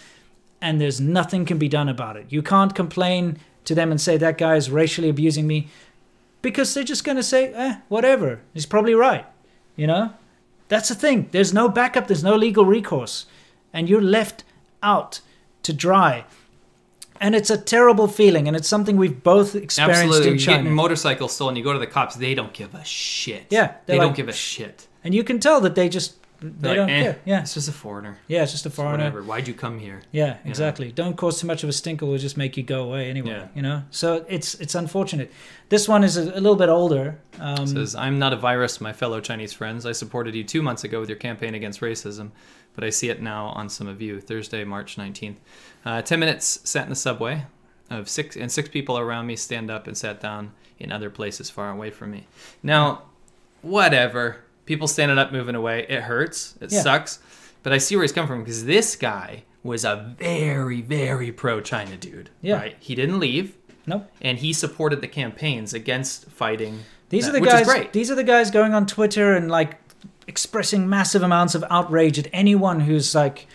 [0.62, 2.26] and there's nothing can be done about it.
[2.30, 5.68] You can't complain to them and say that guy is racially abusing me,
[6.42, 8.42] because they're just going to say, "Eh, whatever.
[8.54, 9.26] He's probably right."
[9.76, 10.14] You know,
[10.68, 11.30] that's the thing.
[11.32, 12.08] There's no backup.
[12.08, 13.26] There's no legal recourse,
[13.74, 14.44] and you're left
[14.82, 15.22] out
[15.64, 16.26] to dry.
[17.20, 20.28] And it's a terrible feeling, and it's something we've both experienced Absolutely.
[20.28, 20.64] in You China.
[20.64, 23.48] get motorcycles stolen, you go to the cops, they don't give a shit.
[23.50, 24.87] Yeah, They they're don't give a shit.
[25.04, 27.20] And you can tell that they just they They're don't eh, care.
[27.26, 28.20] Yeah, It's just a foreigner.
[28.28, 29.06] yeah, it's just a foreigner.
[29.06, 29.24] Whatever.
[29.24, 30.04] Why'd you come here?
[30.12, 30.38] Yeah, know?
[30.46, 30.92] exactly.
[30.92, 33.30] Don't cause too much of a stink, or we'll just make you go away anyway.
[33.32, 33.48] Yeah.
[33.56, 35.32] You know, so it's it's unfortunate.
[35.70, 37.18] This one is a, a little bit older.
[37.40, 39.86] Um, says, I'm not a virus, my fellow Chinese friends.
[39.86, 42.30] I supported you two months ago with your campaign against racism,
[42.76, 44.22] but I see it now on some of you.
[44.22, 45.38] Thursday, March 19th.
[45.86, 47.46] Uh, 10 minutes sat in the subway
[47.90, 51.50] of six, and six people around me stand up and sat down in other places
[51.50, 52.28] far away from me.
[52.62, 53.04] Now,
[53.62, 54.44] whatever.
[54.68, 55.88] People standing up, moving away.
[55.90, 56.54] It hurts.
[56.62, 56.82] It Yeah.
[56.84, 57.18] sucks.
[57.64, 61.60] But I see where he's coming from because this guy was a very, very pro
[61.60, 62.30] China dude.
[62.42, 62.58] Yeah.
[62.58, 62.76] Right?
[62.80, 63.54] He didn't leave.
[63.90, 64.10] nope.
[64.22, 66.80] And he supported the campaigns against fighting.
[67.10, 67.88] These that, are the guys.
[67.94, 69.78] These are the guys going on Twitter and like
[70.28, 73.48] expressing massive amounts of outrage at anyone who's like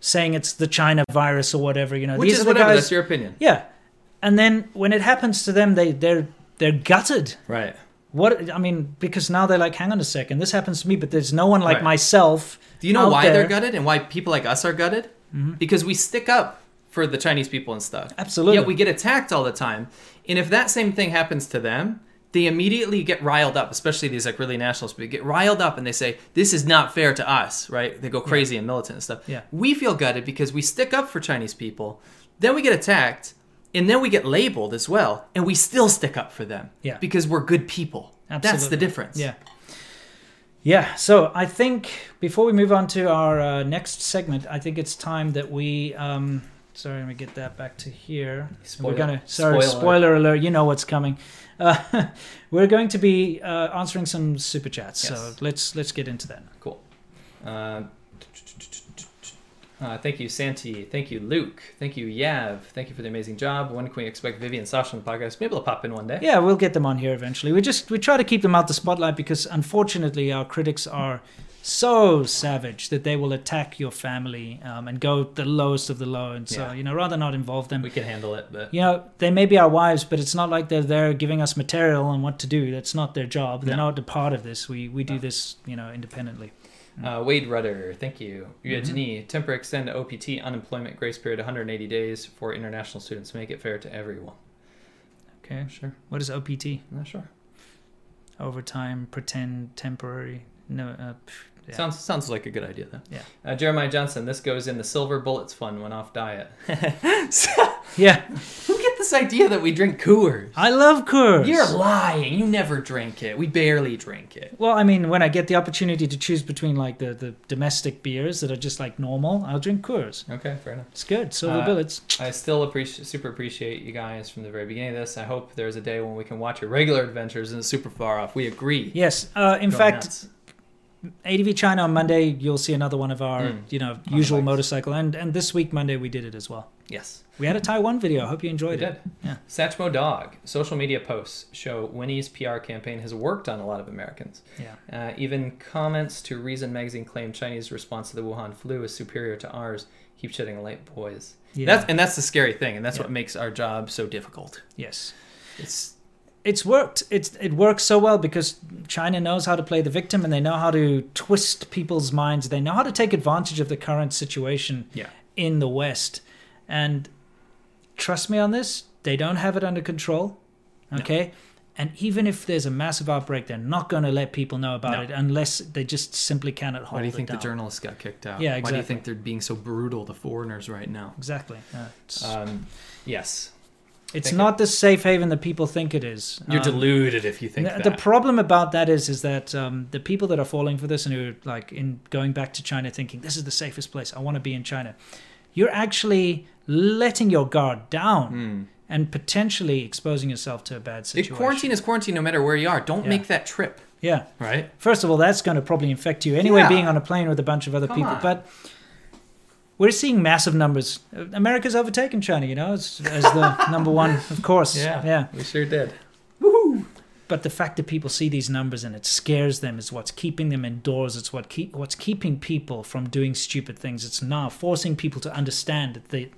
[0.00, 1.94] saying it's the China virus or whatever.
[1.96, 2.70] You know, Which these is are the whatever.
[2.70, 2.76] guys.
[2.84, 3.34] That's your opinion.
[3.38, 3.64] yeah,
[4.22, 6.26] and then when it happens to them, they they're
[6.58, 7.34] they're gutted.
[7.46, 7.76] Right.
[8.16, 10.96] What I mean, because now they're like, hang on a second, this happens to me,
[10.96, 11.84] but there's no one like Right.
[11.84, 12.58] myself.
[12.80, 13.32] Do you know why there.
[13.34, 15.10] they're gutted and why people like us are gutted?
[15.34, 15.52] Mm-hmm.
[15.54, 18.12] Because we stick up for the Chinese people and stuff.
[18.16, 18.56] Absolutely.
[18.56, 19.88] Yet we get attacked all the time.
[20.28, 22.00] And if that same thing happens to them,
[22.32, 25.86] they immediately get riled up, especially these like really nationalists, but get riled up and
[25.86, 28.00] they say, This is not fair to us, right?
[28.00, 29.20] They go crazy and militant and stuff.
[29.26, 29.42] Yeah.
[29.52, 32.00] We feel gutted because we stick up for Chinese people,
[32.38, 33.34] then we get attacked,
[33.76, 36.70] and then we get labeled as well, and we still stick up for them.
[36.82, 36.96] Yeah.
[36.98, 38.14] Because we're good people.
[38.28, 39.18] That's the difference.
[39.18, 39.34] Yeah.
[40.62, 44.78] Yeah, so I think before we move on to our uh, next segment, I think
[44.78, 45.94] it's time that we.
[45.94, 46.42] Um,
[46.74, 48.48] sorry, let me get that back to here.
[48.64, 49.22] Spoiler- we're gonna.
[49.26, 49.80] Sorry, spoiler.
[49.80, 50.40] spoiler alert.
[50.42, 51.18] You know what's coming.
[51.60, 52.06] Uh,
[52.50, 55.06] we're going to be uh, answering some super chats.
[55.06, 56.42] So let's let's get into that.
[56.58, 56.82] Cool.
[59.78, 60.84] Uh, thank you, Santi.
[60.84, 61.62] Thank you, Luke.
[61.78, 62.62] Thank you, Yav.
[62.72, 63.70] Thank you for the amazing job.
[63.70, 65.38] When can we expect Vivian and Sasha on the podcast?
[65.38, 66.18] Maybe they'll pop in one day.
[66.22, 67.52] Yeah, we'll get them on here eventually.
[67.52, 71.20] We just we try to keep them out the spotlight because unfortunately our critics are
[71.62, 76.06] so savage that they will attack your family um, and go the lowest of the
[76.06, 76.32] low.
[76.32, 76.72] And so Yeah.
[76.74, 77.82] you know, rather not involve them.
[77.82, 80.48] We can handle it, but you know, they may be our wives, but it's not
[80.48, 82.70] like they're there giving us material on what to do.
[82.70, 83.64] That's not their job.
[83.64, 83.86] They're No.
[83.90, 84.68] not a part of this.
[84.68, 86.52] We we do this, you know, independently.
[87.04, 88.48] Uh, Wade Rudder, thank you.
[88.58, 88.68] Mm-hmm.
[88.68, 93.34] Eugenie, temper extend OPT unemployment grace period 180 days for international students.
[93.34, 94.34] Make it fair to everyone.
[95.44, 95.66] Okay.
[95.68, 95.94] Sure.
[96.08, 96.80] What is OPT?
[96.90, 97.28] Not sure.
[98.40, 100.44] Overtime, pretend, temporary.
[100.68, 100.88] No.
[100.88, 101.14] Uh,
[101.68, 101.76] yeah.
[101.76, 103.00] Sounds sounds like a good idea though.
[103.10, 103.22] Yeah.
[103.44, 106.50] Uh, Jeremiah Johnson, this goes in the silver bullets fund when off diet.
[107.96, 108.22] yeah.
[109.06, 110.50] This idea that we drink Coors?
[110.56, 111.46] I love Coors.
[111.46, 112.34] You're lying.
[112.40, 113.38] You never drink it.
[113.38, 114.56] We barely drink it.
[114.58, 118.02] Well, I mean, when I get the opportunity to choose between like the, the domestic
[118.02, 120.28] beers that are just like normal, I'll drink Coors.
[120.28, 120.86] Okay, fair enough.
[120.90, 121.32] It's good.
[121.32, 122.00] Silver Uh, bullets.
[122.18, 125.16] I still appreciate, super appreciate you guys from the very beginning of this.
[125.16, 128.18] I hope there's a day when we can watch your regular adventures and super far
[128.18, 128.34] off.
[128.34, 128.90] We agree.
[128.92, 129.28] Yes.
[129.36, 130.28] Uh, in fact, nuts.
[131.24, 133.58] ADV China on Monday, you'll see another one of our, Mm.
[133.70, 134.92] you know, usual motorcycle.
[134.92, 136.72] And and this week Monday we did it as well.
[136.88, 138.24] yes, We had a Taiwan video.
[138.24, 138.88] I hope you we enjoyed did.
[138.88, 139.00] it.
[139.22, 139.36] Yeah.
[139.48, 140.36] Satchmo Dog.
[140.44, 144.42] Social media posts show Winnie's PR campaign has worked on a lot of Americans.
[144.58, 144.74] Yeah.
[144.92, 149.36] Uh, even comments to Reason magazine claim Chinese response to the Wuhan flu is superior
[149.36, 149.86] to ours.
[150.18, 151.34] Keep shedding light, boys.
[151.52, 151.66] Yeah.
[151.66, 153.02] That's and that's the scary thing, and that's Yeah.
[153.04, 154.62] what makes our job so difficult.
[154.76, 155.12] Yes.
[155.58, 155.94] It's
[156.42, 157.02] It's worked.
[157.10, 160.40] It's it works so well because China knows how to play the victim and they
[160.40, 162.48] know how to twist people's minds.
[162.48, 165.08] They know how to take advantage of the current situation yeah.
[165.36, 166.22] in the West.
[166.68, 167.08] And
[167.96, 170.38] trust me on this, they don't have it under control.
[170.92, 171.32] Okay?
[171.78, 174.92] And even if there's a massive outbreak, they're not going to let people know about
[174.92, 175.02] No.
[175.02, 176.94] it unless they just simply cannot hold it.
[176.94, 178.40] Why do you it think the journalists got kicked out?
[178.40, 178.62] Yeah, exactly.
[178.62, 181.12] Why do you think they're being so brutal to foreigners right now?
[181.18, 181.58] Exactly.
[182.06, 182.66] It's Um,
[183.04, 183.52] yes,
[184.14, 186.40] it's not the safe haven that people think it is.
[186.48, 187.84] you're Um, deluded if you think the, that.
[187.84, 191.04] the problem about that is is that um, the people that are falling for this
[191.04, 194.14] and who are like in going back to China thinking this is the safest place
[194.16, 194.94] I want to be in China
[195.52, 198.62] you're actually letting your guard down hmm.
[198.88, 202.68] and potentially exposing yourself to a bad situation quarantine is quarantine no matter where you
[202.68, 202.80] are.
[202.80, 203.08] Don't Yeah.
[203.10, 204.70] make that trip, yeah right?
[204.78, 206.68] first of all that's going to probably infect you anyway Yeah.
[206.68, 208.22] being on a plane with a bunch of other Come people on.
[208.22, 208.46] but
[209.78, 211.00] we're seeing massive numbers
[211.32, 215.64] America's overtaken China you know as, as the number one of course yeah we sure
[215.64, 215.92] did.
[217.28, 220.48] but the fact that people see these numbers and it scares them is what's keeping
[220.48, 224.94] them indoors it's what keep what's keeping people from doing stupid things it's now forcing
[224.96, 226.28] people to understand that the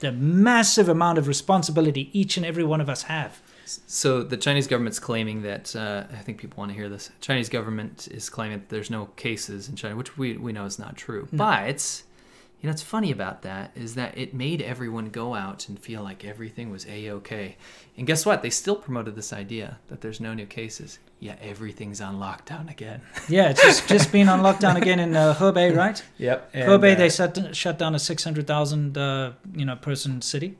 [0.00, 3.40] the massive amount of responsibility each and every one of us have
[3.86, 7.10] So the Chinese government's claiming that uh, I think people want to hear this.
[7.20, 10.78] Chinese government is claiming that there's no cases in China, which we we know is
[10.78, 11.28] not true.
[11.32, 12.02] But
[12.60, 16.02] you know, what's funny about that is that it made everyone go out and feel
[16.02, 17.56] like everything was a okay.
[17.98, 18.42] And guess what?
[18.42, 21.00] They still promoted this idea that there's no new cases.
[21.18, 23.00] Yeah, everything's on lockdown again.
[23.28, 26.50] yeah it's just just been on lockdown again in uh, Hebei right Yep.
[26.54, 30.56] And, Hebei uh, they shut shut down a 600,000 uh, you know person city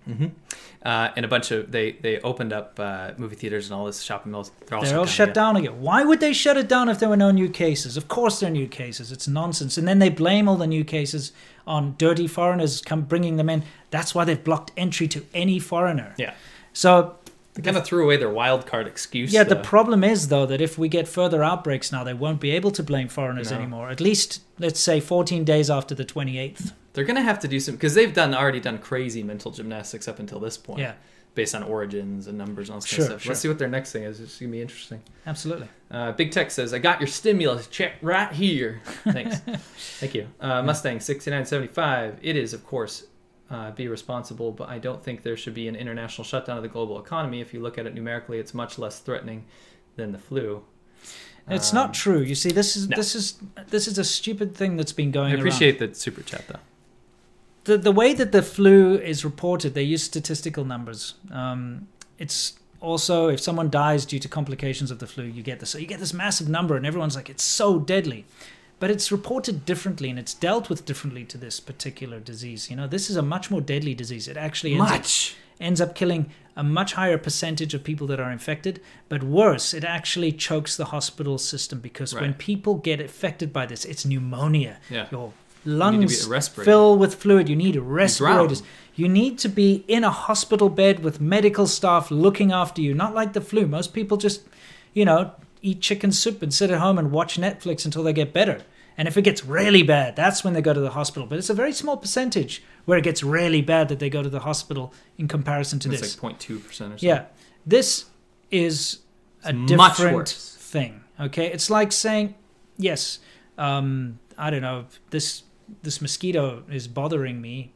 [0.84, 4.02] uh, and a bunch of they they opened up uh, movie theaters and all this
[4.02, 4.50] shopping malls.
[4.66, 5.34] They're all They're shut all down shut again.
[5.34, 5.80] down again.
[5.80, 7.96] Why would they shut it down if there were no new cases?
[7.96, 9.12] Of course, there are new cases.
[9.12, 9.78] It's nonsense.
[9.78, 11.32] And then they blame all the new cases
[11.66, 13.62] on dirty foreigners come bringing them in.
[13.90, 16.14] That's why they've blocked entry to any foreigner.
[16.16, 16.34] Yeah.
[16.72, 17.16] So
[17.58, 19.32] They kind of threw away their wild card excuse.
[19.32, 22.52] yeah, the problem is though that if we get further outbreaks now, they won't be
[22.52, 23.56] able to blame foreigners No.
[23.56, 23.90] anymore.
[23.90, 26.72] At least let's say 14 days after the 28th.
[26.92, 30.20] They're gonna have to do some because they've done already done crazy mental gymnastics up
[30.20, 30.78] until this point.
[30.78, 30.92] Yeah.
[31.34, 33.22] Based on origins and numbers and all this Sure, kind of stuff.
[33.24, 33.30] sure.
[33.30, 34.20] Let's see what their next thing is.
[34.20, 35.02] It's gonna be interesting.
[35.26, 35.68] Absolutely.
[35.90, 39.36] Uh, Big Tech says, "I got your stimulus check right here." Thanks,
[39.98, 40.28] thank you.
[40.40, 42.18] Uh, Mustang sixty nine seventy five.
[42.22, 43.04] It is, of course,
[43.50, 46.68] uh, be responsible, but I don't think there should be an international shutdown of the
[46.68, 47.40] global economy.
[47.40, 49.44] If you look at it numerically, it's much less threatening
[49.96, 50.62] than the flu.
[51.50, 52.20] It's Um, not true.
[52.20, 52.96] You see, this is no.
[52.96, 53.38] this is
[53.70, 55.40] this is a stupid thing that's been going I around.
[55.40, 56.60] appreciate the super chat though.
[57.64, 61.14] the the way that the flu is reported, they use statistical numbers.
[61.32, 61.88] Um,
[62.18, 65.70] it's also if someone dies due to complications of the flu, you get this.
[65.70, 68.24] So you get this massive number, and everyone's like, it's so deadly.
[68.80, 72.70] But it's reported differently, and it's dealt with differently to this particular disease.
[72.70, 74.28] You know, this is a much more deadly disease.
[74.28, 74.94] It actually ends up-
[75.60, 78.80] ends up killing a much higher percentage of people that are infected.
[79.08, 83.84] But worse, it actually chokes the hospital system because when people get affected by this,
[83.84, 84.76] it's pneumonia.
[84.88, 85.06] Yeah.
[85.10, 85.32] Your
[85.64, 86.28] lungs
[86.64, 87.48] fill with fluid.
[87.48, 88.62] You need respirators.
[88.94, 93.14] You need to be in a hospital bed with medical staff looking after you, not
[93.14, 93.66] like the flu.
[93.66, 94.42] Most people just,
[94.94, 95.32] you know,
[95.62, 98.62] eat chicken soup and sit at home and watch Netflix until they get better.
[98.96, 101.26] And if it gets really bad, that's when they go to the hospital.
[101.28, 104.28] But it's a very small percentage where it gets really bad that they go to
[104.28, 106.22] the hospital in comparison to It's this.
[106.22, 107.08] like 0.2 percent or something.
[107.08, 107.24] Yeah,
[107.64, 108.06] this
[108.50, 108.98] is
[109.44, 111.04] a It's much different thing.
[111.20, 112.34] Okay, it's like saying,
[112.76, 113.20] yes,
[113.56, 115.42] um, I don't know, this
[115.82, 117.72] this mosquito is bothering me,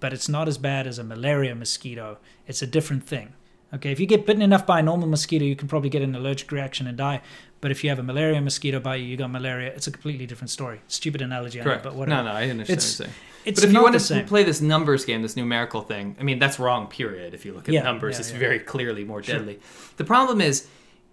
[0.00, 2.18] but it's not as bad as a malaria mosquito.
[2.46, 3.32] It's a different thing.
[3.74, 6.14] Okay, if you get bitten enough by a normal mosquito, you can probably get an
[6.14, 7.22] allergic reaction and die.
[7.62, 9.72] But if you have a malaria mosquito bite you, you got malaria.
[9.72, 10.80] It's a completely different story.
[10.88, 12.22] Stupid analogy, I know, but whatever.
[12.22, 13.28] No, no, I understand It's- what you're saying.
[13.44, 14.24] It's but if you want to same.
[14.26, 17.34] play this numbers game, this numerical thing, I mean, that's wrong, period.
[17.34, 18.38] If you look at Yeah, numbers, yeah, it's yeah.
[18.38, 19.58] very clearly more deadly.
[19.96, 20.68] The problem is,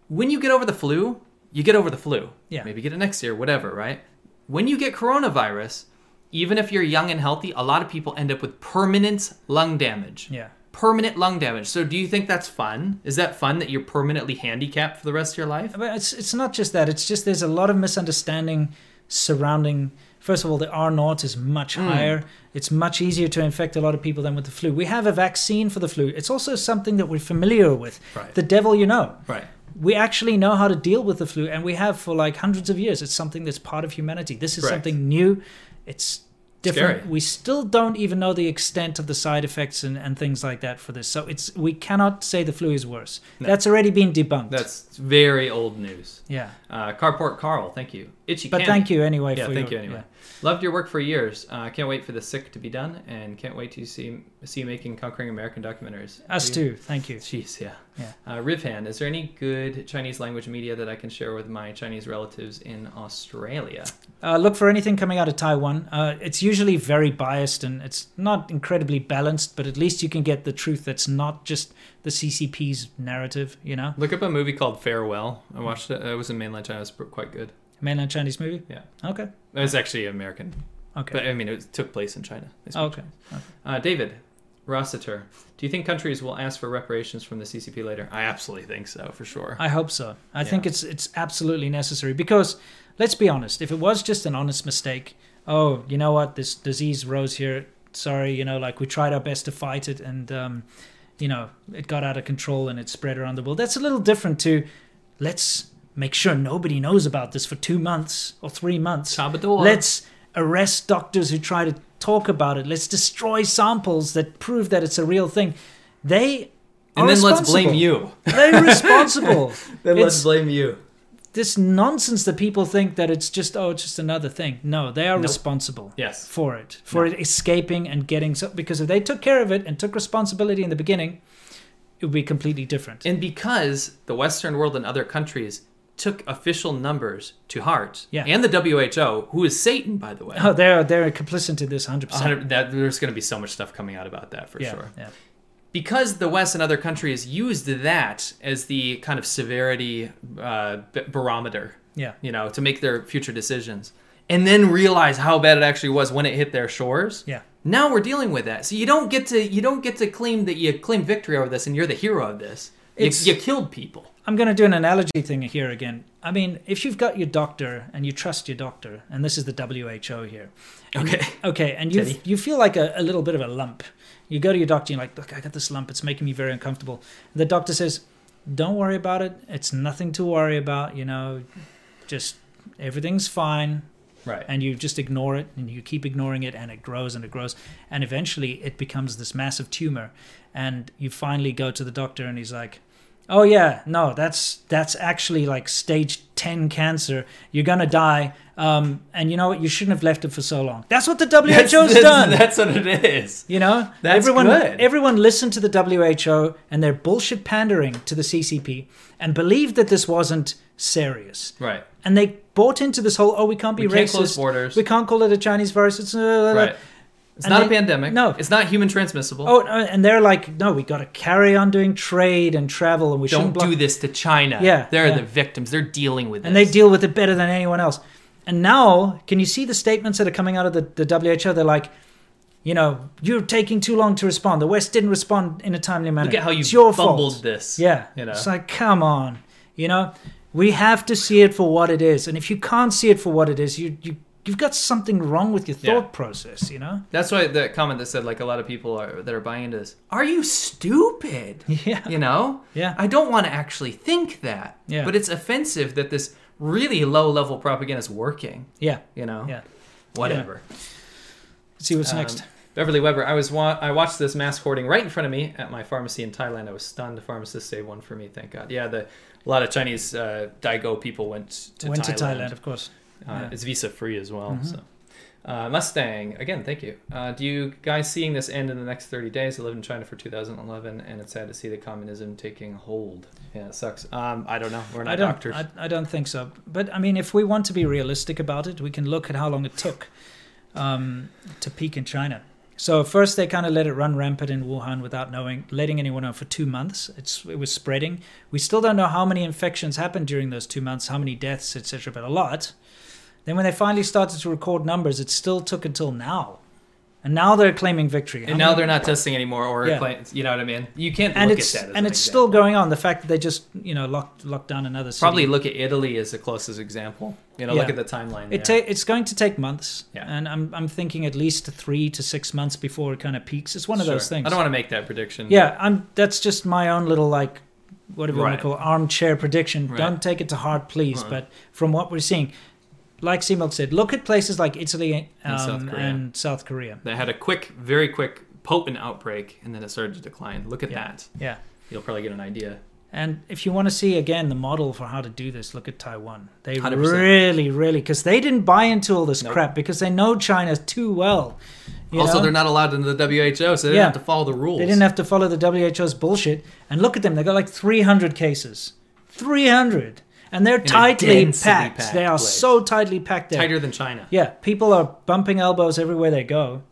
[0.09, 1.21] when you get over the flu,
[1.51, 2.29] you get over the flu.
[2.49, 2.63] Yeah.
[2.63, 4.01] Maybe get it next year, whatever, right?
[4.45, 5.85] When you get coronavirus,
[6.31, 9.79] even if you're young and healthy, a lot of people end up with permanent lung
[9.79, 10.27] damage.
[10.29, 10.49] Yeah.
[10.71, 11.67] Permanent lung damage.
[11.67, 12.99] So do you think that's fun?
[13.03, 15.73] Is that fun that you're permanently handicapped for the rest of your life?
[15.77, 16.87] But it's it's not just that.
[16.87, 18.69] It's just there's a lot of misunderstanding
[19.07, 19.91] surrounding.
[20.19, 21.87] First of all, the R naught is much Hmm.
[21.87, 22.23] higher.
[22.53, 24.71] It's much easier to infect a lot of people than with the flu.
[24.73, 26.07] We have a vaccine for the flu.
[26.15, 27.99] It's also something that we're familiar with.
[28.15, 28.33] Right.
[28.35, 29.15] The devil you know.
[29.27, 29.45] Right.
[29.79, 32.69] We actually know how to deal with the flu, and we have for like hundreds
[32.69, 33.01] of years.
[33.01, 34.35] It's something that's part of humanity.
[34.35, 34.75] This is Correct.
[34.75, 35.41] something new.
[35.85, 36.21] It's
[36.61, 36.99] different.
[36.99, 37.09] Scary.
[37.11, 40.59] We still don't even know the extent of the side effects and, and things like
[40.61, 41.07] that for this.
[41.07, 43.21] So it's we cannot say the flu is worse.
[43.39, 44.49] That's already been debunked.
[44.51, 46.21] That's very old news.
[46.27, 46.51] yeah.
[46.69, 48.09] Uh, Carport Carl, thank you.
[48.27, 48.71] Itchy But Candy.
[48.71, 50.03] thank you anyway Yeah, for thank your, you anyway.
[50.05, 50.18] yeah.
[50.41, 51.45] Loved your work for years.
[51.49, 54.61] Uh, can't wait for the sick to be done, and can't wait to see see
[54.61, 56.21] you making conquering American documentaries.
[56.29, 56.75] Us too.
[56.75, 57.17] Thank you.
[57.17, 57.73] Jeez, yeah.
[57.97, 58.13] Yeah.
[58.25, 61.73] Uh, Rivhan, is there any good Chinese language media that I can share with my
[61.73, 63.83] Chinese relatives in Australia?
[64.23, 65.89] Uh, look for anything coming out of Taiwan.
[65.91, 70.23] Uh, it's usually very biased and it's not incredibly balanced, but at least you can
[70.23, 73.93] get the truth that's not just the CCP's narrative, you know?
[73.97, 75.43] Look up a movie called Farewell.
[75.53, 76.01] I watched it.
[76.01, 76.79] It was in mainland China.
[76.79, 77.51] It was quite good.
[77.81, 78.61] Mainland Chinese movie?
[78.69, 78.81] Yeah.
[79.03, 79.27] Okay.
[79.53, 80.53] It was actually American,
[80.97, 81.13] Okay.
[81.13, 82.49] but I mean, it took place in China.
[82.69, 83.03] Speak okay.
[83.65, 84.15] Uh, David
[84.65, 85.23] Rossiter,
[85.57, 88.07] do you think countries will ask for reparations from the CCP later?
[88.11, 89.55] I absolutely think so, for sure.
[89.59, 90.15] I hope so.
[90.33, 92.57] I think it's it's absolutely necessary because
[92.99, 96.53] let's be honest, if it was just an honest mistake, oh, you know what, this
[96.55, 97.65] disease rose here.
[97.93, 100.63] Sorry, you know, like we tried our best to fight it and um,
[101.17, 103.57] you know, it got out of control and it spread around the world.
[103.57, 104.65] That's a little different to
[105.19, 109.15] let's make sure nobody knows about this for 2 months or 3 months.
[109.15, 109.61] Sabador.
[109.63, 110.03] Let's
[110.35, 112.65] arrest doctors who try to talk about it.
[112.67, 115.53] Let's destroy samples that prove that it's a real thing.
[116.03, 116.51] They
[116.95, 118.11] and then let's blame you.
[118.25, 119.53] They're responsible.
[119.83, 120.77] Then It's- let's blame you.
[121.33, 125.07] this nonsense that people think that it's just oh it's just another thing no they
[125.07, 125.27] are Nope.
[125.29, 126.27] responsible Yes.
[126.27, 129.61] for it for it escaping and getting so because if they took care of it
[129.67, 131.11] and took responsibility in the beginning
[131.99, 135.61] it would be completely different And because the Western world and other countries
[135.99, 138.23] took official numbers to heart, Yeah.
[138.25, 141.85] and the WHO, who is Satan, by the way, oh they're they're complicit in this
[141.87, 144.59] 100% 100 that, there's going to be so much stuff coming out about that for
[144.61, 144.89] yeah, sure.
[144.97, 145.09] yeah
[145.71, 150.77] Because the West and other countries used that as the kind of severity uh,
[151.11, 153.93] barometer, yeah you know, to make their future decisions,
[154.29, 157.23] and then realize how bad it actually was when it hit their shores.
[157.27, 158.65] yeah Now we're dealing with that.
[158.65, 161.49] So you don't get to you don't get to claim that you claim victory over
[161.49, 162.71] this and you're the hero of this.
[162.97, 164.03] You, you killed people.
[164.25, 166.03] I'm going to do an analogy thing here again.
[166.21, 169.45] I mean, if you've got your doctor and you trust your doctor, and this is
[169.45, 170.49] the WHO here.
[170.95, 171.21] Okay.
[171.43, 173.83] Okay, and you you feel like a, a little bit of a lump.
[174.27, 175.89] You go to your doctor, and you're like, look, I got this lump.
[175.89, 177.01] It's making me very uncomfortable.
[177.33, 178.01] The doctor says,
[178.53, 179.33] don't worry about it.
[179.47, 180.95] It's nothing to worry about.
[180.95, 181.43] You know,
[182.07, 182.35] just
[182.77, 183.83] everything's fine.
[184.25, 184.45] Right.
[184.47, 187.31] And you just ignore it, and you keep ignoring it, and it grows and it
[187.31, 187.55] grows,
[187.89, 190.11] and eventually it becomes this massive tumor.
[190.53, 192.81] And you finally go to the doctor, and he's like,
[193.29, 197.25] "Oh yeah, no, that's that's actually like stage ten cancer.
[197.51, 199.61] You're gonna die." Um, and you know what?
[199.61, 200.83] You shouldn't have left it for so long.
[200.89, 202.29] That's what the WHO's that's, done.
[202.31, 203.45] That's what it is.
[203.47, 204.81] You know, That's everyone good.
[204.81, 208.87] everyone listened to the WHO and their bullshit pandering to the CCP
[209.17, 211.53] and believed that this wasn't serious.
[211.59, 211.83] Right.
[212.03, 214.15] And they bought into this whole oh we can't be We can't racist.
[214.15, 214.75] close borders.
[214.75, 215.99] We can't call it a Chinese virus.
[215.99, 216.75] It's uh, Right.
[217.39, 218.13] It's And not they- a pandemic.
[218.13, 218.35] no.
[218.37, 219.47] It's not human transmissible.
[219.49, 223.13] Oh, uh, and they're like, no, we got to carry on doing trade and travel,
[223.13, 224.59] and we Don't shouldn't do this to China.
[224.61, 225.15] Yeah, They're yeah.
[225.15, 225.71] the victims.
[225.71, 227.99] They're dealing with it, and they deal with it better than anyone else.
[228.45, 231.53] And now, can you see the statements that are coming out of the, the WHO?
[231.53, 231.89] They're like,
[232.63, 234.61] you know, you're taking too long to respond.
[234.61, 236.25] The West didn't respond in a timely manner.
[236.29, 237.43] Look at how you it's your fumbled fault.
[237.43, 237.79] this.
[237.79, 238.07] Yeah.
[238.17, 238.31] You know?
[238.33, 239.39] It's like, come on.
[239.77, 240.13] You know,
[240.51, 242.27] we have to see it for what it is.
[242.27, 245.19] And if you can't see it for what it is, you, you, you've got something
[245.19, 245.93] wrong with your Yeah.
[246.01, 247.01] thought process, you know?
[247.11, 249.65] That's why the comment that said like a lot of people are that are buying
[249.65, 249.95] into this.
[250.11, 251.63] Are you stupid?
[251.85, 252.07] Yeah.
[252.07, 252.61] You know?
[252.73, 252.95] Yeah.
[252.97, 254.79] I don't want to actually think that.
[254.87, 255.05] Yeah.
[255.05, 258.65] But it's offensive that this really low level propaganda is working.
[258.79, 258.99] Yeah.
[259.15, 259.45] You know?
[259.47, 259.61] Yeah.
[260.15, 260.61] Whatever.
[260.69, 262.43] Let's see what's Um, next.
[262.75, 265.53] Beverly Weber, I was wa- I watched this mass hoarding right in front of me
[265.57, 266.67] at my pharmacy in Thailand.
[266.69, 267.17] I was stunned.
[267.17, 268.71] The pharmacist saved one for me, thank God.
[268.71, 269.01] Yeah, the
[269.45, 271.49] a lot of Chinese uh, Daigou people went
[271.79, 272.17] to Went Thailand.
[272.17, 272.89] to Thailand, of course.
[273.27, 273.49] Uh, Yeah.
[273.51, 274.51] It's visa free as well.
[274.61, 274.65] Mhm.
[274.65, 274.79] So,
[275.45, 276.95] uh, Mustang again, thank you.
[277.11, 279.59] Uh, do you guys seeing this end in the next 30 days?
[279.59, 283.27] I lived in China for 2011, and it's sad to see the communism taking hold.
[283.53, 284.07] Yeah, it sucks.
[284.11, 284.83] Um, I don't know.
[284.93, 285.55] We're not I don't, doctors.
[285.55, 286.51] I, I don't think so.
[286.67, 289.35] But I mean, if we want to be realistic about it, we can look at
[289.35, 290.07] how long it took
[290.75, 291.29] um,
[291.61, 292.41] to peak in China.
[292.77, 296.23] So first they kind of let it run rampant in Wuhan without knowing, letting anyone
[296.23, 297.09] know for two months.
[297.17, 298.21] It's it was spreading.
[298.51, 301.75] We still don't know how many infections happened during those two months, how many deaths,
[301.75, 302.13] etc.
[302.13, 302.71] But a lot.
[303.45, 306.59] Then when they finally started to record numbers, it still took until now,
[307.23, 308.41] and now they're claiming victory.
[308.43, 309.97] and How now many- they're not testing anymore, or Yeah.
[309.97, 310.87] claim- you know what I mean.
[310.95, 311.89] You can't and look it's at that.
[311.89, 312.29] As and an it's example.
[312.43, 312.89] still going on.
[312.89, 315.21] The fact that they just you know locked locked down another city.
[315.21, 317.35] Probably look at Italy as the closest example.
[317.57, 318.47] You know, look at the timeline.
[318.51, 318.81] It there.
[318.81, 320.25] ta- it's going to take months, Yeah.
[320.27, 323.75] and I'm I'm thinking at least three to six months before it kind of peaks.
[323.75, 324.15] It's one of Sure.
[324.15, 324.45] those things.
[324.45, 325.47] I don't want to make that prediction.
[325.49, 326.07] Yeah, I'm.
[326.15, 327.59] That's just my own little like,
[328.15, 329.87] whatever you want to call it, armchair prediction.
[329.89, 329.97] Right.
[329.97, 331.21] Don't take it to heart, please.
[331.21, 331.29] Uh-uh.
[331.29, 332.53] But from what we're seeing,
[333.21, 336.05] like C-Milk said, look at places like Italy um, And South Korea.
[336.05, 336.99] and South Korea.
[337.03, 340.69] They had a quick, very quick, potent outbreak, and then it started to decline.
[340.69, 341.07] Look at Yeah.
[341.07, 341.27] that.
[341.39, 341.55] Yeah.
[341.89, 342.79] You'll probably get an idea.
[343.11, 345.87] And if you want to see again the model for how to do this, look
[345.87, 346.49] at Taiwan.
[346.61, 347.11] They 100%.
[347.11, 349.53] really, really, because they didn't buy into all this Nope.
[349.53, 351.57] crap because they know China too well.
[352.11, 352.41] you also, know?
[352.43, 354.03] they're not allowed into the WHO, so they Yeah.
[354.05, 354.79] don't have to follow the rules.
[354.79, 356.63] They didn't have to follow the WHO's bullshit.
[356.89, 358.93] And look at them; they got like 300 cases,
[359.29, 360.21] 300,
[360.51, 361.63] and they're tightly packed.
[361.97, 362.49] packed They are place.
[362.49, 363.59] so tightly packed there.
[363.59, 364.27] tighter than China.
[364.29, 366.83] Yeah, people are bumping elbows everywhere they go,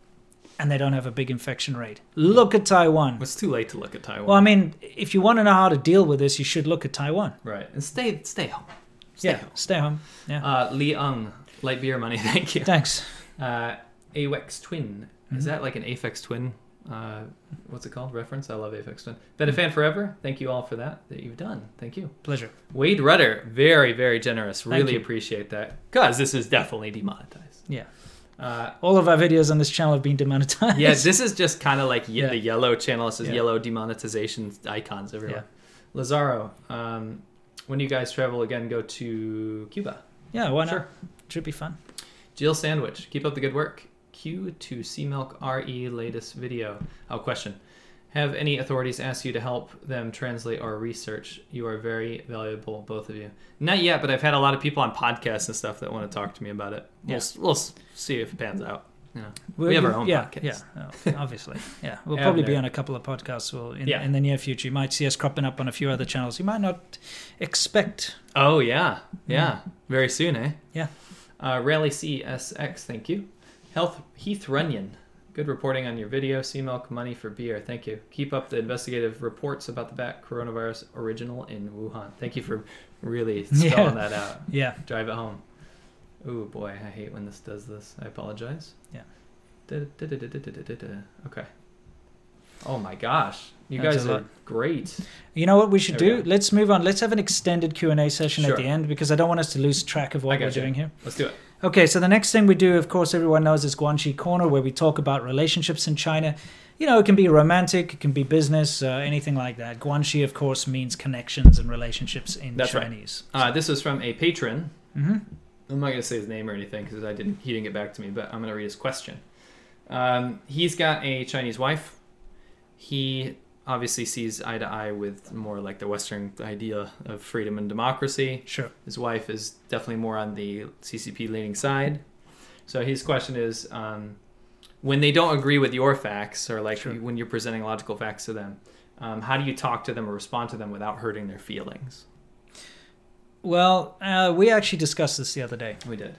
[0.60, 2.02] and they don't have a big infection rate.
[2.16, 3.20] Look at Taiwan.
[3.22, 4.26] It's too late to look at Taiwan.
[4.28, 6.68] Well, I mean, if you want to know how to deal with this, you should
[6.68, 7.34] look at Taiwan.
[7.44, 8.66] right, and stay, stay home.
[9.16, 9.50] Stay yeah, home.
[9.56, 10.00] stay home.
[10.28, 12.18] Yeah, Uh, Li Ung, light beer money.
[12.32, 12.64] Thank you.
[12.64, 13.04] thanks.
[13.40, 13.76] Uh,
[14.16, 15.10] Awex Twin.
[15.28, 15.38] Mm-hmm.
[15.38, 16.54] Is that like an Aphex Twin?
[16.92, 17.24] Uh,
[17.70, 18.14] what's it called?
[18.14, 18.50] Reference?
[18.50, 19.16] I love Aphex Twin.
[19.38, 20.16] Been a fan forever.
[20.22, 21.68] Thank you all for that that you've done.
[21.78, 22.10] Thank you.
[22.24, 22.50] Pleasure.
[22.74, 24.62] Wade Rudder, very very generous.
[24.62, 25.00] Thank Really you.
[25.00, 25.78] appreciate that.
[25.92, 27.64] Cause this is definitely demonetized.
[27.68, 27.84] Yeah,
[28.40, 30.78] Uh, all of our videos on this channel have been demonetized.
[30.78, 32.28] yeah, this is just kind of like ye- Yeah.
[32.30, 33.08] the yellow channel.
[33.08, 33.36] This is Yeah.
[33.36, 35.44] yellow demonetization icons everywhere.
[35.94, 37.22] Lazaro, um,
[37.66, 40.04] when you guys travel again, go to Cuba.
[40.32, 40.50] yeah.
[40.50, 40.70] Why not?
[40.72, 40.88] Sure.
[41.30, 41.78] Should be fun.
[42.36, 43.84] Jill Sandwich, keep up the good work.
[44.18, 46.84] Q to C-Milk RE latest video.
[47.10, 47.60] Oh, question.
[48.12, 51.40] Have any authorities asked you to help them translate or research?
[51.52, 53.30] You are very valuable, both of you.
[53.60, 56.10] Not yet, but I've had a lot of people on podcasts and stuff that want
[56.10, 56.90] to talk to me about it.
[57.04, 58.86] We'll, we'll see if it pans out.
[59.14, 59.26] Know,
[59.56, 60.64] We'll- we have our own yeah, podcast.
[60.76, 61.58] Yeah, oh, obviously.
[61.84, 64.02] Yeah, we'll probably be on a couple of podcasts well, in, Yeah.
[64.04, 64.68] in the near future.
[64.68, 66.40] You might see us cropping up on a few other channels.
[66.40, 66.98] You might not
[67.40, 68.16] expect.
[68.36, 69.60] Oh yeah, yeah.
[69.90, 70.52] Very soon, eh?
[70.74, 70.88] Yeah.
[71.40, 73.28] Uh, Rally CSX, thank you.
[73.78, 74.98] Health Heath Runyon,
[75.34, 76.42] good reporting on your video.
[76.42, 78.00] C-Milk money for beer, thank you.
[78.10, 82.10] Keep up the investigative reports about the bat coronavirus original in Wuhan.
[82.20, 82.66] Thank you for
[83.04, 83.92] really spelling Yeah.
[83.92, 84.42] that out.
[84.50, 85.44] Yeah, Drive it home.
[86.28, 87.94] Ooh boy, I hate when this does this.
[88.02, 88.74] I apologize.
[88.92, 89.02] Yeah.
[89.68, 91.02] Da-da-da-da-da-da-da-da.
[91.28, 91.46] Okay.
[92.66, 95.00] Oh my gosh, you That's guys are great.
[95.36, 96.24] you know what we should There do?
[96.24, 96.30] go.
[96.32, 96.84] Let's move on.
[96.84, 98.54] Let's have an extended Q and A session Sure.
[98.54, 100.62] at the end because I don't want us to lose track of what we're gotcha.
[100.62, 100.90] doing here.
[101.06, 101.36] Let's do it.
[101.64, 104.62] Okay, so the next thing we do, of course, everyone knows is Guanxi Corner, where
[104.62, 106.36] we talk about relationships in China.
[106.78, 109.80] You know, it can be romantic, it can be business, uh, anything like that.
[109.80, 112.84] Guanxi, of course, means connections and relationships in That's right.
[112.84, 113.24] Chinese.
[113.34, 114.70] Uh, this is from a patron.
[114.94, 115.18] hmm
[115.70, 117.40] I'm not gonna say his name or anything because I didn't.
[117.44, 119.20] He didn't get back to me, but I'm gonna read his question.
[119.90, 121.98] Um, he's got a Chinese wife.
[122.78, 123.36] He
[123.68, 128.42] obviously sees eye to eye with more like the Western idea of freedom and democracy.
[128.46, 128.72] Sure.
[128.86, 132.00] His wife is definitely more on the CCP leaning side.
[132.66, 134.16] So his question is, um,
[134.82, 136.94] when they don't agree with your facts, or like Sure.
[136.94, 138.60] when you're presenting logical facts to them,
[139.00, 142.06] um, how do you talk to them or respond to them without hurting their feelings?
[143.44, 145.78] Well, uh, we actually discussed this the other day.
[145.88, 146.16] We did.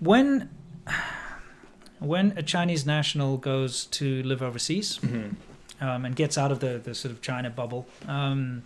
[0.00, 0.50] When
[1.98, 5.34] when a Chinese national goes to live overseas Mm-hmm
[5.80, 8.62] um, and gets out of the, the sort of China bubble, um,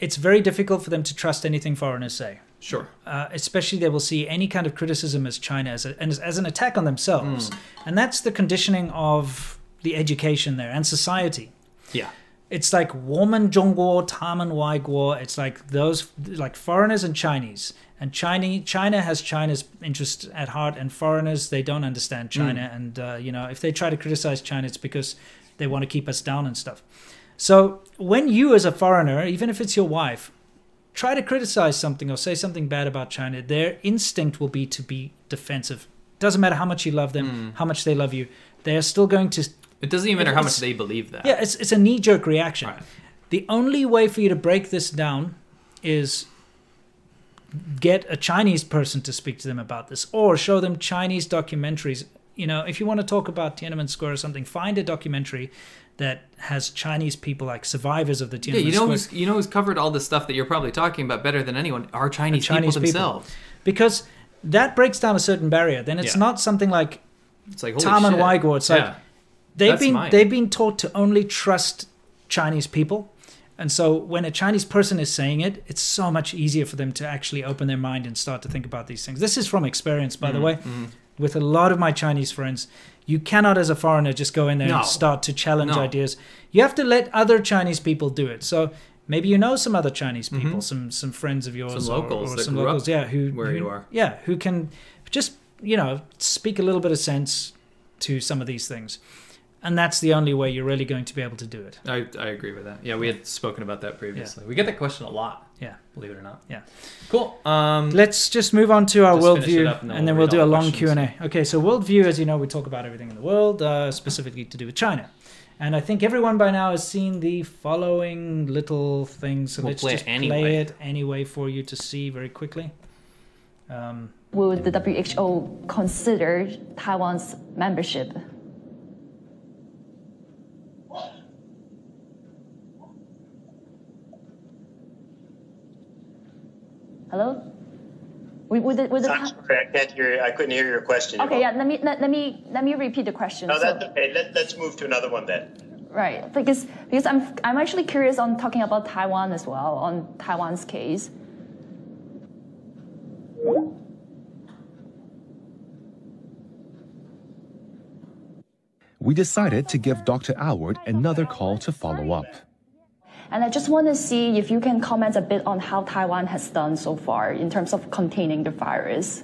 [0.00, 2.40] it's very difficult for them to trust anything foreigners say.
[2.58, 2.88] Sure.
[3.04, 6.38] Uh, especially they will see any kind of criticism as China as, a, as, as,
[6.38, 7.50] an attack on themselves.
[7.50, 7.56] Mm.
[7.86, 11.50] And that's the conditioning of the education there and society.
[11.92, 12.10] Yeah.
[12.50, 15.20] It's like women Zhongguo, Tamen Waiguo.
[15.20, 17.72] It's like those like foreigners and Chinese.
[17.98, 22.60] And China, China has China's interest at heart, and foreigners they don't understand China.
[22.60, 22.76] Mm.
[22.76, 25.16] And uh, you know, if they try to criticize China, it's because
[25.62, 26.82] they want to keep us down and stuff.
[27.36, 30.30] So when you, as a foreigner, even if it's your wife,
[30.94, 34.82] try to criticize something or say something bad about China, their instinct will be to
[34.82, 35.88] be defensive.
[36.18, 37.50] Doesn't matter how much you love them, hmm.
[37.54, 38.28] how much they love you.
[38.64, 39.48] They are still going to
[39.80, 41.26] It doesn't even matter how much they believe that.
[41.26, 42.68] yeah, it's it's a knee jerk reaction.
[42.68, 42.82] Right.
[43.30, 45.34] The only way for you to break this down
[45.82, 46.26] is
[47.80, 52.04] get a Chinese person to speak to them about this, or show them Chinese documentaries.
[52.34, 55.50] You know, if you want to talk about Tiananmen Square or something, find a documentary
[55.98, 58.88] that has Chinese people like survivors of the Tiananmen Yeah, you know Square.
[58.88, 61.56] who's you know who's covered all this stuff that you're probably talking about better than
[61.56, 62.92] anyone are Chinese, Chinese people people.
[63.02, 63.30] themselves.
[63.64, 64.04] because
[64.44, 65.82] that breaks down a certain barrier.
[65.82, 66.18] Then it's Yeah.
[66.20, 67.00] not something like
[67.50, 68.16] It's like Tom and.
[68.16, 68.56] Weigel.
[68.56, 68.94] It's like Yeah.
[69.56, 70.10] they've That's been mine.
[70.10, 71.88] they've been taught to only trust
[72.28, 73.12] Chinese people,
[73.58, 76.92] and so when a Chinese person is saying it, it's so much easier for them
[76.92, 79.20] to actually open their mind and start to think about these things.
[79.20, 80.88] This is from experience, by the Mm-hmm, way.
[81.18, 82.68] With a lot of my Chinese friends,
[83.06, 84.76] you cannot, as a foreigner, just go in there No.
[84.78, 85.80] and start to challenge No.
[85.80, 86.16] ideas.
[86.50, 88.42] You have to let other Chinese people do it.
[88.42, 88.70] So.
[89.08, 91.80] Maybe you know some other Chinese people, some some friends of yours, Mm-hmm.
[91.86, 93.84] Some or- locals or, that some locals, yeah, who where who- you are.
[93.90, 94.70] yeah, who can
[95.10, 97.52] just you know speak a little bit of sense
[97.98, 99.00] to some of these things,
[99.60, 101.80] and that's the only way you're really going to be able to do it.
[101.84, 102.78] I, I agree with that.
[102.84, 104.44] Yeah, we had spoken about that previously.
[104.46, 106.38] We get that question a lot, Yeah, believe it or not.
[106.48, 106.62] yeah.
[107.08, 107.38] Cool.
[107.44, 110.14] Um, Let's just move on to our Just finish it worldview, and then and then
[110.16, 111.08] we'll we'll do a long Q and A.
[111.26, 114.44] Okay, so worldview, as you know, we talk about everything in the world, uh, specifically
[114.52, 115.04] to do with China.
[115.60, 119.52] And I think everyone by now has seen the following little things.
[119.52, 120.40] So We'll let's play just anyway.
[120.40, 122.66] play it anyway for you to see very quickly.
[123.70, 128.08] Um, Would the WHO consider Taiwan's membership?
[137.12, 137.42] Hello?
[138.48, 140.22] Would, would the, would the I'm sorry, I can't hear.
[140.22, 141.20] I couldn't hear your question.
[141.20, 141.50] okay, yeah.
[141.50, 143.48] Let me let, let me let me repeat the question.
[143.48, 144.12] No, So- that's okay.
[144.14, 145.54] Let, let's move to another one then.
[145.90, 150.64] Right, because because I'm I'm actually curious on talking about Taiwan as well on Taiwan's
[150.64, 151.10] case.
[159.00, 160.32] we decided to give Dr.
[160.38, 162.26] Aylward another call to follow up.
[163.32, 166.26] And I just want to see if you can comment a bit on how Taiwan
[166.26, 169.22] has done so far in terms of containing the virus.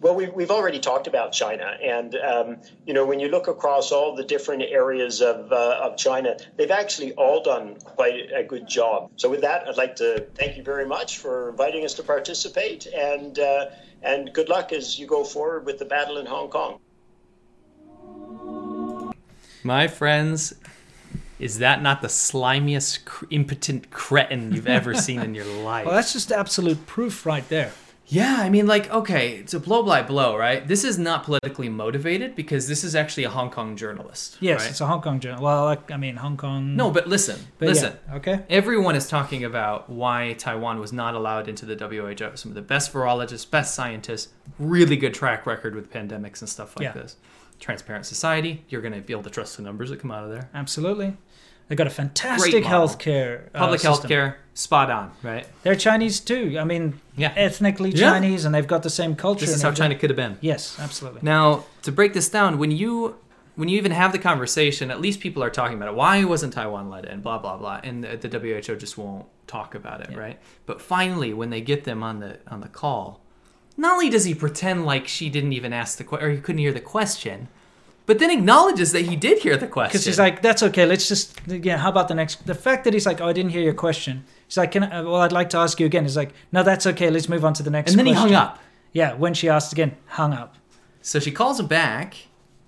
[0.00, 3.92] Well, we've, we've already talked about China, and um, you know when you look across
[3.92, 8.66] all the different areas of uh, of China, they've actually all done quite a good
[8.66, 9.10] job.
[9.16, 12.86] So with that, I'd like to thank you very much for inviting us to participate,
[12.86, 13.66] and uh,
[14.02, 16.80] and good luck as you go forward with the battle in Hong Kong.
[19.62, 20.52] my friends,
[21.44, 25.84] is that not the slimiest, cr- impotent cretin you've ever seen in your life?
[25.86, 27.72] well, that's just absolute proof right there.
[28.06, 30.66] Yeah, I mean, like, okay, it's a blow by blow, right?
[30.68, 34.36] This is not politically motivated because this is actually a Hong Kong journalist.
[34.40, 34.70] Yes, right?
[34.70, 35.42] it's a Hong Kong journal.
[35.42, 36.76] Well, like, I mean, Hong Kong.
[36.76, 37.94] No, but listen, But listen.
[38.08, 38.40] yeah, okay.
[38.50, 42.36] Everyone is talking about why Taiwan was not allowed into the WHO.
[42.36, 46.76] Some of the best virologists, best scientists, really good track record with pandemics and stuff
[46.76, 46.92] like Yeah.
[46.92, 47.16] this.
[47.58, 50.30] Transparent society, you're going to be able to trust the numbers that come out of
[50.30, 50.50] there.
[50.52, 51.16] Absolutely.
[51.68, 52.88] They got a fantastic model.
[52.88, 53.46] healthcare.
[53.54, 54.10] uh, Public system.
[54.10, 55.46] healthcare, spot on, right?
[55.62, 56.56] They're Chinese too.
[56.58, 57.32] I mean, Yeah.
[57.36, 58.10] ethnically Yeah.
[58.10, 59.46] Chinese, and they've got the same culture.
[59.46, 59.84] This is how everything.
[59.90, 60.36] China could have been.
[60.40, 61.20] Yes, absolutely.
[61.22, 63.16] Now, to break this down, when you
[63.56, 65.94] when you even have the conversation, at least people are talking about it.
[65.94, 67.20] Why wasn't Taiwan let in?
[67.20, 70.38] Blah blah blah, and the, the WHO just won't talk about it, right?
[70.66, 73.20] But finally, when they get them on the on the call,
[73.76, 76.58] not only does he pretend like she didn't even ask the question or he couldn't
[76.58, 77.46] hear the question,
[78.06, 79.90] but then acknowledges that he did hear the question.
[79.92, 80.84] Because he's like, that's okay.
[80.86, 81.78] Let's just yeah.
[81.78, 82.46] How about the next?
[82.46, 84.24] The fact that he's like, oh, I didn't hear your question.
[84.46, 86.04] He's like, can I, well, I'd like to ask you again.
[86.04, 87.10] He's like, no, that's okay.
[87.10, 87.90] Let's move on to the next.
[87.92, 88.58] and then he hung up.
[88.92, 90.56] Yeah, when she asked again, hung up.
[91.02, 92.16] So she calls him back,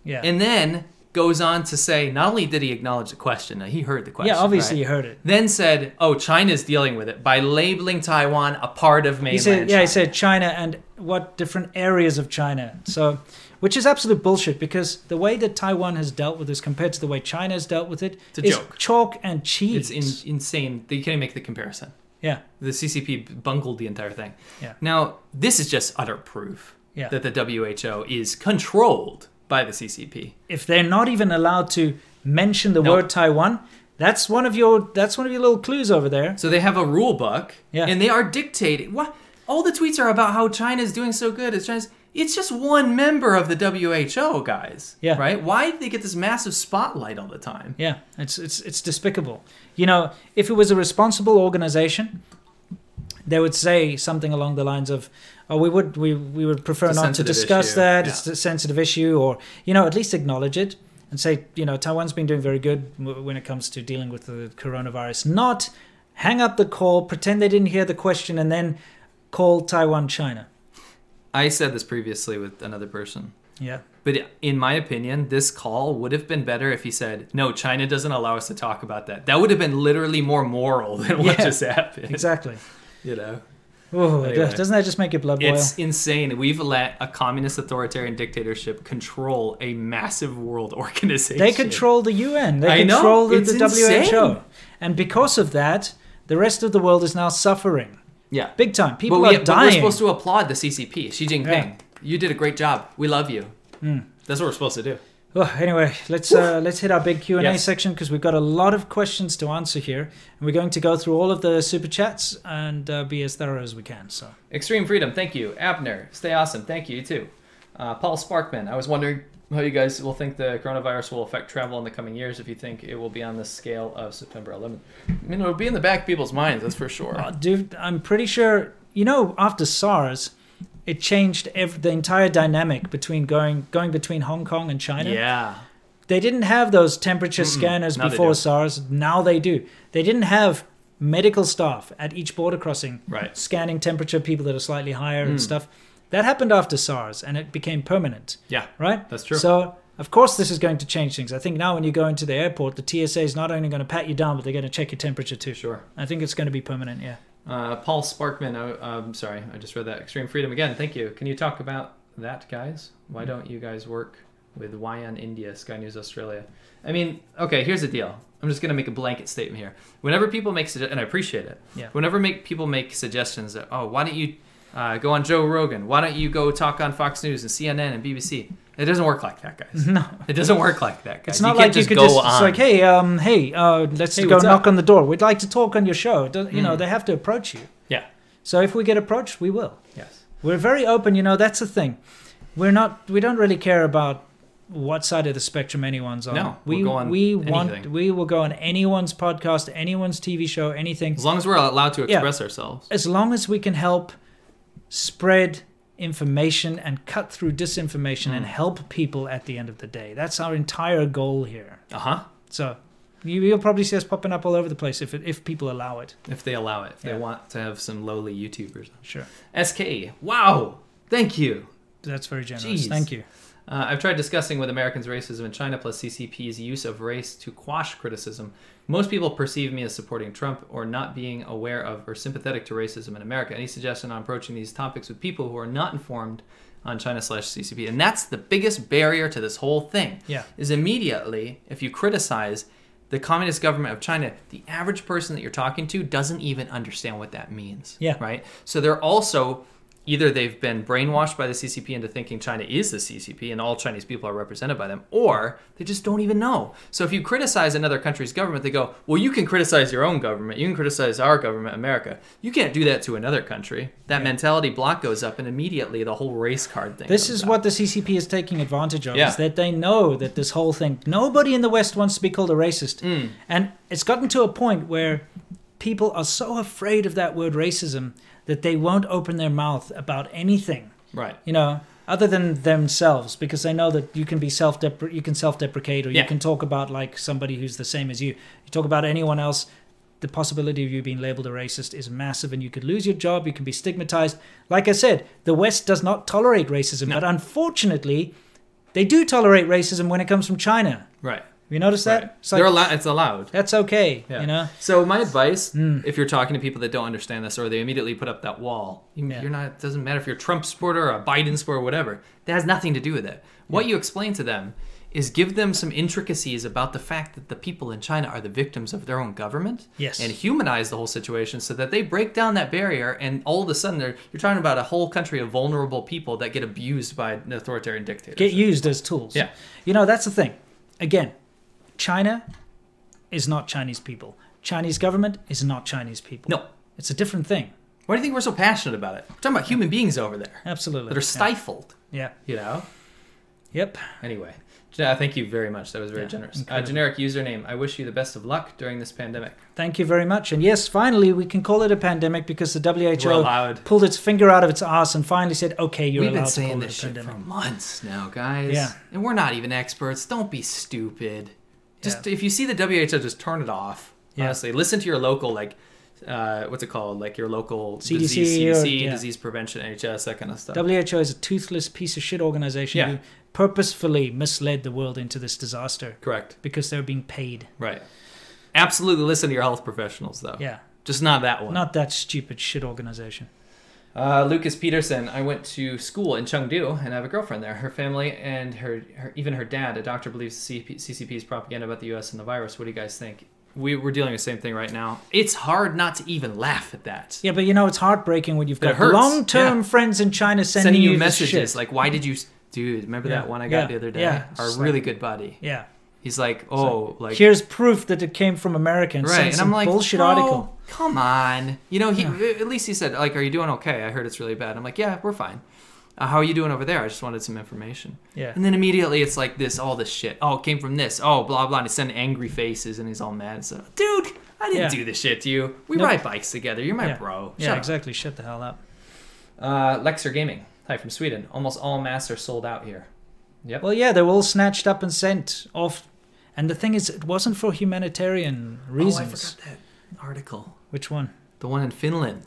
[0.04, 0.20] Yeah.
[0.24, 4.04] and then goes on to say, not only did he acknowledge the question, he heard
[4.04, 4.34] the question.
[4.34, 4.80] yeah, obviously right?
[4.80, 5.18] you heard it.
[5.24, 9.38] then said, "Oh, China's dealing with it by labeling Taiwan a part of mainland He
[9.38, 12.78] said, yeah, China." he said China and what different areas of China.
[12.84, 13.18] So,
[13.60, 17.00] which is absolute bullshit because the way that Taiwan has dealt with this compared to
[17.00, 18.78] the way China has dealt with it It's a is joke.
[18.78, 19.90] chalk and cheese.
[19.90, 20.84] It's in, insane.
[20.88, 21.92] You can't even make the comparison.
[22.22, 24.34] yeah, The CCP bungled the entire thing.
[24.62, 24.74] Yeah.
[24.80, 27.08] Now, this is just utter proof Yeah.
[27.08, 30.32] that the WHO is controlled by the CCP.
[30.48, 32.92] if they're not even allowed to mention the Nope.
[32.94, 33.60] word Taiwan,
[33.98, 36.36] That's one of your that's one of your little clues over there.
[36.36, 37.86] So they have a rule book, Yeah.
[37.88, 39.16] and they are dictating what
[39.48, 41.54] all the tweets are about how China is doing so good.
[41.54, 41.88] It's China's.
[42.16, 44.96] It's just one member of the WHO, guys.
[45.02, 45.18] Yeah.
[45.18, 45.42] Right?
[45.42, 47.74] Why do they get this massive spotlight all the time?
[47.76, 49.44] Yeah, it's it's it's despicable.
[49.74, 52.22] You know, if it was a responsible organization,
[53.26, 55.10] they would say something along the lines of,
[55.50, 58.06] "Oh, we would we we would prefer not to discuss issue, that.
[58.06, 58.12] yeah.
[58.12, 59.36] It's a sensitive issue," or
[59.66, 60.76] you know, at least acknowledge it
[61.10, 64.26] and say, you know, Taiwan's been doing very good when it comes to dealing with
[64.26, 65.26] the coronavirus.
[65.26, 65.70] Not
[66.14, 68.78] hang up the call, pretend they didn't hear the question, and then
[69.30, 70.46] call Taiwan China.
[71.44, 73.32] I said this previously with another person.
[73.60, 73.78] Yeah.
[74.04, 77.86] But in my opinion, this call would have been better if he said, "No, China
[77.86, 81.18] doesn't allow us to talk about that." That would have been literally more moral than
[81.18, 82.10] what Yeah, just happened.
[82.10, 82.56] Exactly.
[83.04, 83.40] You know.
[83.92, 84.50] Oh, Anyway.
[84.56, 85.54] doesn't that just make your blood boil?
[85.54, 86.36] It's insane.
[86.38, 91.38] We've let a communist authoritarian dictatorship control a massive world organization.
[91.38, 92.58] They control the UN.
[92.60, 94.10] They I know, control the, it's the insane.
[94.12, 94.42] WHO.
[94.80, 95.94] And because of that,
[96.26, 98.00] the rest of the world is now suffering.
[98.36, 98.50] Yeah.
[98.56, 98.96] Big time.
[98.98, 101.46] People but, we, are but we're supposed to applaud the CCP, Xi Jinping.
[101.46, 101.74] Yeah.
[102.02, 102.88] You did a great job.
[102.96, 103.46] We love you.
[103.82, 104.04] Mm.
[104.26, 104.98] That's what we're supposed to do.
[105.32, 107.64] Well, anyway, let's uh, let's hit our big Q and A Yes.
[107.64, 110.02] section because we've got a lot of questions to answer here,
[110.38, 113.36] and we're going to go through all of the super chats and uh, be as
[113.36, 114.08] thorough as we can.
[114.08, 115.54] So, Extreme Freedom, thank you.
[115.58, 116.62] Abner, stay awesome.
[116.64, 117.28] Thank you, you too.
[117.78, 121.50] Uh, Paul Sparkman, I was wondering how you guys will think the coronavirus will affect
[121.50, 124.14] travel in the coming years, if you think it will be on the scale of
[124.14, 124.78] September 11th.
[125.08, 127.18] I mean, it'll be in the back of people's minds, that's for sure.
[127.20, 130.30] uh, dude, I'm pretty sure you know after SARS,
[130.86, 135.10] it changed ev- the entire dynamic between going going between Hong Kong and China.
[135.10, 135.54] Yeah.
[136.08, 137.46] They didn't have those temperature Mm-mm.
[137.58, 138.34] scanners Now before.
[138.34, 138.88] SARS.
[138.88, 139.66] Now they do.
[139.92, 140.64] They didn't have
[141.00, 143.36] medical staff at each border crossing Right.
[143.36, 145.30] scanning temperature people that are slightly higher Mm.
[145.30, 145.66] and stuff.
[146.10, 148.36] That happened after SARS and it became permanent.
[148.48, 149.08] Yeah, Right?
[149.08, 149.36] that's true.
[149.38, 151.32] So, of course, this is going to change things.
[151.32, 153.80] I think now when you go into the airport, the TSA is not only going
[153.80, 155.54] to pat you down, but they're going to check your temperature too.
[155.54, 155.82] Sure.
[155.96, 157.16] I think it's going to be permanent, yeah.
[157.46, 160.00] Uh, Paul Sparkman, I, I'm sorry, I just read that.
[160.00, 161.10] Extreme Freedom again, thank you.
[161.10, 162.90] Can you talk about that, guys?
[163.08, 163.28] Why Mm.
[163.28, 164.18] don't you guys work
[164.56, 166.44] with WION India, Sky News Australia?
[166.84, 168.18] I mean, okay, here's the deal.
[168.42, 169.74] I'm just going to make a blanket statement here.
[170.02, 171.88] Whenever people make suggestions, and I appreciate it, Yeah.
[171.92, 174.34] whenever make people make suggestions that, oh, why don't you
[174.76, 175.86] uh, go on Joe Rogan?
[175.88, 178.52] Why don't you go talk on Fox News and CNN and BBC?
[178.78, 179.86] It doesn't work like that, guys.
[179.98, 180.04] No.
[180.28, 181.36] It doesn't work like that, guys.
[181.36, 182.26] It's not you like you just could go just, on.
[182.26, 184.66] it's like, hey, um, hey, uh, let's Hey, go knock up?
[184.66, 185.02] on the door.
[185.04, 186.24] We'd like to talk on your show.
[186.26, 186.78] You know, Mm.
[186.78, 187.60] they have to approach you.
[187.88, 188.04] Yeah.
[188.44, 189.72] So if we get approached, we will.
[189.96, 190.24] Yes.
[190.42, 191.14] We're very open.
[191.14, 191.96] You know, that's the thing.
[192.54, 193.08] We're not.
[193.08, 194.24] We don't really care about
[194.68, 196.34] what side of the spectrum anyone's on.
[196.34, 197.92] No, we we'll go on we want anything.
[197.92, 201.14] we will go on anyone's podcast, anyone's TV show, anything.
[201.14, 202.16] As long as we're allowed to Yeah.
[202.18, 202.86] express ourselves.
[202.90, 204.12] As long as we can help
[204.88, 205.60] spread
[205.98, 208.48] information and cut through disinformation and Mm.
[208.48, 210.12] help people at the end of the day.
[210.14, 211.78] That's our entire goal here.
[211.92, 212.20] Uh huh.
[212.50, 212.76] So
[213.24, 215.70] you, you'll probably see us popping up all over the place if it, if people
[215.70, 216.14] allow it.
[216.28, 217.12] If they allow it, if Yeah.
[217.12, 218.90] they want to have some lowly YouTubers.
[219.02, 219.26] Sure.
[219.54, 221.66] SK, wow, thank you.
[222.02, 222.64] That's very generous.
[222.86, 222.88] Jeez.
[222.88, 223.24] Thank you.
[223.66, 227.50] Uh, I've tried discussing with Americans racism in China plus CCP's use of race to
[227.50, 228.52] quash criticism.
[228.88, 232.74] Most people perceive me as supporting Trump or not being aware of or sympathetic to
[232.74, 233.54] racism in America.
[233.54, 236.42] Any suggestion on approaching these topics with people who are not informed
[236.84, 237.88] on China slash CCP?
[237.88, 240.20] And that's the biggest barrier to this whole thing.
[240.26, 240.44] Yeah.
[240.56, 242.66] Is immediately if you criticize
[243.08, 247.18] the communist government of China, the average person that you're talking to doesn't even understand
[247.18, 247.96] what that means.
[247.98, 248.16] Yeah.
[248.20, 248.44] Right.
[248.64, 249.64] So they're also
[250.06, 253.76] either they've been brainwashed by the CCP into thinking China is the CCP and all
[253.76, 256.72] Chinese people are represented by them, or they just don't even know.
[256.90, 260.20] So if you criticize another country's government, they go, "Well, you can criticize your own
[260.20, 260.58] government.
[260.58, 262.18] You can criticize our government, America.
[262.40, 266.14] You can't do that to another country." That mentality block goes up, and immediately the
[266.14, 267.08] whole race card thing.
[267.08, 267.48] This is up.
[267.48, 269.16] what the CCP is taking advantage of.
[269.16, 269.28] Yeah.
[269.28, 272.30] Is that they know that this whole thing, nobody in the West wants to be
[272.30, 273.30] called a racist, Mm.
[273.48, 275.22] and it's gotten to a point where
[275.78, 278.12] people are so afraid of that word racism
[278.46, 280.90] that they won't open their mouth about anything.
[281.12, 281.36] Right.
[281.44, 284.78] You know, other than themselves, because they know that you can be self
[285.10, 286.22] you can self deprecate, or Yeah.
[286.22, 288.28] you can talk about like somebody who's the same as you.
[288.30, 289.66] You talk about anyone else.
[290.20, 293.14] The possibility of you being labeled a racist is massive, and you could lose your
[293.14, 293.46] job.
[293.46, 294.38] You can be stigmatized.
[294.70, 298.32] Like I said, the West does not tolerate racism, but unfortunately,
[298.94, 301.06] they do tolerate racism when it comes from China.
[301.20, 301.42] Right.
[301.68, 302.36] You notice that?
[302.40, 302.92] It's like- They're allowed.
[302.92, 303.48] It's allowed.
[303.50, 304.24] That's okay.
[304.28, 304.40] Yeah.
[304.42, 304.68] You know.
[304.78, 306.04] So my advice, Mm.
[306.06, 308.60] if you're talking to people that don't understand this, or they immediately put up that
[308.60, 309.66] wall, you, you're not.
[309.66, 312.20] It doesn't matter if you're a Trump supporter or a Biden supporter, or whatever.
[312.44, 313.42] That has nothing to do with it.
[313.66, 314.74] What you explain to them
[315.10, 318.48] is give them some intricacies about the fact that the people in China are the
[318.50, 319.86] victims of their own government.
[319.96, 320.20] Yes.
[320.20, 323.68] And humanize the whole situation so that they break down that barrier, and all of
[323.70, 327.16] a sudden, they're, you're talking about a whole country of vulnerable people that get abused
[327.16, 328.36] by an authoritarian dictator.
[328.36, 329.34] get used as tools.
[329.34, 329.48] Yeah.
[329.84, 330.54] You know, that's the thing.
[331.00, 331.32] Again,
[331.98, 332.44] China
[333.30, 334.36] is not Chinese people.
[334.62, 336.50] Chinese government is not Chinese people.
[336.50, 336.64] No.
[336.98, 337.72] It's a different thing.
[338.06, 339.24] Why do you think we're so passionate about it?
[339.28, 341.08] We're talking about human beings over there Absolutely.
[341.10, 341.94] that are stifled.
[342.10, 342.30] Yeah.
[342.46, 342.82] You know.
[343.72, 343.98] Yep.
[344.22, 344.54] Anyway,
[344.92, 345.92] thank you very much.
[345.92, 346.64] That was very Yeah, generous.
[346.68, 347.66] Uh, generic username.
[347.66, 349.52] I wish you the best of luck during this pandemic.
[349.74, 350.52] Thank you very much.
[350.52, 354.48] And yes, finally, we can call it a pandemic because the WHO pulled its finger
[354.48, 356.82] out of its ass and finally said, okay, you're We've allowed been to saying call
[356.82, 357.42] it this a shit pandemic.
[357.42, 358.72] for months now, guys.
[358.72, 358.92] Yeah.
[359.12, 360.24] And we're not even experts.
[360.24, 361.50] Don't be stupid.
[362.06, 364.12] Just if you see the WHO, just turn it off.
[364.34, 364.44] Yeah.
[364.46, 365.74] Honestly, listen to your local like.
[366.26, 367.20] Uh, what's it called?
[367.20, 369.10] Like your local CDC disease, or- yeah.
[369.10, 370.74] disease prevention, NHS, that kind of stuff.
[370.74, 373.08] WHO is a toothless piece of shit organization Yeah.
[373.08, 373.18] who
[373.52, 376.16] purposefully misled the world into this disaster.
[376.22, 376.56] Correct.
[376.62, 377.68] Because they're being paid.
[377.78, 378.00] Right.
[378.74, 380.56] Absolutely listen to your health professionals, though.
[380.58, 380.78] Yeah.
[381.04, 381.74] Just not that one.
[381.74, 383.48] Not that stupid shit organization.
[384.16, 385.28] Uh, Lucas Peterson.
[385.28, 387.74] I went to school in Chengdu and I have a girlfriend there.
[387.74, 392.00] Her family and her, her even her dad, a doctor, believes CP, CCP's propaganda about
[392.00, 392.32] the U.S.
[392.32, 392.78] and the virus.
[392.78, 393.46] What do you guys think?
[393.74, 395.20] We, we're dealing with the same thing right now.
[395.32, 397.38] It's hard not to even laugh at that.
[397.42, 399.82] Yeah, but you know, it's heartbreaking when you've got long term yeah.
[399.82, 402.36] friends in China sending, Sending you this messages like, "Why did you,
[402.72, 403.04] dude?
[403.04, 404.20] Remember Yeah, that one I got yeah, the other day?
[404.22, 404.46] yeah.
[404.58, 405.58] Our It's really like- good buddy.
[405.60, 405.84] Yeah.
[406.26, 409.52] He's like, It's oh, like here's proof that it came from America and right, sent
[409.52, 410.76] and I'm like, bullshit "Bro, article.
[410.88, 414.10] Come on, you know, he at least he said like, "Are you doing okay?" I
[414.10, 414.76] heard it's really bad.
[414.76, 415.60] I'm like, "Yeah, we're fine."
[416.18, 417.00] Uh, how are you doing over there?
[417.00, 418.18] I just wanted some information.
[418.34, 418.50] Yeah.
[418.56, 420.36] And then immediately it's like this, all this shit.
[420.42, 421.20] Oh, it came from this.
[421.22, 421.78] Oh, blah blah.
[421.78, 423.64] And he's sending angry faces, and he's all mad.
[423.64, 424.88] So, dude, I didn't Yeah.
[424.88, 425.76] do this shit to you.
[425.86, 426.08] We Nope.
[426.08, 426.82] ride bikes together.
[426.82, 427.18] You're my yeah.
[427.18, 427.52] bro.
[427.56, 427.78] Yeah, up.
[427.78, 428.12] exactly.
[428.12, 428.80] Shut the hell up.
[429.60, 430.66] Uh, Lexer Gaming.
[430.88, 431.46] Hi from Sweden.
[431.52, 433.06] Almost all masks are sold out here.
[433.64, 433.82] Yep.
[433.82, 436.08] Well, yeah, they were all snatched up and sent off.
[436.56, 439.18] And the thing is, it wasn't for humanitarian reasons.
[439.18, 440.76] Oh, I forgot that article.
[440.90, 441.30] Which one?
[441.58, 442.44] The one in Finland.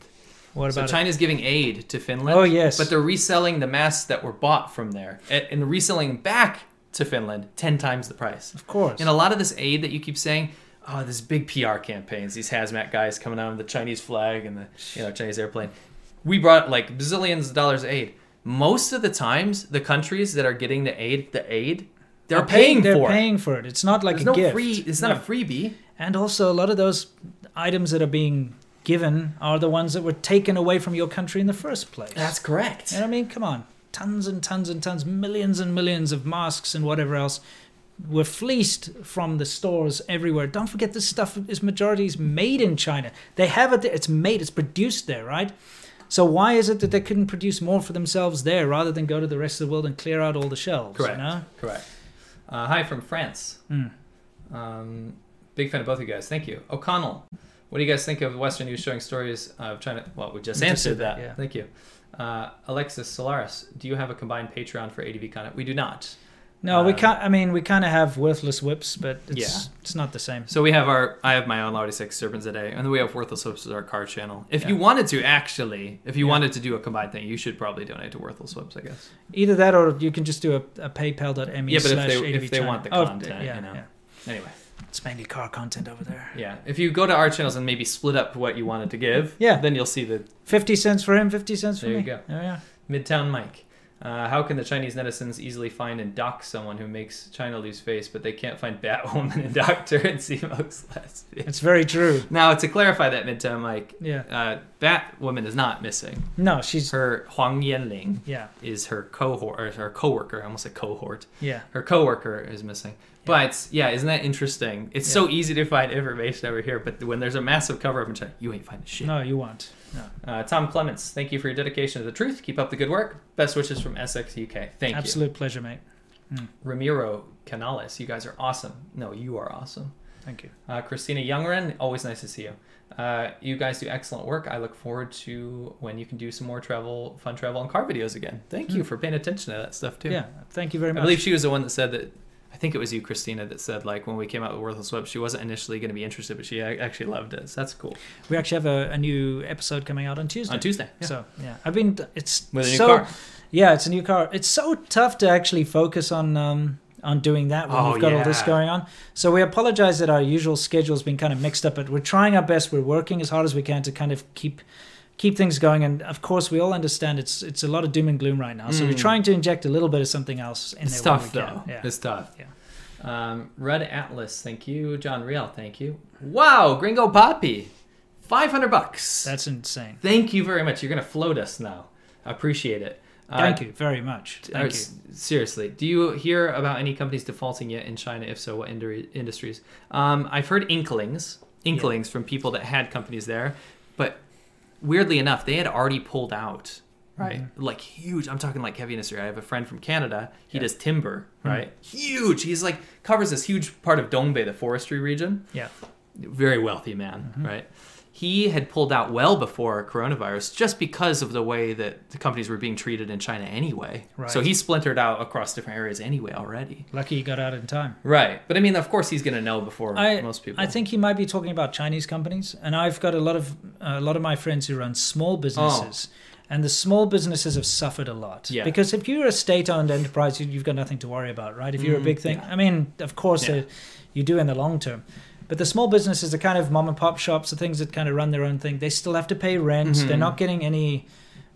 [0.54, 0.92] What about so about it?
[0.92, 2.36] China's giving aid to Finland.
[2.36, 2.76] Oh, yes.
[2.76, 6.60] But they're reselling the masks that were bought from there and reselling back
[6.92, 8.52] to Finland ten times the price.
[8.54, 9.00] Of course.
[9.00, 10.50] And a lot of this aid that you keep saying,
[10.88, 14.56] oh, this big PR campaigns, these hazmat guys coming out with the Chinese flag and
[14.58, 15.70] the you know Chinese airplane.
[16.24, 18.14] We brought like bazillions of dollars of aid.
[18.42, 21.88] Most of the times, the countries that are getting the aid, the aid,
[22.30, 23.40] they're, They're paying, They're for paying it.
[23.42, 23.66] for it.
[23.66, 24.52] It's not like There's a no gift.
[24.54, 24.72] free.
[24.86, 25.16] It's not No.
[25.16, 25.74] a freebie.
[25.98, 27.08] And also, a lot of those
[27.54, 28.54] items that are being
[28.84, 32.12] given are the ones that were taken away from your country in the first place.
[32.14, 32.92] That's correct.
[32.92, 33.28] You know what I mean?
[33.28, 33.64] Come on.
[33.92, 37.40] Tons and tons and tons, millions and millions of masks and whatever else
[38.08, 40.46] were fleeced from the stores everywhere.
[40.46, 43.10] Don't forget this stuff is majority is made in China.
[43.34, 43.92] They have it there.
[43.92, 45.52] It's made, it's produced there, right?
[46.08, 49.20] So why is it that they couldn't produce more for themselves there rather than go
[49.20, 50.96] to the rest of the world and clear out all the shelves?
[50.96, 51.18] Correct.
[51.18, 51.42] You know?
[51.60, 51.84] Correct.
[52.50, 53.58] Uh, hi from France.
[53.70, 53.90] Mm.
[54.52, 55.14] Um,
[55.54, 56.28] big fan of both of you guys.
[56.28, 56.60] Thank you.
[56.70, 57.24] O'Connell,
[57.68, 60.04] what do you guys think of Western news showing stories of China?
[60.16, 61.22] Well, we just We answered that, that.
[61.22, 61.34] yeah.
[61.34, 61.66] Thank you.
[62.18, 65.54] Uh, Alexis Solaris, do you have a combined Patreon for ADV content?
[65.54, 66.14] We do not.
[66.62, 67.18] No, we Um, can't.
[67.22, 69.72] I mean, we kind of have worthless whips, but it's, Yeah.
[69.80, 70.46] it's not the same.
[70.46, 73.14] So we have our, I have my own Laudi Six SerpentZA, and then we have
[73.14, 74.46] Worthless Whips as our card channel.
[74.50, 76.30] If you wanted to, actually, if you Yeah.
[76.32, 79.08] wanted to do a combined thing, you should probably donate to Worthless Whips, I guess.
[79.32, 82.50] Either that, or you can just do a, a PayPal.me Yeah, but if they, if
[82.50, 82.68] they channel.
[82.72, 83.72] want the Oh, content, yeah, you know.
[83.74, 83.82] yeah.
[84.26, 84.48] Anyway.
[84.88, 86.30] It's mainly car content over there.
[86.36, 88.96] Yeah, if you go to our channels and maybe split up what you wanted to
[88.96, 89.56] give, Yeah.
[89.60, 92.00] then you'll see the 50 cents for him, 50 cents for There me.
[92.00, 92.18] you go.
[92.28, 92.60] Oh, yeah.
[92.90, 93.64] Midtown Mike.
[94.02, 97.80] Uh, how can the Chinese netizens easily find and dock someone who makes China lose
[97.80, 101.46] face, but they can't find Batwoman and Doctor and Zemo's lesbian?
[101.48, 102.22] It's very true.
[102.30, 104.22] Now, to clarify that, Midtown Mike, Yeah.
[104.30, 106.22] uh, Batwoman is not missing.
[106.38, 108.20] No, she's her Huang Yanling.
[108.24, 108.48] Yeah.
[108.62, 110.40] is her cohort or her coworker?
[110.40, 111.26] I almost said cohort.
[111.40, 111.60] Yeah.
[111.72, 112.94] her coworker is missing.
[113.26, 114.90] But yeah, isn't that interesting?
[114.94, 118.08] It's so easy to find information over here, but when there's a massive cover up
[118.08, 119.06] in China, you ain't finding shit.
[119.06, 119.70] No, you won't.
[120.26, 122.42] Uh, Tom Clements, thank you for your dedication to the truth.
[122.42, 123.22] Keep up the good work.
[123.36, 124.70] Best wishes from Essex, UK.
[124.78, 124.98] Thank you.
[124.98, 125.78] Absolute pleasure, mate.
[126.32, 126.46] Mm.
[126.62, 128.72] Ramiro Canales, you guys are awesome.
[128.94, 129.92] No, you are awesome.
[130.22, 130.50] Thank you.
[130.68, 132.52] Uh, Christina Youngren, always nice to see you.
[132.96, 134.46] Uh, you guys do excellent work.
[134.50, 137.86] I look forward to when you can do some more travel, fun travel, and car
[137.88, 138.42] videos again.
[138.50, 138.86] Thank you Mm.
[138.86, 140.10] for paying attention to that stuff too.
[140.10, 141.00] Yeah, thank you very much.
[141.00, 142.12] I believe she was the one that said that.
[142.60, 144.92] I think it was you, Christina, that said like when we came out with Worthless
[144.92, 147.48] Whips, she wasn't initially going to be interested, but she actually loved it.
[147.48, 147.96] So that's cool.
[148.28, 150.52] We actually have a, a new episode coming out on Tuesday.
[150.52, 151.06] On Tuesday, yeah.
[151.06, 151.98] So yeah, I've been.
[152.14, 153.08] It's With a new so, car.
[153.50, 154.28] Yeah, it's a new car.
[154.30, 158.12] It's so tough to actually focus on um, on doing that when Oh, we've got
[158.12, 158.86] all this going on.
[159.14, 162.36] So we apologize that our usual schedule's been kind of mixed up, but we're trying
[162.36, 162.72] our best.
[162.72, 164.60] We're working as hard as we can to kind of keep
[165.22, 165.82] keep things going.
[165.84, 168.56] And of course, we all understand it's it's a lot of doom and gloom right
[168.62, 168.70] now.
[168.70, 169.06] So we're Mm.
[169.08, 171.12] trying to inject a little bit of something else in It's there.
[171.12, 171.62] tough though.
[171.68, 171.86] Yeah.
[171.88, 172.28] It's tough.
[172.40, 172.46] Yeah.
[173.12, 174.96] Um, Red Atlas, thank you.
[175.04, 175.90] John Riel, thank you.
[176.20, 177.68] Wow, Gringo Poppy,
[178.34, 179.24] five hundred bucks.
[179.24, 179.96] That's insane.
[180.02, 180.82] Thank you very much.
[180.82, 181.80] You're gonna float us now.
[182.26, 182.94] I appreciate it.
[183.30, 184.40] Thank Uh, you very much.
[184.44, 184.80] Thank you.
[185.12, 188.24] Seriously, do you hear about any companies defaulting yet in China?
[188.26, 189.60] If so, what indri- industries?
[189.90, 193.54] Um, I've heard inklings, inklings from people that had companies there,
[193.96, 194.12] but
[194.82, 196.80] weirdly enough, they had already pulled out.
[197.16, 198.28] Right, like huge.
[198.28, 199.20] I'm talking like heavy industry.
[199.20, 200.32] I have a friend from Canada.
[200.48, 201.26] He does timber.
[201.44, 202.44] Right, huge.
[202.44, 205.44] He's like covers this huge part of Dongbei, the forestry region.
[205.52, 205.68] Yeah.
[206.16, 207.32] very wealthy man.
[207.32, 207.46] Mm-hmm.
[207.46, 207.68] Right,
[208.12, 212.48] he had pulled out well before coronavirus, just because of the way that the companies
[212.48, 214.04] were being treated in China anyway.
[214.16, 214.30] Right.
[214.30, 216.86] So he splintered out across different areas anyway already.
[216.92, 217.94] Lucky he got out in time.
[218.02, 220.60] Right, but I mean, of course, he's going to know before I, most people.
[220.62, 223.56] I think he might be talking about Chinese companies, and I've got a lot of
[223.80, 226.08] a lot of my friends who run small businesses,
[226.50, 228.48] and the small businesses have suffered a lot.
[228.50, 228.54] Oh.
[228.54, 228.64] Yeah.
[228.64, 231.72] Because if you're a state-owned enterprise, you- you've got nothing to worry about, right?
[231.76, 232.48] If you're a Mm, big thing, yeah.
[232.52, 233.54] I mean, of course, Yeah.
[233.58, 233.62] uh,
[234.14, 235.04] you do in the long term.
[235.50, 238.08] But the small businesses, the kind of mom and pop shops, the things that kind
[238.08, 239.96] of run their own thing, they still have to pay rent.
[239.96, 240.06] Mhm.
[240.06, 241.06] They're not getting any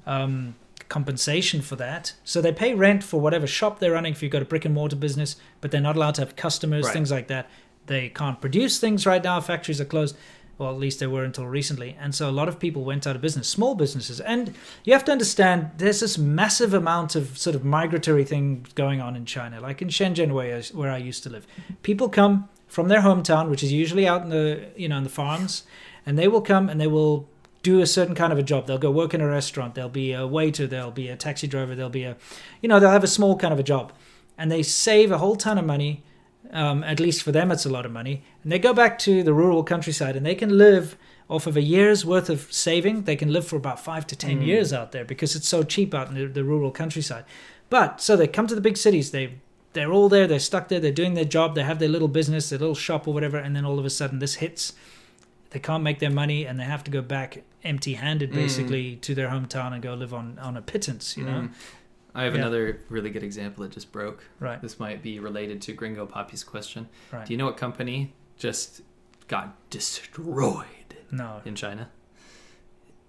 [0.05, 0.57] um,
[0.89, 2.13] compensation for that.
[2.25, 4.75] So they pay rent for whatever shop they're running if you've got a brick and
[4.75, 6.93] mortar business, but they're not allowed to have customers, Right.
[6.93, 7.49] things like that.
[7.87, 9.41] They can't produce things right now.
[9.41, 10.17] Factories are closed.
[10.59, 11.97] Well, at least they were until recently.
[12.01, 14.21] And so a lot of people went out of business, small businesses.
[14.21, 14.55] And
[14.85, 19.15] you have to understand there's this massive amount of sort of migratory thing going on
[19.17, 21.47] in China, like in Shenzhen, where I, where I used to live.
[21.83, 24.47] People come from their hometown, which is usually out in the,
[24.77, 25.63] you know, in the farms,
[26.05, 27.29] and they will come and they will
[27.63, 28.67] do a certain kind of a job.
[28.67, 29.75] They'll go work in a restaurant.
[29.75, 30.67] They'll be a waiter.
[30.67, 31.75] They'll be a taxi driver.
[31.75, 32.17] They'll be a,
[32.61, 33.93] you know, they'll have a small kind of a job,
[34.37, 36.03] and they save a whole ton of money.
[36.53, 38.23] Um, at least for them, it's a lot of money.
[38.43, 40.97] And they go back to the rural countryside, and they can live
[41.31, 43.05] off of a year's worth of saving.
[43.05, 44.47] They can live for about five to ten Mm.
[44.47, 47.25] years out there because it's so cheap out in the, the rural countryside.
[47.71, 49.11] But so they come to the big cities.
[49.11, 49.37] They
[49.75, 50.27] they're all there.
[50.27, 50.81] They're stuck there.
[50.81, 51.55] They're doing their job.
[51.55, 53.37] They have their little business, their little shop or whatever.
[53.37, 54.73] And then all of a sudden, this hits
[55.51, 58.35] they can't make their money and they have to go back empty-handed Mm.
[58.35, 61.51] basically to their hometown and go live on on a pittance you know Mm.
[62.13, 62.41] I have Yeah.
[62.41, 64.25] another really good example that just broke.
[64.41, 64.61] Right.
[64.61, 66.89] This might be related to Gringo Poppy's question.
[67.13, 67.25] Right.
[67.27, 68.81] Do you know what company just
[69.29, 71.41] got destroyed No.
[71.45, 71.89] in China?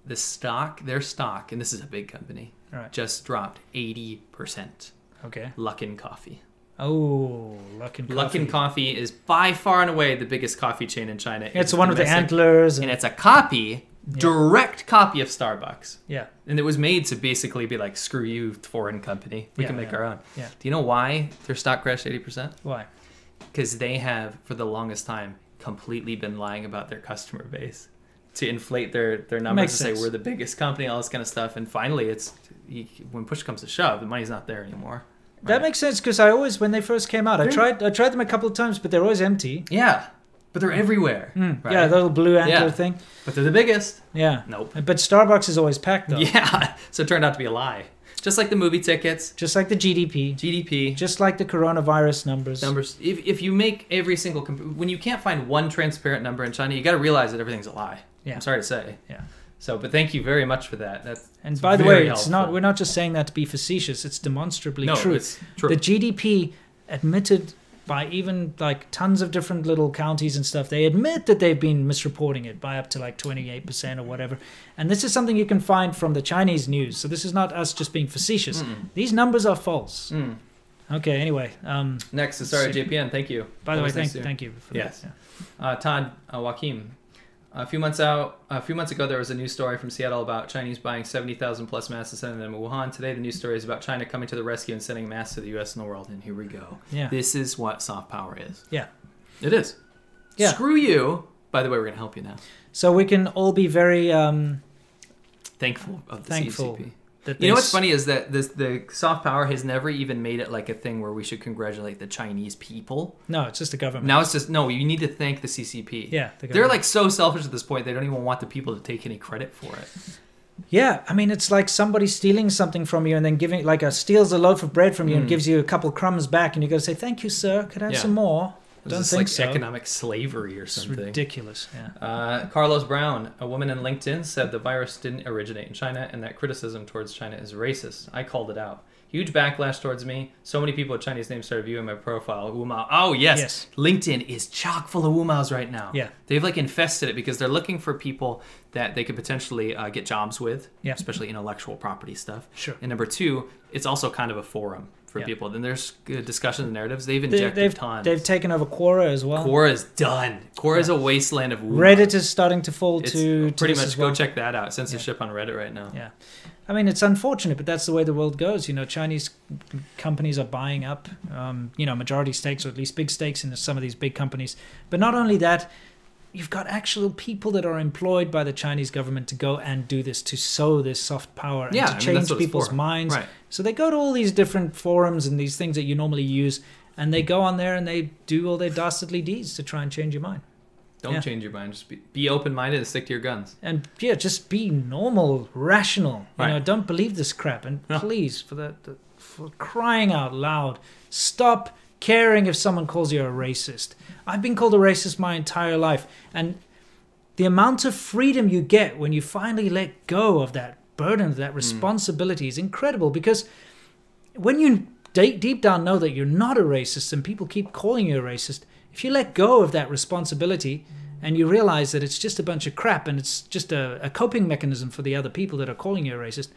[0.06, 2.92] The stock, their stock, and this is a big company, Right.
[2.92, 4.92] just dropped 80%.
[5.24, 5.52] Okay.
[5.58, 6.42] Luckin Coffee.
[6.80, 8.40] Oh Luckin coffee.
[8.40, 11.50] Luckin Coffee is by far and away the biggest coffee chain in China.
[11.54, 15.98] it's the one with the antlers And and, it's a copy, direct copy of Starbucks.
[16.08, 19.50] yeah And it was made to basically be like, screw you, foreign company.
[19.58, 20.20] We Yeah, can make yeah, our own.
[20.36, 20.48] yeah.
[20.60, 22.54] Do you know why their stock crashed 80%?
[22.64, 22.86] why
[23.40, 27.90] Because they have, for the longest time, completely been lying about their customer base
[28.36, 31.22] to inflate their, their numbers Makes to say we're the biggest company, all this kind
[31.22, 31.56] of stuff.
[31.56, 32.34] And finally, it's
[32.68, 35.06] you, when push comes to shove, the money's not there anymore.
[35.46, 37.90] That makes sense because i always when they first came out i They're- tried i
[37.90, 40.08] tried them a couple of times but they're always empty Yeah,
[40.54, 41.32] but they're everywhere.
[41.36, 41.74] Mm, right?
[41.74, 42.72] yeah the little blue antler Yeah.
[42.72, 42.94] thing
[43.26, 44.02] But they're the biggest.
[44.14, 44.74] yeah Nope.
[44.74, 47.86] but starbucks is always packed though Yeah, so it turned out to be a lie.
[48.22, 52.62] Just like the movie tickets, just like the gdp GDP, just like the coronavirus numbers
[52.64, 52.98] numbers.
[53.00, 56.52] If, if you make every single comp- when you can't find one transparent number in
[56.52, 58.00] China, you got to realize that everything's a lie.
[58.24, 58.34] Yeah.
[58.36, 58.96] I'm sorry to say.
[59.08, 59.22] Yeah.
[59.66, 61.04] So, but thank you very much for that.
[61.04, 64.06] That's And by the way, it's not we're not just saying that to be facetious,
[64.06, 65.14] it's demonstrably No, true.
[65.16, 65.70] it's true.
[65.70, 66.54] The GDP
[66.88, 67.54] admitted
[67.88, 71.88] by even like tons of different little counties and stuff, they admit that they've been
[71.88, 74.38] misreporting it by up to like 28% or whatever.
[74.78, 76.98] And this is something you can find from the Chinese news.
[76.98, 78.62] So this is not us just being facetious.
[78.62, 78.90] Mm.
[78.94, 80.12] These numbers are false.
[80.12, 80.36] Mm.
[80.92, 81.50] Okay, anyway.
[81.64, 83.10] Um, Next is sorry So- JPN.
[83.10, 83.48] Thank you.
[83.64, 85.02] by the way, Always thank, thank you for Yes.
[85.02, 85.14] that.
[85.60, 86.92] Uh, Todd uh, Joaquim.
[87.58, 90.22] A few months out, a few months ago, there was a news story from Seattle
[90.22, 92.92] about Chinese buying 70,000 plus masks and sending them to Wuhan.
[92.92, 95.42] Today, the news story is about China coming to the rescue and sending masks to
[95.42, 95.74] the U.S.
[95.76, 96.10] and the world.
[96.10, 96.80] And here we go.
[96.92, 97.08] Yeah.
[97.08, 98.66] This is what soft power is.
[98.72, 98.88] Yeah.
[99.42, 99.78] It is.
[100.36, 100.52] Yeah.
[100.52, 101.30] Screw you.
[101.52, 102.36] By the way, we're going to help you now.
[102.74, 104.62] So we can all be very um,
[105.58, 106.92] Thankful of the thankful CCP.
[107.28, 110.40] You know what's s- funny is that this the soft power has never even made
[110.40, 113.18] it like a thing where we should congratulate the Chinese people.
[113.28, 114.06] No, it's just the government.
[114.08, 114.68] Now it's just no.
[114.70, 116.12] You need to thank the CCP.
[116.12, 117.86] Yeah, the they're like so selfish at this point.
[117.86, 119.88] They don't even want the people to take any credit for it.
[120.70, 123.92] Yeah, I mean, it's like somebody stealing something from you and then giving, like, a
[123.92, 125.30] steals a loaf of bread from you and Mm.
[125.30, 127.64] gives you a couple crumbs back, and you go say, "Thank you, sir.
[127.70, 128.00] Could I have Yeah.
[128.00, 128.54] some more?"
[128.88, 129.44] Don't just think like so.
[129.44, 131.06] economic slavery or It's something.
[131.06, 131.68] ridiculous.
[131.74, 132.06] Yeah.
[132.08, 136.24] Uh, Carlos Brown, a woman in LinkedIn, said the virus didn't originate in China and
[136.24, 138.10] that criticism towards China is racist.
[138.14, 138.84] I called it out.
[139.08, 140.34] Huge backlash towards me.
[140.44, 142.52] So many people with Chinese names started viewing my profile.
[142.52, 142.88] Wumao.
[142.92, 143.40] Oh, yes.
[143.40, 143.68] Yes.
[143.78, 145.92] LinkedIn is chock full of Wumaos right now.
[145.94, 146.10] Yeah.
[146.28, 148.42] They've like infested it because they're looking for people
[148.74, 150.94] that they could potentially uh, get jobs with, Yeah.
[150.96, 152.50] especially intellectual property stuff.
[152.56, 152.76] Sure.
[152.82, 155.26] And number two, it's also kind of a forum for Yeah.
[155.28, 155.50] people.
[155.50, 157.06] Then there's discussions and narratives.
[157.06, 158.04] They've injected they've tons.
[158.04, 159.46] they've taken over Quora as well.
[159.46, 160.40] Quora is done.
[160.58, 161.78] Quora is a wasteland of woo.
[161.78, 164.16] Reddit is starting to fall It's to, to pretty this much as go well.
[164.16, 164.74] check that out.
[164.74, 165.90] Censorship on Reddit right now.
[165.96, 166.10] Yeah.
[166.68, 168.68] I mean, it's unfortunate, but that's the way the world goes.
[168.68, 169.30] You know, Chinese
[169.98, 173.56] companies are buying up, um, you know, majority stakes or at least big stakes in
[173.56, 174.58] some of these big companies.
[174.90, 175.72] But not only that,
[176.36, 180.04] you've got actual people that are employed by the Chinese government to go and do
[180.04, 183.16] this, to sow this soft power and Yeah, to I change it's people's minds.
[183.16, 183.26] Right.
[183.50, 186.62] So they go to all these different forums and these things that you normally use,
[186.98, 189.92] and they go on there and they do all their dastardly deeds to try and
[189.92, 190.42] change your mind.
[191.02, 191.20] Don't Yeah.
[191.20, 191.74] change your mind.
[191.74, 193.56] Just be, be open minded and stick to your guns.
[193.62, 196.20] and yeah, just be normal, rational.
[196.38, 196.50] You Right.
[196.54, 197.64] know, don't believe this crap.
[197.66, 200.80] And please, for the, the for crying out loud,
[201.10, 203.96] stop caring if someone calls you a racist.
[204.28, 206.06] I've been called a racist my entire life,
[206.36, 206.60] and
[207.36, 211.36] the amount of freedom you get when you finally let go of that burden, of
[211.38, 211.56] that hmm.
[211.56, 213.10] responsibility, is incredible.
[213.10, 213.50] Because
[214.36, 218.06] when you deep, deep down know that you're not a racist and people keep calling
[218.06, 220.86] you a racist, if you let go of that responsibility
[221.24, 224.12] and you realize that it's just a bunch of crap and it's just a, a
[224.12, 226.50] coping mechanism for the other people that are calling you a racist,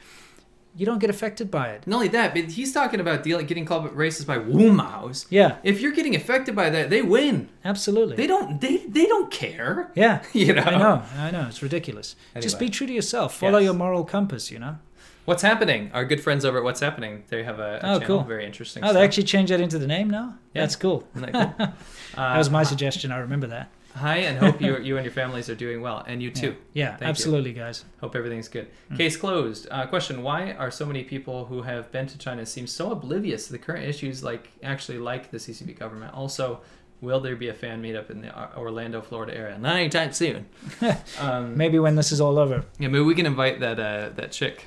[0.78, 1.86] you don't get affected by it.
[1.86, 5.26] Not only that, but he's talking about dealing, getting called racist by Wumaos.
[5.28, 5.56] Yeah.
[5.64, 7.48] If you're getting affected by that, they win.
[7.64, 8.16] Absolutely.
[8.16, 8.60] They don't.
[8.60, 9.90] They they don't care.
[9.94, 10.22] Yeah.
[10.32, 10.62] You know?
[10.62, 11.02] I know.
[11.16, 11.46] I know.
[11.48, 12.14] It's ridiculous.
[12.40, 13.34] Just be true to yourself.
[13.36, 13.64] Follow Yes.
[13.66, 14.76] your moral compass, you know?
[15.24, 15.90] What's happening?
[15.92, 17.24] Our good friends over at What's Happening.
[17.28, 18.06] They have a, a Oh, channel.
[18.06, 18.22] cool.
[18.24, 18.82] Very interesting.
[18.82, 20.38] Oh, they actually changed that into the name now?
[20.54, 20.62] Yeah.
[20.62, 21.06] That's cool.
[21.16, 21.54] That cool?
[22.16, 23.12] that was my Uh, suggestion.
[23.12, 23.68] I remember that.
[23.98, 26.54] Hi, and hope you you and your families are doing well, and you too.
[26.72, 27.06] Yeah, Thank you.
[27.08, 27.84] absolutely, guys.
[28.00, 28.68] Hope everything's good.
[28.90, 28.96] Mm.
[28.96, 29.66] Case closed.
[29.70, 33.46] Uh, question: Why are so many people who have been to China seem so oblivious
[33.46, 36.14] to the current issues, like actually like the CCP government?
[36.14, 36.60] Also,
[37.00, 39.58] will there be a fan meetup in the Orlando, Florida area?
[39.58, 40.46] Not anytime soon.
[41.20, 42.64] um, Maybe when this is all over.
[42.78, 44.66] yeah, maybe we can invite that uh, that chick.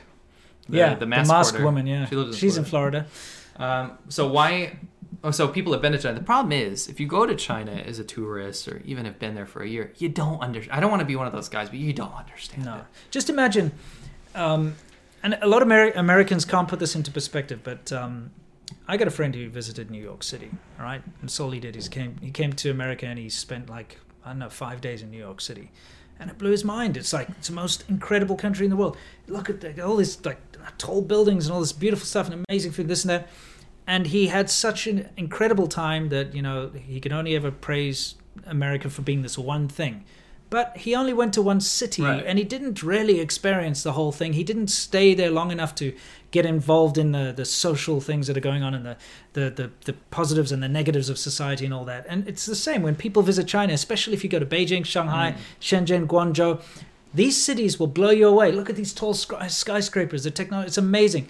[0.69, 1.63] The, yeah, the mask, hoarder.
[1.65, 1.87] woman.
[1.87, 2.99] Yeah, she lives in she's Florida.
[2.99, 3.91] in Florida.
[3.91, 4.77] Um, so why?
[5.23, 6.17] Oh, so people have been to China.
[6.17, 9.35] The problem is, if you go to China as a tourist or even have been
[9.35, 10.75] there for a year, you don't understand.
[10.75, 12.65] I don't want to be one of those guys, but you don't understand.
[12.65, 12.81] No,
[13.11, 13.71] just imagine,
[14.35, 14.75] um,
[15.21, 18.31] and a lot of Ameri- Americans can't put this into perspective, but um,
[18.87, 20.49] I got a friend who visited New York City.
[20.79, 22.17] All right, and so all he did is came.
[22.21, 25.19] He came to America and he spent like I don't know five days in New
[25.19, 25.71] York City,
[26.19, 26.95] and it blew his mind.
[26.97, 28.97] It's like it's the most incredible country in the world.
[29.27, 30.39] Look at the, all these like
[30.77, 33.27] tall buildings and all this beautiful stuff and amazing food, this and that.
[33.91, 38.15] And he had such an incredible time that you know he could only ever praise
[38.45, 40.05] America for being this one thing.
[40.49, 42.23] But he only went to one city Right.
[42.25, 44.31] and he didn't really experience the whole thing.
[44.33, 45.93] He didn't stay there long enough to
[46.31, 48.97] get involved in the, the social things that are going on and the,
[49.33, 52.05] the, the, the positives and the negatives of society and all that.
[52.07, 55.35] And it's the same when people visit China, especially if you go to Beijing, Shanghai,
[55.37, 55.37] mm.
[55.59, 56.61] Shenzhen, Guangzhou.
[57.13, 58.53] These cities will blow you away.
[58.53, 60.23] Look at these tall skyscrapers.
[60.23, 61.27] The technology, it's amazing.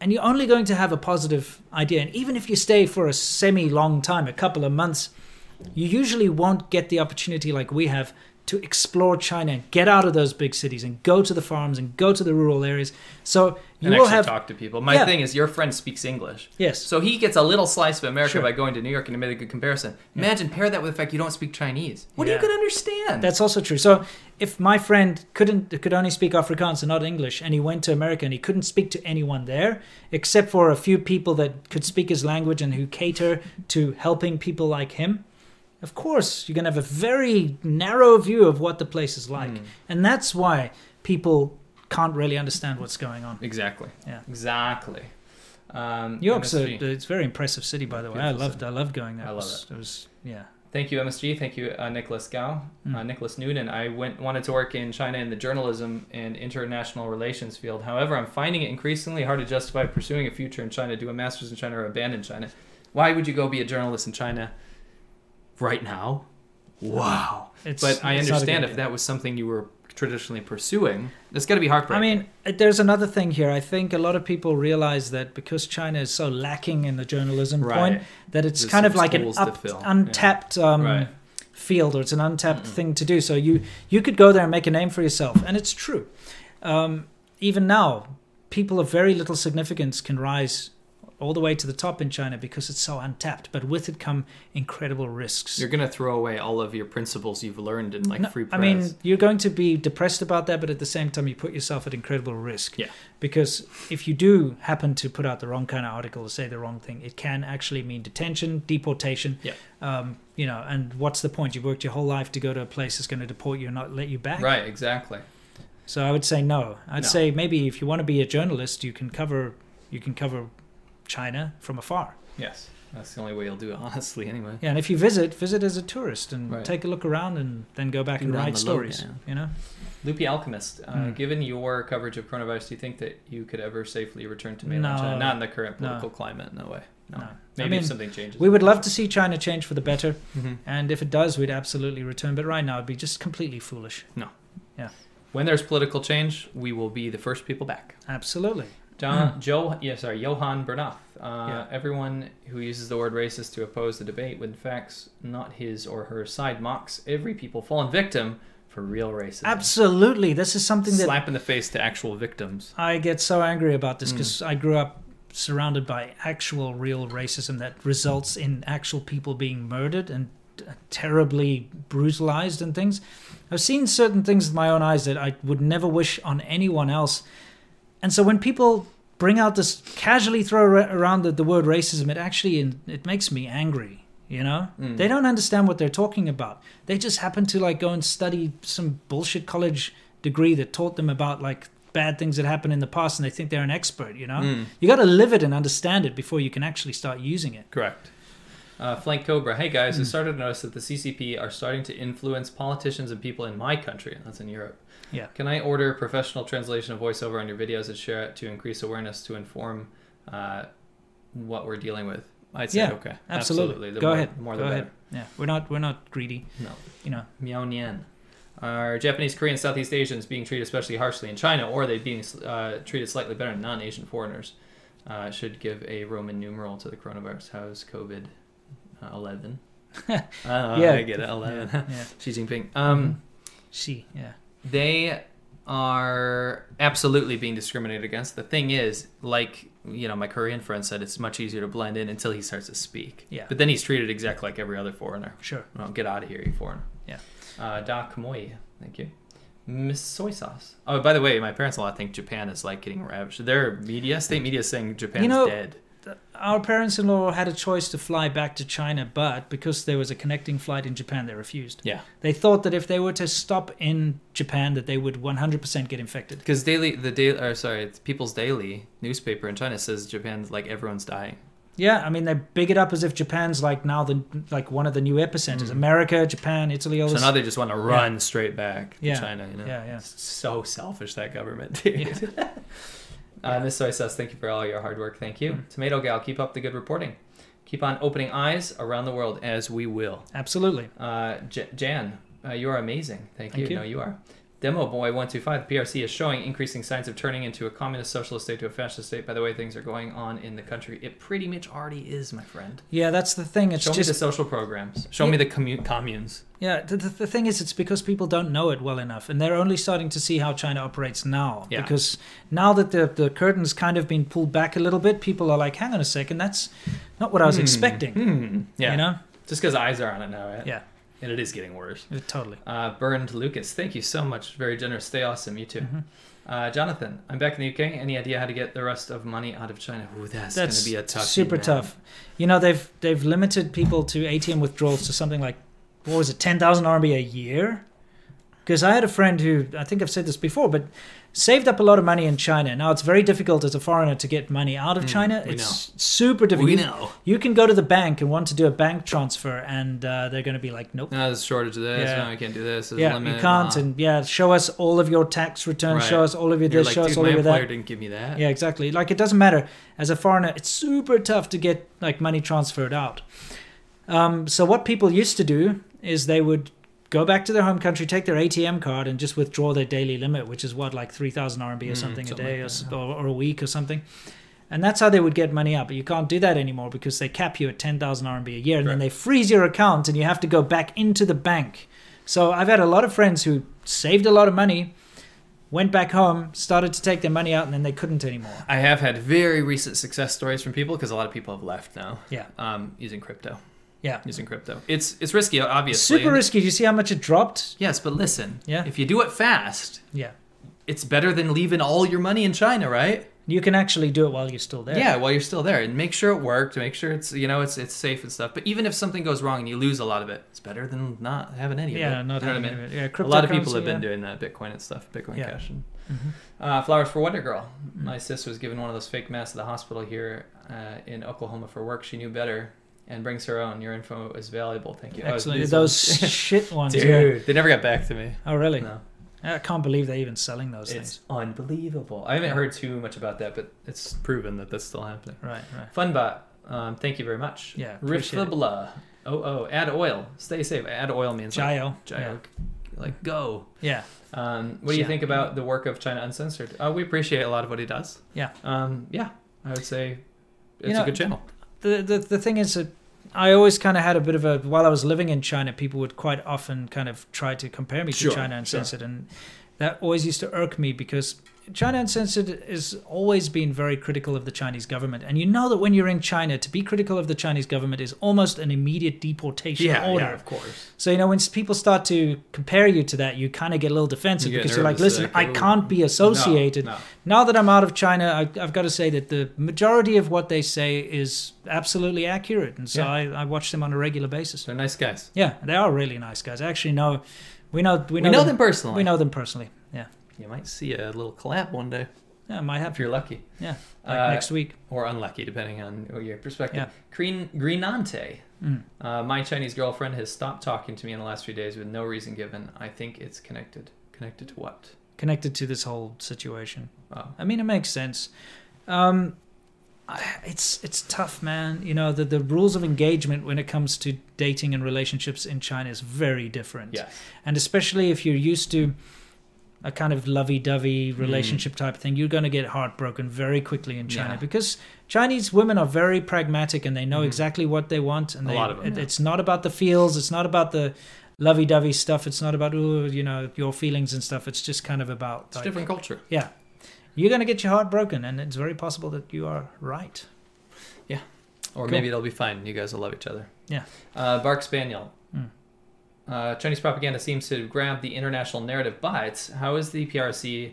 [0.00, 2.02] And you're only going to have a positive idea.
[2.02, 5.10] And even if you stay for a semi long time, a couple of months,
[5.74, 8.12] you usually won't get the opportunity like we have
[8.48, 11.78] to explore China and get out of those big cities and go to the farms
[11.78, 12.92] and go to the rural areas.
[13.24, 14.80] So you and will have talk to people.
[14.80, 15.04] My Yeah.
[15.04, 16.50] thing is, your friend speaks English.
[16.58, 16.82] Yes.
[16.82, 18.42] So he gets a little slice of America Sure.
[18.42, 19.96] by going to New York and he made a good comparison.
[20.16, 22.06] Imagine pair that with the fact you don't speak Chinese.
[22.16, 23.22] What are you going to understand?
[23.22, 23.78] That's also true.
[23.78, 24.04] So
[24.40, 27.92] if my friend couldn't could only speak Afrikaans and not English, and he went to
[27.92, 31.84] America and he couldn't speak to anyone there except for a few people that could
[31.84, 35.24] speak his language and who cater to helping people like him,
[35.82, 39.50] of course you're gonna have a very narrow view of what the place is like,
[39.58, 39.64] Hmm.
[39.88, 40.70] and that's why
[41.02, 41.58] people
[41.90, 43.38] can't really understand what's going on.
[43.40, 43.88] Exactly.
[44.06, 44.20] Yeah.
[44.28, 45.02] Exactly.
[45.70, 48.18] Um, New York's a, it's a very impressive city, by the way.
[48.20, 49.26] I Beautiful loved I loved going there.
[49.26, 49.76] I love was, it.
[49.76, 50.44] was yeah.
[50.70, 51.38] Thank you, MSG.
[51.38, 52.94] Thank you, uh, Nicholas Gao, Mm.
[52.94, 53.68] uh, Nicholas Noonan.
[53.70, 57.84] I went wanted to work in China in the journalism and international relations field.
[57.84, 61.14] However, I'm finding it increasingly hard to justify pursuing a future in China, do a
[61.14, 62.50] master's in China, or abandon China.
[62.92, 64.50] Why would you go be a journalist in China
[65.60, 66.24] right now?
[66.80, 67.50] Wow.
[67.64, 70.40] It's- but I it's not a understand good if that was something you were traditionally
[70.40, 72.04] pursuing, it's got to be heartbreaking.
[72.04, 73.50] I mean, uh, there's another thing here.
[73.50, 77.04] I think a lot of people realize that because China is so lacking in the
[77.04, 77.76] journalism Right.
[77.78, 79.82] point, that it's There's kind of like an up, fill.
[79.84, 81.08] untapped um, Right.
[81.52, 83.20] field, or it's an untapped thing to do.
[83.20, 86.06] So you you could go there and make a name for yourself, and it's true.
[86.62, 87.06] Um,
[87.40, 88.06] even now,
[88.50, 90.70] people of very little significance can rise
[91.20, 93.50] all the way to the top in China because it's so untapped.
[93.50, 94.24] But with it come
[94.54, 95.58] incredible risks.
[95.58, 98.44] You're going to throw away all of your principles you've learned in like No, free
[98.44, 98.56] press.
[98.58, 101.34] I mean, you're going to be depressed about that, but at the same time, you
[101.34, 102.78] put yourself at incredible risk.
[102.78, 102.86] Yeah.
[103.18, 106.46] Because if you do happen to put out the wrong kind of article or say
[106.46, 109.40] the wrong thing, it can actually mean detention, deportation.
[109.42, 109.54] Yeah.
[109.82, 111.56] Um, you know, and what's the point?
[111.56, 113.66] You've worked your whole life to go to a place that's going to deport you
[113.66, 114.40] and not let you back.
[114.40, 115.18] right, exactly.
[115.84, 116.76] So I would say no.
[116.86, 117.08] I'd No.
[117.08, 119.54] say maybe if you want to be a journalist, you can cover
[119.90, 120.46] you can cover
[121.08, 122.14] China from afar.
[122.36, 124.28] Yes, that's the only way you'll do it, honestly.
[124.28, 124.58] Anyway.
[124.60, 126.64] Yeah, and if you visit, visit as a tourist and Right.
[126.64, 129.00] take a look around, and then go back and write stories.
[129.02, 129.18] lowdown.
[129.26, 129.48] You know.
[130.04, 131.16] Loopy Alchemist, uh, Mm.
[131.16, 134.66] given your coverage of coronavirus, do you think that you could ever safely return to
[134.68, 135.02] mainland No.
[135.02, 135.18] China?
[135.18, 135.88] Not in the current No.
[135.88, 136.82] political climate, in no way.
[137.10, 137.18] No.
[137.18, 137.28] No.
[137.56, 138.38] Maybe I mean, if something changes.
[138.40, 140.58] We would love to see China change for the better, Mhm.
[140.66, 142.36] and if it does, we'd absolutely return.
[142.36, 144.04] But right now, it'd be just completely foolish.
[144.14, 144.28] No.
[144.78, 144.90] Yeah.
[145.32, 147.96] When there's political change, we will be the first people back.
[148.08, 148.66] Absolutely.
[148.98, 150.96] John, Joe, yeah, sorry, Johann Bernath.
[151.20, 151.66] Uh, Yeah.
[151.70, 156.04] Everyone who uses the word racist to oppose the debate, when facts not his or
[156.04, 158.38] her side, mocks every people fallen victim
[158.68, 159.44] for real racism.
[159.44, 162.74] Absolutely, this is something that Slap in the face to actual victims.
[162.76, 164.16] I get so angry about this Mm.
[164.16, 165.02] because I grew up
[165.32, 170.28] surrounded by actual real racism that results in actual people being murdered and
[170.66, 173.00] uh, terribly brutalized and things.
[173.50, 176.90] I've seen certain things with my own eyes that I would never wish on anyone
[176.90, 177.22] else.
[178.02, 178.86] And so when people
[179.18, 183.46] bring out this casually throw around the, the word racism, it actually it makes me
[183.46, 184.04] angry.
[184.28, 184.98] You know, Mm.
[184.98, 186.60] they don't understand what they're talking about.
[186.84, 191.08] They just happen to like go and study some bullshit college degree that taught them
[191.08, 194.14] about like bad things that happened in the past, and they think they're an expert.
[194.16, 194.64] You know, Mm.
[194.80, 197.70] you got to live it and understand it before you can actually start using it.
[197.70, 198.10] Correct.
[198.78, 199.56] Uh, Flank Cobra.
[199.56, 200.02] Hey guys, Hmm.
[200.02, 203.56] I started to notice that the CCP are starting to influence politicians and people in
[203.56, 204.18] my country.
[204.24, 204.76] That's in Europe.
[205.12, 205.26] Yeah.
[205.34, 208.82] Can I order professional translation of voiceover on your videos and share it to increase
[208.82, 209.88] awareness to inform
[210.30, 210.64] uh,
[211.32, 212.24] what we're dealing with?
[212.54, 213.16] I'd say yeah, okay.
[213.28, 213.90] absolutely.
[213.90, 214.40] The Go more, ahead.
[214.40, 214.84] More Go the ahead.
[214.84, 214.92] better.
[215.10, 216.46] Yeah, we're not we're not greedy.
[216.60, 216.70] No.
[217.04, 217.22] You know.
[217.40, 218.00] Miao Nian.
[218.60, 222.24] Are Japanese, Korean, Southeast Asians being treated especially harshly in China, or are they being
[222.44, 224.54] uh, treated slightly better than non-Asian foreigners?
[225.06, 227.50] Uh, should give a Roman numeral to the coronavirus.
[227.52, 228.24] How's COVID?
[229.00, 229.60] Uh, Eleven.
[230.08, 230.94] uh, Yeah.
[230.94, 231.28] I get it.
[231.28, 231.68] Eleven.
[231.72, 232.04] Yeah, yeah.
[232.18, 232.66] Xi Jinping.
[232.74, 233.22] Um,
[233.70, 234.32] She, yeah.
[234.64, 235.24] They
[235.66, 238.36] are absolutely being discriminated against.
[238.36, 241.96] The thing is, like you know, my Korean friend said, it's much easier to blend
[241.96, 243.26] in until he starts to speak.
[243.30, 243.46] Yeah.
[243.48, 245.34] But then he's treated exactly like every other foreigner.
[245.40, 245.64] Sure.
[245.76, 246.82] Well, get out of here, you foreigner.
[247.06, 247.18] Yeah.
[247.58, 249.10] Uh, Doc Moy, thank you.
[249.66, 250.76] Miss Soy Sauce.
[250.86, 253.44] Oh, by the way, my parents a lot think Japan is like getting ravaged.
[253.44, 255.76] Their media, state media, is saying Japan's you know, dead.
[256.40, 260.14] Our parents-in-law had a choice to fly back to China, but because there was a
[260.14, 261.80] connecting flight in Japan, they refused.
[261.84, 262.00] Yeah.
[262.20, 266.00] They thought that if they were to stop in Japan, that they would 100% get
[266.00, 266.38] infected.
[266.38, 270.66] Because daily, the daily, or sorry, it's People's Daily newspaper in China says Japan's like
[270.66, 271.36] everyone's dying.
[271.76, 274.20] Yeah, I mean they big it up as if Japan's like now the
[274.50, 275.70] like one of the new epicenters.
[275.70, 277.10] America, Japan, Italy, all Mm.
[277.10, 277.22] So this.
[277.22, 279.20] now they just want to run straight back to Yeah.
[279.20, 279.46] China.
[279.48, 279.64] You know?
[279.64, 279.96] Yeah, yeah.
[279.98, 282.34] It's so selfish that government, dude.
[283.44, 285.18] uh, Miss Soy Sauce, thank you for all your hard work.
[285.18, 285.68] Thank you, Mm.
[285.68, 286.20] Tomato Gal.
[286.20, 287.16] Keep up the good reporting.
[287.64, 290.24] Keep on opening eyes around the world as we will.
[290.34, 290.88] Absolutely.
[290.98, 293.28] Uh, J- Jan, uh, you are amazing.
[293.36, 293.68] Thank, Thank you.
[293.70, 293.76] you.
[293.76, 294.18] No, you are.
[294.60, 295.68] Demo Boy one two five.
[295.68, 299.06] PRC is showing increasing signs of turning into a communist socialist state to a fascist
[299.08, 299.24] state.
[299.24, 300.98] By the way, things are going on in the country.
[301.00, 302.82] It pretty much already is, my friend.
[302.90, 303.70] Yeah, that's the thing.
[303.70, 305.06] It's Show just me the social programs.
[305.10, 306.42] Show me the commu- communes.
[306.58, 309.40] Yeah, the, the, the thing is, it's because people don't know it well enough, and
[309.40, 311.68] they're only starting to see how China operates now.
[311.70, 311.82] Yeah.
[311.82, 312.18] Because
[312.50, 315.58] now that the the curtain's kind of been pulled back a little bit, people are
[315.58, 316.68] like, "Hang on a second, that's
[317.20, 318.90] not what I was Hmm, expecting." hmm, Yeah.
[318.90, 319.14] You know?
[319.46, 320.66] Just because eyes are on it now, right?
[320.66, 320.80] Yeah.
[321.20, 322.06] And it is getting worse.
[322.28, 322.58] Totally.
[322.66, 324.54] Uh, Burned Lucas, thank you so much.
[324.54, 325.04] Very generous.
[325.04, 325.58] Stay awesome.
[325.58, 325.80] You too.
[325.80, 325.98] Mm-hmm.
[326.46, 327.92] Uh, Jonathan, I'm back in the UK.
[327.92, 330.08] Any idea how to get the rest of money out of China?
[330.18, 331.24] Ooh, that's, going to be a tough.
[331.24, 331.96] super tough.
[332.38, 335.56] You know, they've they've limited people to ATM withdrawals to something like
[336.04, 337.84] what was it, ten thousand RMB a year?
[338.68, 340.84] Because I had a friend who I think I've said this before, but
[341.32, 342.76] saved up a lot of money in China.
[342.76, 345.42] Now it's very difficult as a foreigner to get money out of Mm, China.
[345.46, 346.66] It's super difficult.
[346.66, 347.08] We You- know.
[347.24, 350.28] You can go to the bank and want to do a bank transfer, and uh,
[350.28, 352.10] they're going to be like, "Nope." No, there's a shortage of this.
[352.10, 352.24] Yeah.
[352.24, 352.90] No, I can't do this.
[352.90, 353.36] There's yeah, limit.
[353.36, 353.80] you can't, Nah.
[353.80, 356.04] and yeah, show us all of your tax returns.
[356.04, 356.88] Show us all of your You're this.
[356.88, 357.68] like, show us all of your employer that.
[357.68, 358.38] didn't give me that.
[358.38, 358.92] Yeah, exactly.
[358.92, 359.66] Like it doesn't matter
[359.96, 360.52] as a foreigner.
[360.54, 363.22] It's super tough to get like money transferred out.
[364.06, 366.70] Um, so what people used to do is they would
[367.10, 370.18] go back to their home country, take their ATM card, and just withdraw their daily
[370.18, 372.70] limit, which is what like three thousand RMB or Mm, something, something a day like
[372.70, 374.02] or, that, or, or a week or something.
[374.70, 375.86] And that's how they would get money out.
[375.86, 378.78] But you can't do that anymore because they cap you at 10,000 RMB a year
[378.80, 381.88] and then they freeze your account and you have to go back into the bank.
[382.26, 384.92] So I've had a lot of friends who saved a lot of money,
[385.70, 388.52] went back home, started to take their money out, and then they couldn't anymore.
[388.68, 391.64] I have had very recent success stories from people because a lot of people have
[391.64, 392.18] left now.
[392.28, 392.44] Yeah.
[392.58, 393.56] Um, using crypto.
[394.02, 394.20] Yeah.
[394.24, 394.80] Using crypto.
[394.86, 396.18] It's it's risky, obviously.
[396.18, 396.60] Super risky.
[396.60, 397.76] Do you see how much it dropped?
[397.78, 398.60] Yes, but listen.
[398.66, 398.84] Yeah.
[398.86, 400.30] If you do it fast, Yeah.
[400.86, 403.28] it's better than leaving all your money in China, right?
[403.46, 404.98] You can actually do it while you're still there.
[404.98, 406.76] Yeah, while you're still there, and make sure it worked.
[406.76, 408.52] Make sure it's you know it's it's safe and stuff.
[408.52, 410.86] But even if something goes wrong and you lose a lot of it, it's better
[410.86, 412.00] than not having any of it.
[412.00, 412.94] Yeah, not You know what having any of it.
[412.94, 414.08] Yeah, a lot of people have been yeah.
[414.08, 415.50] doing that, Bitcoin and stuff, Bitcoin Yeah.
[415.52, 415.70] Cash.
[415.70, 415.84] And,
[416.60, 417.70] Uh, flowers for Wonder Girl.
[417.94, 421.22] My sis was given one of those fake masks at the hospital here uh, in
[421.24, 422.02] Oklahoma for work.
[422.04, 422.72] She knew better
[423.08, 423.80] and brings her own.
[423.80, 424.94] Your info is valuable.
[424.94, 425.24] Thank you.
[425.26, 425.58] Oh, Excellent.
[425.60, 427.42] these Those ones- shit ones, Dude, yeah.
[427.44, 428.32] they never got back to me.
[428.46, 428.80] Oh, really?
[428.80, 429.00] No.
[429.42, 431.20] I can't believe they're even selling those It's things.
[431.30, 432.24] unbelievable.
[432.26, 435.36] I haven't heard too much about that, but it's proven that that's still happening.
[435.42, 435.92] Right, right.
[435.94, 437.74] Funbot, um, thank you very much.
[437.76, 438.48] Yeah, appreciate it.
[438.50, 438.88] Riffabla.
[439.26, 440.26] Oh, oh, add oil.
[440.38, 440.86] Stay safe.
[440.86, 442.38] Add oil means like, Jiayou, jiayou.
[442.96, 443.66] Like go.
[443.80, 444.02] Yeah.
[444.34, 445.06] Um, what do you Yeah.
[445.06, 446.74] think about the work of China Uncensored?
[446.80, 448.20] Uh, we appreciate a lot of what he does.
[448.34, 448.50] Yeah.
[448.64, 449.28] Um, yeah,
[449.64, 450.18] I would say
[450.80, 451.40] it's You know, a good channel.
[451.80, 452.88] The, the the thing is that
[453.34, 455.72] I always kind of had a bit of a while I was living in China,
[455.72, 458.80] people would quite often kind of try to compare me to Sure, China and sure.
[458.80, 459.28] Uncensored, and
[459.78, 461.40] that always used to irk me because
[461.74, 465.78] China Uncensored has always been very critical of the Chinese government, and you know that
[465.78, 469.20] when you're in China, to be critical of the Chinese government is almost an immediate
[469.20, 470.24] deportation Yeah, order.
[470.26, 470.90] yeah, of course.
[470.96, 473.90] So you know when people start to compare you to that, you kind of get
[473.90, 476.84] a little defensive You because you're like, listen, I oh, can't be associated.
[476.84, 479.50] no, no." Now that I'm out of China, I, I've got to say that the
[479.56, 483.10] majority of what they say is absolutely accurate, and so Yeah.
[483.10, 484.64] I, I watch them on a regular basis.
[484.64, 485.30] They're nice guys.
[485.34, 486.60] Yeah, they are really nice guys.
[486.62, 487.22] I actually know,
[487.72, 488.96] we know, we We know, know them personally.
[488.96, 489.68] We know them personally.
[490.38, 492.06] You might see a little collab one day.
[492.48, 493.42] yeah, might have If you're lucky.
[493.60, 493.74] Yeah,
[494.06, 494.74] like Uh, next week.
[494.90, 496.76] Or unlucky, depending on your perspective.
[496.78, 496.90] Yeah.
[497.10, 498.40] Green, Greenante.
[498.64, 498.82] Mm.
[499.00, 501.86] Uh, my Chinese girlfriend has stopped talking to me in the last few days with
[501.88, 502.70] no reason given.
[502.76, 503.90] I think it's connected.
[504.12, 504.90] Connected to what?
[505.16, 506.88] Connected to this whole situation.
[507.12, 507.28] Oh.
[507.38, 508.30] I mean, it makes sense.
[508.86, 509.36] Um,
[510.44, 511.82] it's it's tough, man.
[511.84, 515.60] You know, the the rules of engagement when it comes to dating and relationships in
[515.60, 516.94] China is very different.
[516.94, 517.12] Yes.
[517.44, 518.94] and especially if you're used to
[519.84, 521.18] a kind of lovey-dovey Mm.
[521.18, 524.40] relationship type thing, you're going to get heartbroken very quickly in China Yeah.
[524.40, 524.76] because
[525.06, 528.34] Chinese women are very pragmatic and they know exactly what they want.
[528.34, 528.50] And Mm.
[528.50, 529.02] A they, lot of them, it- yeah.
[529.04, 530.94] it's not about the feels, it's not about the
[531.38, 532.26] lovey-dovey stuff.
[532.26, 534.48] It's not about ooh, you know your feelings and stuff.
[534.48, 536.18] It's just kind of about It's a different culture.
[536.28, 536.48] Yeah,
[537.14, 540.26] you're going to get your heart broken, and it's very possible that you are right.
[541.06, 541.20] Yeah.
[541.76, 541.92] Or Cool.
[541.92, 542.66] maybe it'll be fine.
[542.66, 543.46] You guys will love each other.
[543.68, 543.84] Yeah.
[544.16, 545.12] Uh, Bark Spaniel.
[545.36, 545.50] Mm.
[546.28, 550.72] Uh, Chinese propaganda seems to grab the international narrative, but how is the PRC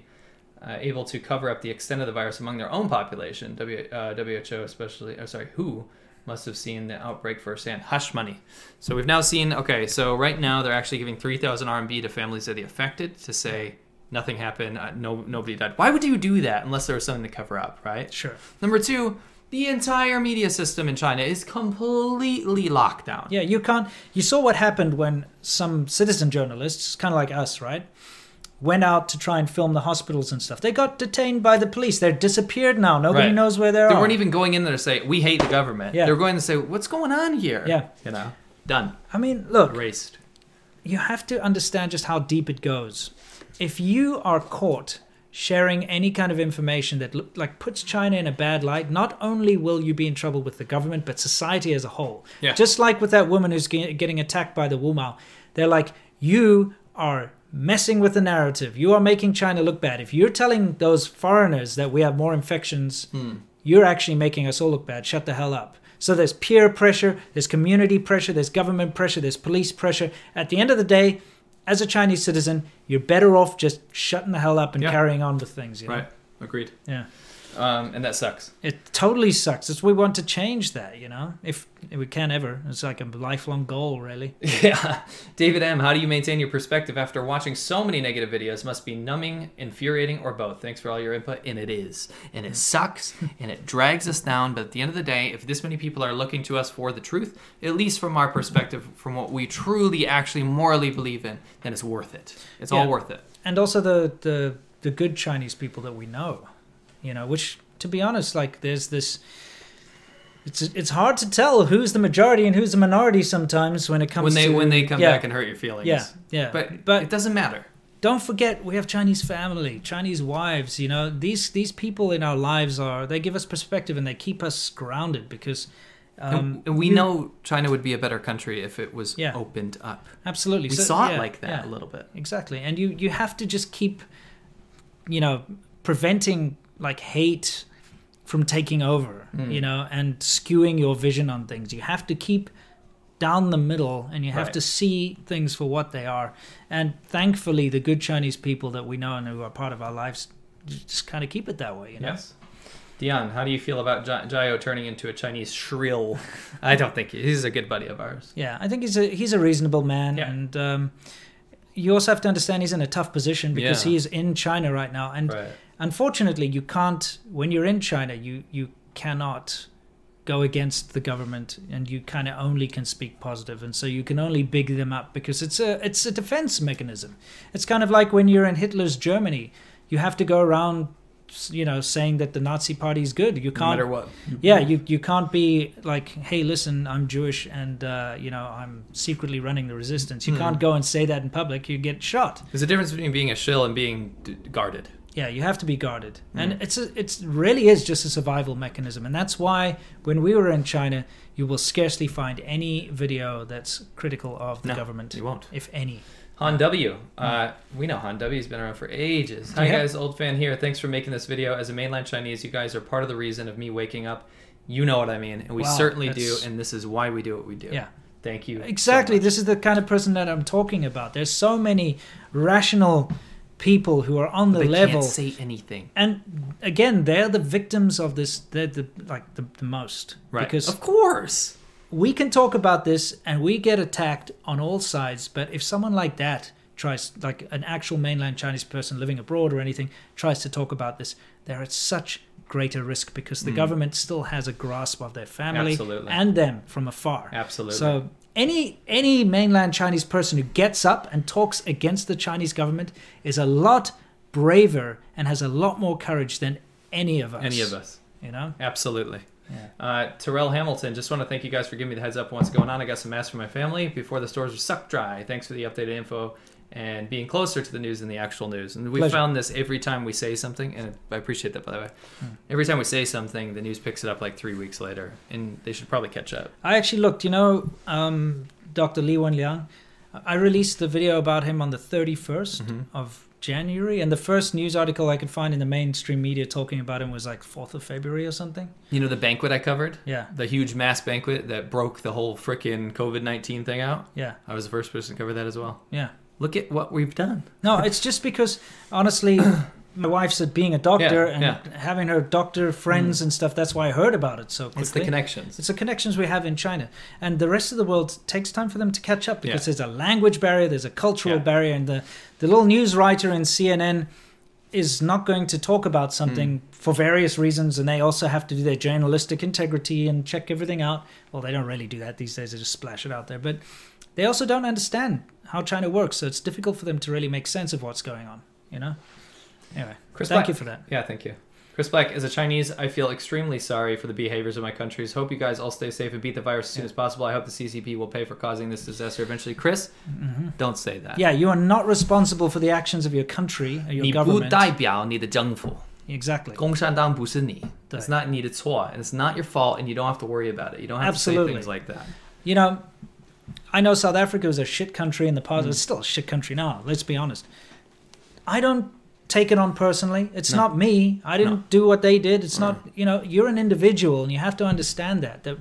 [0.62, 3.56] uh, able to cover up the extent of the virus among their own population?
[3.56, 5.86] W, uh, WHO, especially, oh, sorry, WHO
[6.26, 7.84] must have seen the outbreak firsthand.
[7.84, 8.40] Hush money.
[8.80, 12.48] So we've now seen, okay, so right now they're actually giving 3,000 RMB to families
[12.48, 13.76] of the affected to say
[14.12, 15.74] nothing happened, uh, no nobody died.
[15.76, 18.12] Why would you do that unless there was something to cover up, right?
[18.12, 18.36] Sure.
[18.62, 19.18] Number two,
[19.56, 23.26] the entire media system in China is completely locked down.
[23.30, 23.88] Yeah, you can't.
[24.14, 27.86] You saw what happened when some citizen journalists, kind of like us, right,
[28.60, 30.60] went out to try and film the hospitals and stuff.
[30.60, 32.00] They got detained by the police.
[32.00, 33.00] They're disappeared now.
[33.00, 33.34] Nobody Right.
[33.36, 33.90] knows where they are.
[33.90, 35.96] They weren't even going in there to say we hate the government.
[35.96, 36.06] Yeah.
[36.06, 37.64] They were going to say what's going on here.
[37.66, 37.84] Yeah.
[38.04, 38.34] you know,
[38.68, 38.98] done.
[39.14, 40.18] I mean, look, erased.
[40.84, 43.12] you have to understand just how deep it goes.
[43.60, 45.00] If you are caught
[45.36, 49.18] sharing any kind of information that look, like puts China in a bad light, not
[49.20, 52.24] only will you be in trouble with the government, but society as a whole.
[52.40, 52.54] Yeah.
[52.54, 55.18] Just like with that woman who's getting attacked by the Wu Mao,
[55.54, 55.92] they're like,
[56.22, 58.78] you are messing with the narrative.
[58.78, 60.00] You are making China look bad.
[60.00, 63.40] If you're telling those foreigners that we have more infections, hmm.
[63.62, 65.06] you're actually making us all look bad.
[65.06, 65.76] Shut the hell up.
[66.00, 70.12] So there's peer pressure, there's community pressure, there's government pressure, there's police pressure.
[70.34, 71.20] At the end of the day,
[71.68, 74.92] as a Chinese citizen, you're better off just shutting the hell up and Yeah.
[74.92, 75.82] carrying on with things.
[75.82, 75.96] You know?
[75.96, 76.08] Right.
[76.42, 76.72] Agreed.
[76.88, 77.06] Yeah.
[77.58, 78.52] Um, and that sucks.
[78.62, 79.70] It totally sucks.
[79.70, 81.34] It's we want to change that, you know.
[81.44, 84.36] If, if we can ever, it's like a lifelong goal, really.
[84.62, 85.02] Yeah.
[85.36, 88.66] David M., how do you maintain your perspective after watching so many negative videos?
[88.66, 90.62] Must be numbing, infuriating, or both.
[90.62, 91.42] Thanks for all your input.
[91.46, 92.10] And it is.
[92.34, 93.14] And it sucks.
[93.40, 94.54] and it drags us down.
[94.54, 96.70] But at the end of the day, if this many people are looking to us
[96.70, 101.26] for the truth, at least from our perspective, from what we truly actually morally believe
[101.26, 102.36] in, then it's worth it.
[102.60, 103.22] It's all worth it.
[103.44, 106.48] And also the the the good Chinese people that we know,
[107.06, 109.20] you know, which to be honest, like there's this.
[110.46, 114.12] It's it's hard to tell who's the majority and who's the minority sometimes when it
[114.12, 115.12] comes When they to when they come yeah.
[115.14, 115.88] back and hurt your feelings.
[115.88, 116.50] Yeah, yeah.
[116.52, 117.66] But but it doesn't matter.
[118.02, 120.80] Don't forget we have Chinese family, Chinese wives.
[120.80, 124.14] You know these these people in our lives are they give us perspective and they
[124.16, 125.68] keep us grounded because.
[126.18, 129.34] Um, and, we know China would be a better country if it was Yeah.
[129.36, 130.06] opened up.
[130.26, 130.70] Absolutely.
[130.70, 132.08] We So- saw yeah, it like that a little bit.
[132.16, 132.60] Exactly.
[132.60, 134.02] And you you have to just keep
[135.10, 135.44] you know
[135.84, 137.66] preventing like hate
[138.26, 139.54] from taking over, Mm.
[139.54, 141.72] you know, and skewing your vision on things.
[141.74, 142.50] You have to keep
[143.20, 144.54] down the middle and you have Right.
[144.54, 146.34] to see things for what they are.
[146.70, 149.92] And thankfully the good Chinese people that we know and who are part of our
[149.92, 150.28] lives
[150.66, 152.10] just kind of keep it that way, you know.
[152.10, 152.34] Yes.
[152.98, 156.18] Dion, how do you feel about J- Jayo turning into a Chinese shrill?
[156.62, 158.32] I don't think he, he's a good buddy of ours.
[158.36, 160.92] Yeah, I think he's a he's a reasonable man, and um,
[161.74, 163.92] you also have to understand he's in a tough position because Yeah.
[163.92, 165.50] he's in China right now, and Right.
[165.80, 167.18] Unfortunately, you can't.
[167.32, 169.68] When you're in China, you you cannot
[170.26, 174.04] go against the government, and you kind of only can speak positive, and so you
[174.04, 177.16] can only big them up because it's a it's a defense mechanism.
[177.54, 179.52] It's kind of like when you're in Hitler's Germany,
[179.90, 180.88] you have to go around.
[181.50, 183.44] You know, saying that the Nazi Party is good.
[183.44, 183.72] You can't.
[183.72, 184.08] matter what.
[184.42, 188.86] Yeah, you you can't be like, hey, listen, I'm Jewish, and uh, you know, I'm
[188.94, 190.28] secretly running the resistance.
[190.28, 190.40] You Hmm.
[190.40, 191.68] can't go and say that in public.
[191.68, 192.44] You get shot.
[192.52, 194.88] There's a difference between being a shill and being d- guarded.
[195.16, 196.40] Yeah, you have to be guarded, Mm.
[196.42, 200.36] and it's a, it's really is just a survival mechanism, and that's why when we
[200.36, 201.06] were in China,
[201.36, 205.16] you will scarcely find any video that's critical of the No, government.
[205.16, 205.48] you won't.
[205.52, 206.02] if any.
[206.36, 206.98] Han W.
[207.18, 208.36] Uh, we know Han W.
[208.36, 209.54] He's been around for ages.
[209.54, 209.78] Hi Yeah.
[209.80, 210.54] guys, old fan here.
[210.58, 211.56] Thanks for making this video.
[211.56, 214.28] As a mainland Chinese, you guys are part of the reason of me waking up.
[214.68, 216.36] You know what I mean, and we Wow, certainly do.
[216.46, 217.70] And this is why we do what we do.
[217.72, 217.86] Yeah.
[218.22, 218.60] Thank you.
[218.62, 219.16] Exactly.
[219.18, 219.24] much.
[219.24, 221.14] this is the kind of person that I'm talking about.
[221.14, 222.00] There's so many
[222.34, 223.12] rational
[223.58, 225.02] people who are on the level.
[225.02, 225.90] can't say anything.
[225.96, 226.22] and
[226.62, 228.40] again, they're the victims of this.
[228.40, 230.44] They're the like the, the most Right.
[230.46, 231.58] because of course.
[231.92, 235.28] we can talk about this and we get attacked on all sides.
[235.30, 239.62] But if someone like that tries, like an actual mainland Chinese person living abroad or
[239.62, 241.16] anything, tries to talk about this,
[241.46, 243.56] they're at such greater risk because the Mm.
[243.56, 246.12] government still has a grasp of their family Absolutely.
[246.12, 247.30] and them from afar.
[247.32, 247.78] Absolutely.
[247.78, 252.92] So any any mainland Chinese person who gets up and talks against the Chinese government
[253.24, 253.92] is a lot
[254.32, 256.58] braver and has a lot more courage than
[256.92, 257.44] any of us.
[257.44, 258.00] Any of us.
[258.22, 258.54] You know?
[258.60, 259.20] Absolutely.
[259.50, 259.68] Yeah.
[259.80, 262.34] Uh, Terrell Hamilton, just want to thank you guys for giving me the heads up
[262.34, 262.82] on what's going on.
[262.82, 265.24] I got some masks for my family before the stores were sucked dry.
[265.24, 266.36] Thanks for the updated info
[266.76, 268.76] and being closer to the news than the actual news.
[268.76, 269.14] And we Pleasure.
[269.14, 271.90] found this every time we say something, and I appreciate that by the way.
[272.20, 272.26] Hmm.
[272.50, 275.60] Every time we say something, the news picks it up like three weeks later, and
[275.64, 276.52] they should probably catch up.
[276.64, 279.02] I actually looked, you know, um, Dr.
[279.02, 279.68] Li Wenliang.
[280.26, 282.82] I released the video about him on the 31st Mm-hmm.
[282.96, 286.80] of January, and the first news article I could find in the mainstream media talking
[286.80, 288.74] about him was like 4th of February or something.
[288.90, 290.00] You know the banquet I covered?
[290.04, 290.26] Yeah.
[290.34, 294.08] The huge mass banquet that broke the whole frickin' COVID 19 thing out?
[294.16, 294.34] Yeah.
[294.48, 295.82] I was the first person to cover that as well.
[295.92, 296.10] Yeah.
[296.40, 297.44] Look at what we've done.
[297.64, 298.60] No, it's just because
[298.92, 299.40] honestly,
[299.96, 301.78] my wife said being a doctor Yeah, and yeah.
[301.78, 303.24] having her doctor friends mm.
[303.24, 303.56] and stuff.
[303.56, 304.82] That's why I heard about it so quickly.
[304.82, 305.60] It's the connections.
[305.60, 306.90] It's the connections we have in China,
[307.22, 309.74] and the rest of the world takes time for them to catch up because Yeah.
[309.74, 312.04] there's a language barrier, there's a cultural barrier, and the
[312.40, 314.08] the little news writer in CNN
[314.74, 316.76] is not going to talk about something mm.
[316.76, 320.82] for various reasons, and they also have to do their journalistic integrity and check everything
[320.82, 321.06] out.
[321.32, 323.60] Well, they don't really do that these days; they just splash it out there, but
[324.15, 327.47] they also don't understand how China works, so it's difficult for them to really make
[327.47, 328.43] sense of what's going on.
[328.71, 328.95] You know.
[329.75, 330.49] Anyway, Chris thank Black.
[330.49, 330.83] you for that.
[330.91, 331.35] Yeah, thank you.
[331.75, 335.13] Chris Black, as a Chinese, I feel extremely sorry for the behaviors of my countries.
[335.13, 337.25] Hope you guys all stay safe and beat the virus as soon as possible.
[337.25, 339.55] I hope the CCP will pay for causing this disaster eventually.
[339.55, 339.91] Chris,
[340.59, 341.13] don't say that.
[341.13, 341.21] Mm-hmm.
[341.21, 344.51] Yeah, you are not responsible for the actions of your country or your 你不 government.
[344.51, 345.77] 代表你的政府。
[346.09, 346.55] Exactly.
[346.55, 347.65] 共产党不是你。
[347.89, 348.01] 对。
[348.01, 350.75] It's not 你的错, and it's not your fault, and you don't have to worry about
[350.75, 350.81] it.
[350.81, 351.55] You don't have Absolutely.
[351.55, 352.03] to say things like that.
[352.43, 352.79] You know,
[353.76, 355.50] I know South Africa was a shit country in the Mm.
[355.50, 355.68] past.
[355.68, 356.82] It's still a shit country now.
[356.86, 357.46] Let's be honest.
[358.48, 358.90] I don't
[359.28, 360.30] take it on personally.
[360.34, 360.58] It's No.
[360.60, 361.20] not me.
[361.26, 361.64] I didn't No.
[361.70, 362.46] do what they did.
[362.46, 365.44] It's not, you know, you're an individual and you have to understand that.
[365.44, 365.58] That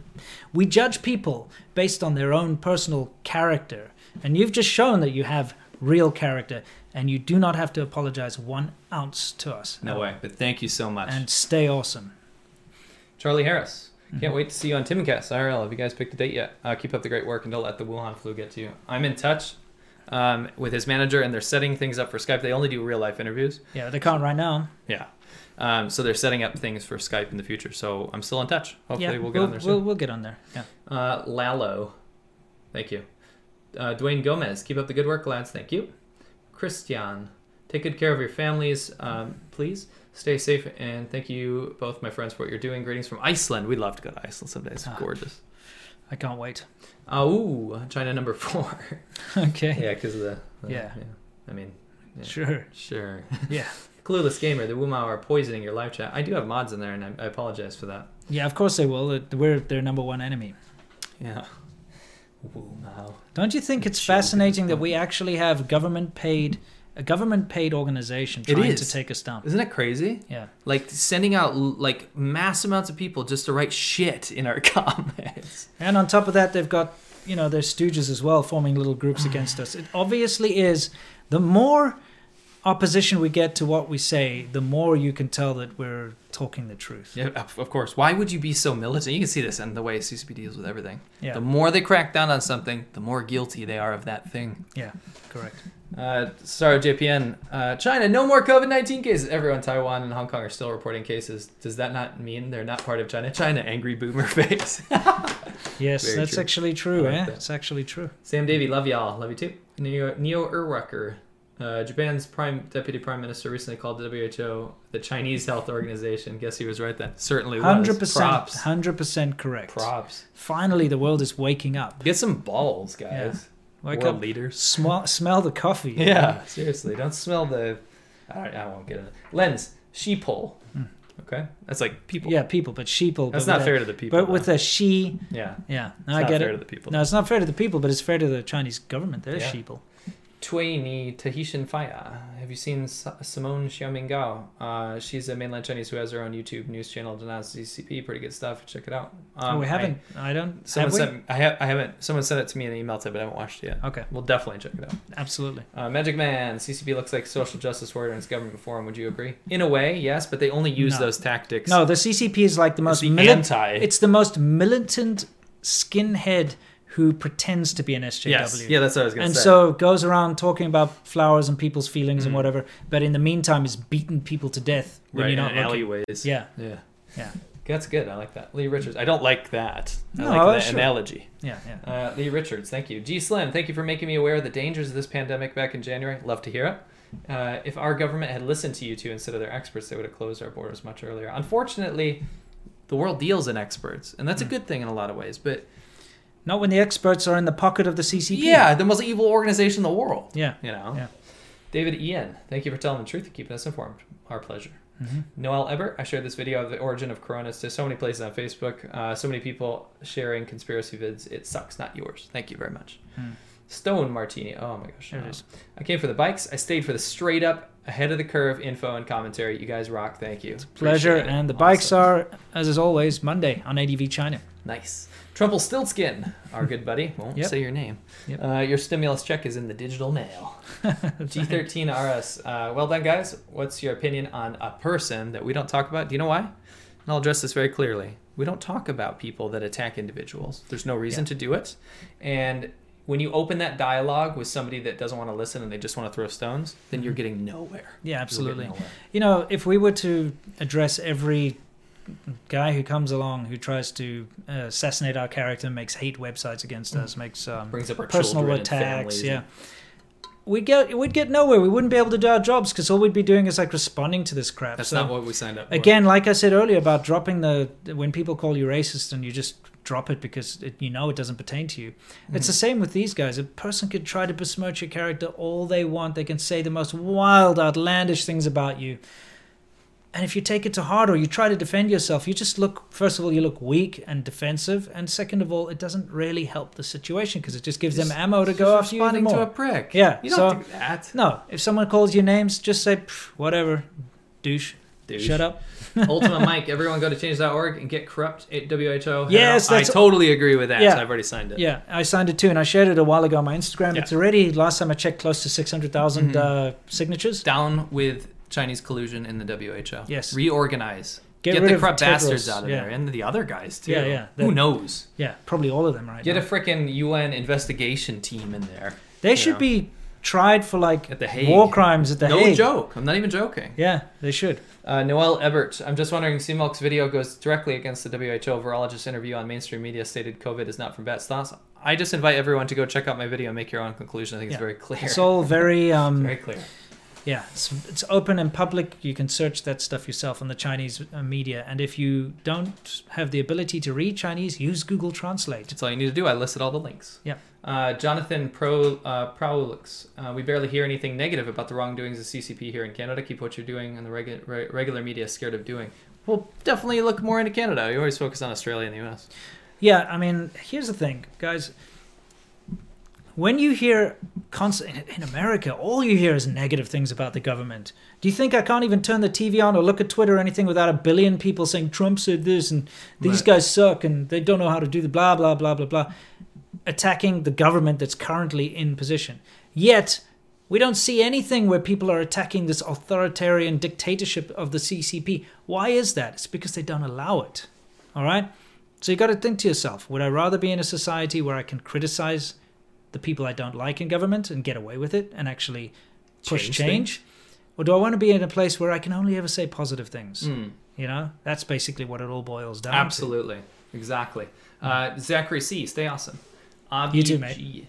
[0.52, 3.90] we judge people based on their own personal character.
[4.22, 6.62] And you've just shown that you have real character
[6.94, 9.80] and you do not have to apologize one ounce to us.
[9.82, 10.14] No way.
[10.22, 11.08] But thank you so much.
[11.10, 12.12] And stay awesome.
[13.18, 13.90] Charlie Harris.
[14.10, 14.34] Can't Mm-hmm.
[14.36, 15.62] wait to see you on Timcast IRL.
[15.62, 16.52] Have you guys picked a date yet?
[16.62, 18.70] Uh, keep up the great work and don't let the Wuhan flu get to you.
[18.86, 19.54] I'm in touch
[20.08, 22.40] um, with his manager, and they're setting things up for Skype.
[22.42, 23.60] They only do real life interviews.
[23.74, 24.68] Yeah, they can't right now.
[24.86, 25.06] Yeah.
[25.58, 27.72] Um, so they're setting up things for Skype in the future.
[27.72, 28.76] So I'm still in touch.
[28.88, 29.70] Hopefully yeah, we'll get on there soon.
[29.70, 30.38] We'll, we'll get on there.
[30.54, 30.62] Yeah.
[30.88, 31.94] Uh, Lalo.
[32.72, 33.04] Thank you.
[33.76, 34.62] Uh, Dwayne Gomez.
[34.62, 35.50] Keep up the good work, lads.
[35.50, 35.92] Thank you.
[36.52, 37.30] Christian.
[37.68, 39.88] Take good care of your families, um, please.
[40.14, 42.84] Stay safe, and thank you both, my friends, for what you're doing.
[42.84, 43.66] Greetings from Iceland.
[43.66, 44.70] We'd love to go to Iceland someday.
[44.70, 44.96] It's Ah.
[44.98, 45.40] gorgeous.
[46.10, 46.64] I can't wait.
[47.12, 48.78] Uh, ooh, China number four.
[49.36, 49.76] Okay.
[49.80, 50.92] yeah, because of the, the- Yeah.
[51.48, 51.72] I mean,
[52.16, 52.22] yeah.
[52.24, 52.66] Sure.
[52.72, 53.24] Sure.
[53.50, 53.66] Yeah.
[54.04, 56.12] Clueless gamer, the Wumao are poisoning your live chat.
[56.14, 58.06] I do have mods in there, and I, I apologize for that.
[58.28, 59.18] Yeah, of course they will.
[59.32, 60.54] We're their number one enemy.
[61.20, 61.44] Yeah.
[62.54, 63.14] Wumao.
[63.32, 66.58] Don't you think it's fascinating that we actually have government paid
[66.96, 69.42] a government paid organization trying to take us down?
[69.44, 70.20] Isn't that crazy?
[70.28, 70.46] Yeah.
[70.64, 75.68] Like sending out like mass amounts of people just to write shit in our comments.
[75.80, 76.94] And on top of that, they've got
[77.26, 79.74] you know their stooges as well, forming little groups against us.
[79.74, 80.90] It obviously is
[81.30, 81.96] the more
[82.64, 86.68] opposition we get to what we say, the more you can tell that we're talking
[86.68, 87.16] the truth.
[87.16, 87.96] Yeah, of of course.
[87.96, 89.14] Why would you be so militant?
[89.14, 91.00] You can see this in the way CCP deals with everything.
[91.20, 91.34] Yeah.
[91.34, 94.64] The more they crack down on something, the more guilty they are of that thing.
[94.74, 94.92] Yeah,
[95.30, 95.56] correct.
[95.96, 97.36] Uh, sorry, JPN.
[97.52, 99.28] Uh, China, no more COVID 19 cases.
[99.28, 101.46] Everyone, Taiwan and Hong Kong are still reporting cases.
[101.46, 103.30] Does that not mean they're not part of China?
[103.30, 104.82] China, angry boomer face.
[105.78, 106.40] Yes, Very that's true.
[106.40, 107.02] actually true.
[107.02, 107.24] Like eh?
[107.24, 107.34] that.
[107.34, 108.10] It's actually true.
[108.22, 109.18] Sam Davey, love y'all.
[109.18, 109.52] Love you too.
[109.78, 111.16] Neo, Neo Urwacher.
[111.58, 116.38] Uh, Japan's prime deputy prime minister recently called the WHO the Chinese Health Organization.
[116.38, 117.12] Guess he was right then.
[117.16, 117.64] Certainly was.
[117.64, 118.60] Hundred percent, Props.
[118.60, 119.72] hundred percent correct.
[119.72, 120.24] Props.
[120.34, 122.02] Finally, the world is waking up.
[122.04, 123.48] Get some balls, guys.
[123.84, 124.58] Wake World up, leaders.
[124.58, 125.92] Smell, smell the coffee.
[125.98, 126.96] Yeah, seriously.
[126.96, 127.78] Don't smell the.
[128.28, 129.12] I, I won't get it.
[129.32, 130.54] Lens, sheeple.
[130.72, 130.82] Hmm.
[131.20, 132.32] Okay, that's like people.
[132.32, 133.30] Yeah, people, but sheeple.
[133.30, 135.18] That's but not fair a- to the people, But with a she.
[135.30, 135.54] Yeah.
[135.68, 135.92] Yeah.
[136.00, 136.52] It's No, I not get fair it.
[136.52, 136.90] to the people.
[136.92, 139.22] No, it's not fair to the people, but it's fair to the Chinese government.
[139.22, 139.52] They're Yeah.
[139.52, 139.80] sheeple.
[140.44, 142.18] Tuini Tahitian Faya.
[142.38, 144.42] Have you seen Simone Xiaomingao?
[144.60, 148.04] Uh, she's a mainland Chinese who has her own YouTube news channel, denounced CCP.
[148.04, 148.66] Pretty good stuff.
[148.66, 149.14] Check it out.
[149.38, 149.98] oh, we haven't.
[150.14, 150.68] I, don't.
[150.68, 151.06] Someone have we?
[151.06, 151.24] sent.
[151.30, 152.04] I, ha- I haven't.
[152.04, 153.80] Someone sent it to me in an email but I haven't watched it yet.
[153.84, 154.04] Okay.
[154.10, 154.94] We'll definitely check it out.
[155.16, 155.62] Absolutely.
[155.74, 158.84] Uh, Magic Man, CCP looks like social justice warrior in its government form.
[158.84, 159.36] Would you agree?
[159.48, 161.06] In a way, yes, but they only use No.
[161.06, 161.70] those tactics.
[161.70, 163.68] No, the CCP is like the most the milit- anti.
[163.76, 165.24] It's the most militant
[165.62, 166.56] skinhead
[166.94, 168.30] who pretends to be an SJW.
[168.30, 168.68] Yes.
[168.68, 169.30] Yeah, that's what I was gonna say.
[169.32, 172.26] and so goes around talking about flowers and people's feelings Mm.
[172.26, 175.44] and whatever, but in the meantime is beating people to death when right you're in
[175.44, 175.58] looking.
[175.58, 176.24] alleyways.
[176.26, 176.44] Yeah.
[176.56, 176.76] Yeah.
[177.16, 177.30] Yeah.
[177.66, 178.08] That's good.
[178.08, 178.54] I like that.
[178.54, 178.96] Lee Richards.
[178.96, 179.96] I don't like that.
[180.18, 180.74] I No, like that sure.
[180.78, 181.28] analogy.
[181.40, 181.90] Yeah, yeah.
[181.92, 183.00] Uh, Lee Richards, thank you.
[183.00, 185.74] G Slim, thank you for making me aware of the dangers of this pandemic back
[185.74, 186.18] in January.
[186.24, 187.30] Love to hear it.
[187.32, 190.04] Uh, if our government had listened to you two instead of their experts, they would
[190.04, 191.28] have closed our borders much earlier.
[191.28, 192.22] Unfortunately,
[192.88, 194.48] the world deals in experts, and that's Hmm.
[194.48, 195.38] a good thing in a lot of ways.
[195.38, 195.64] But
[196.46, 198.38] Not when the experts are in the pocket of the CCP.
[198.38, 200.30] yeah, the most evil organization in the world.
[200.34, 200.54] Yeah.
[200.62, 200.94] You know?
[200.96, 201.06] Yeah.
[201.72, 203.96] David Ian, thank you for telling the truth and keeping us informed.
[204.30, 204.70] Our pleasure.
[205.02, 205.24] Mhm.
[205.36, 208.20] Noel Ebert, I shared this video of the origin of coronas to so many places
[208.22, 208.88] on Facebook.
[208.94, 211.30] Uh, so many people sharing conspiracy vids.
[211.32, 212.28] It sucks, not yours.
[212.32, 213.00] Thank you very much.
[213.16, 213.30] Hmm.
[213.66, 214.54] Stone Martini.
[214.54, 215.10] Oh my gosh.
[215.10, 215.28] There no.
[215.28, 215.42] is.
[215.76, 216.48] I came for the bikes.
[216.52, 219.58] I stayed for the straight up, ahead of the curve info and commentary.
[219.60, 220.20] You guys rock.
[220.20, 220.58] Thank you.
[220.74, 221.16] Pleasure.
[221.16, 224.40] And the bikes are, as is always, Monday on ADV China.
[224.64, 225.08] Nice.
[225.34, 227.12] Trumple Stiltskin, our good buddy.
[227.18, 227.46] Won't Yep.
[227.48, 227.98] say your name.
[228.28, 228.42] Yep.
[228.42, 230.58] Uh, your stimulus check is in the digital mail.
[230.84, 231.88] G13
[232.18, 232.40] RS.
[232.44, 233.36] Uh, well done, guys.
[233.52, 236.08] What's your opinion on a person that we don't talk about?
[236.08, 236.38] Do you know why?
[236.40, 236.48] And
[237.08, 238.16] I'll address this very clearly.
[238.36, 240.62] We don't talk about people that attack individuals.
[240.68, 241.28] There's no reason Yeah.
[241.28, 241.76] to do it.
[242.20, 242.72] And
[243.06, 245.96] when you open that dialogue with somebody that doesn't want to listen and they just
[245.96, 247.92] want to throw stones, then you're getting nowhere.
[247.98, 248.08] Mm-hmm.
[248.08, 248.64] Yeah, absolutely.
[248.64, 248.80] nowhere.
[249.12, 251.58] You know, if we were to address every
[252.48, 256.94] guy who comes along who tries to uh, assassinate our character, makes hate websites against
[256.96, 257.70] us, makes um, Mm.
[257.70, 259.32] Brings up our personal children and attacks, yeah.
[259.36, 259.44] and-
[260.46, 261.58] We'd get we'd get nowhere.
[261.58, 263.72] We wouldn't be able to do our jobs because all we'd be doing is like
[263.72, 264.76] responding to this crap.
[264.76, 265.74] That's So, not what we signed up for.
[265.74, 269.32] Again, like I said earlier about dropping the when people call you racist and you
[269.32, 271.94] just drop it because it, you know it doesn't pertain to you.
[272.30, 272.48] It's Mhm.
[272.48, 273.38] the same with these guys.
[273.38, 276.14] A person could try to besmirch your character all they want.
[276.14, 278.98] They can say the most wild, outlandish things about you.
[280.14, 282.56] And if you take it to heart or you try to defend yourself, you just
[282.56, 284.88] look, first of all, you look weak and defensive.
[284.94, 288.12] And second of all, it doesn't really help the situation because it just gives them
[288.12, 289.92] ammo to go after you responding to a prick.
[289.92, 290.20] Yeah.
[290.22, 291.10] You don't so, do that.
[291.14, 291.40] No.
[291.48, 293.02] If someone calls you names, just say,
[293.36, 293.84] whatever,
[294.42, 294.74] douche.
[295.08, 295.26] Douche.
[295.26, 295.62] Shut up.
[296.08, 299.26] Ultima Mike, everyone go to change.org and get corrupt at WHO.
[299.30, 300.80] Yes, I totally agree with that.
[300.80, 300.94] Yeah.
[300.94, 301.58] So I've already signed it.
[301.58, 303.94] Yeah, I signed it too, and I shared it a while ago on my Instagram.
[303.96, 304.02] Yeah.
[304.02, 306.36] It's already, last time I checked, close to 600,000 Mhm.
[306.36, 307.42] uh, signatures.
[307.42, 310.04] Down with Chinese collusion in the WHO.
[310.06, 310.32] Yes.
[310.34, 311.20] Reorganize.
[311.42, 312.80] Get Get, the corrupt bastards out of yeah.
[312.80, 313.92] there and the other guys too.
[313.92, 314.26] Yeah, yeah.
[314.36, 315.08] Who knows?
[315.18, 316.42] Yeah, probably all of them right Get now.
[316.42, 318.94] a freaking UN investigation team in there.
[319.20, 319.58] they should know.
[319.58, 319.90] be
[320.22, 321.50] tried for like At the Hague.
[321.50, 322.48] war crimes at the no Hague.
[322.48, 322.96] No joke.
[322.96, 323.74] I'm not even joking.
[323.76, 324.58] Yeah, they should.
[324.86, 329.34] Uh, Noel Ebert, I'm just wondering, C-Milk's video goes directly against the WHO virologist interview
[329.34, 331.26] on mainstream media stated COVID is not from bats.
[331.26, 331.52] Thoughts?
[331.82, 334.38] I just invite everyone to go check out my video and make your own conclusion.
[334.38, 334.56] I think Yeah.
[334.56, 335.00] it's very clear.
[335.02, 336.58] It's all very, um, very clear.
[337.24, 338.96] Yeah, it's, it's open and public.
[339.00, 341.64] You can search that stuff yourself on the Chinese uh, media.
[341.66, 345.68] And if you don't have the ability to read Chinese, use Google Translate.
[345.68, 346.26] That's all you need to do.
[346.26, 347.20] I listed all the links.
[347.24, 347.36] Yeah.
[347.62, 352.26] Uh, Jonathan Pro uh, Prowlix, uh, we barely hear anything negative about the wrongdoings of
[352.26, 353.22] CCP here in Canada.
[353.22, 355.90] Keep what you're doing, and the regu- re- regular media is scared of doing.
[356.26, 357.90] Well, definitely look more into Canada.
[357.90, 359.28] You always focus on Australia and the U.S.
[359.80, 361.72] Yeah, I mean, here's the thing, guys.
[363.36, 364.16] When you hear
[364.52, 367.92] constant in America, all you hear is negative things about the government.
[368.20, 370.38] Do you think I can't even turn the TV on or look at Twitter or
[370.38, 372.88] anything without a billion people saying Trump said this and
[373.20, 373.46] these Right.
[373.46, 376.12] guys suck and they don't know how to do the blah blah blah blah blah,
[376.86, 379.40] attacking the government that's currently in position.
[379.74, 380.20] Yet
[380.68, 385.44] we don't see anything where people are attacking this authoritarian dictatorship of the CCP.
[385.66, 386.34] Why is that?
[386.34, 387.66] It's because they don't allow it.
[388.14, 388.48] All right?
[389.00, 391.56] So you got to think to yourself would I rather be in a society where
[391.56, 392.54] I can criticize
[393.14, 395.92] the people I don't like in government and get away with it and actually
[396.46, 397.22] push Change change?
[397.78, 399.66] Or do I want to be in a place where I can only ever say
[399.66, 400.46] positive things?
[400.46, 400.72] Mm.
[400.96, 402.98] You know, that's basically what it all boils down to.
[402.98, 403.58] Absolutely.
[403.92, 404.46] Exactly.
[404.82, 405.86] Uh, Zachary C.
[405.86, 406.38] Stay awesome.
[407.12, 407.86] You too, ABG.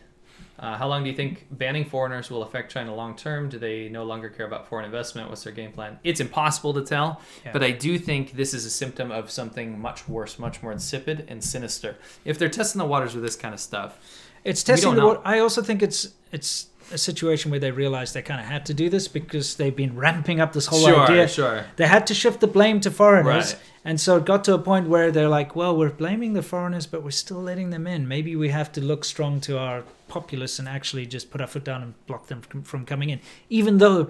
[0.58, 3.50] Uh, how long do you think banning foreigners will affect China long term?
[3.50, 5.30] Do they no longer care about foreign investment?
[5.30, 6.00] What's their game plan?
[6.04, 7.52] It's impossible to tell, Yeah.
[7.52, 11.26] but I do think this is a symptom of something much worse, much more insipid
[11.28, 11.98] and sinister.
[12.24, 13.98] If they're testing the waters with this kind of stuff,
[14.46, 15.22] It's testing the water.
[15.26, 18.74] I also think it's it's a situation where they realized they kind of had to
[18.74, 21.28] do this because they've been ramping up this whole Sure, idea.
[21.28, 21.66] sure.
[21.78, 23.62] They had to shift the blame to foreigners, Right.
[23.84, 26.86] and so it got to a point where they're like, "Well, we're blaming the foreigners,
[26.86, 28.08] but we're still letting them in.
[28.08, 31.64] Maybe we have to look strong to our populace and actually just put our foot
[31.64, 33.20] down and block them from, coming in."
[33.50, 34.10] Even though,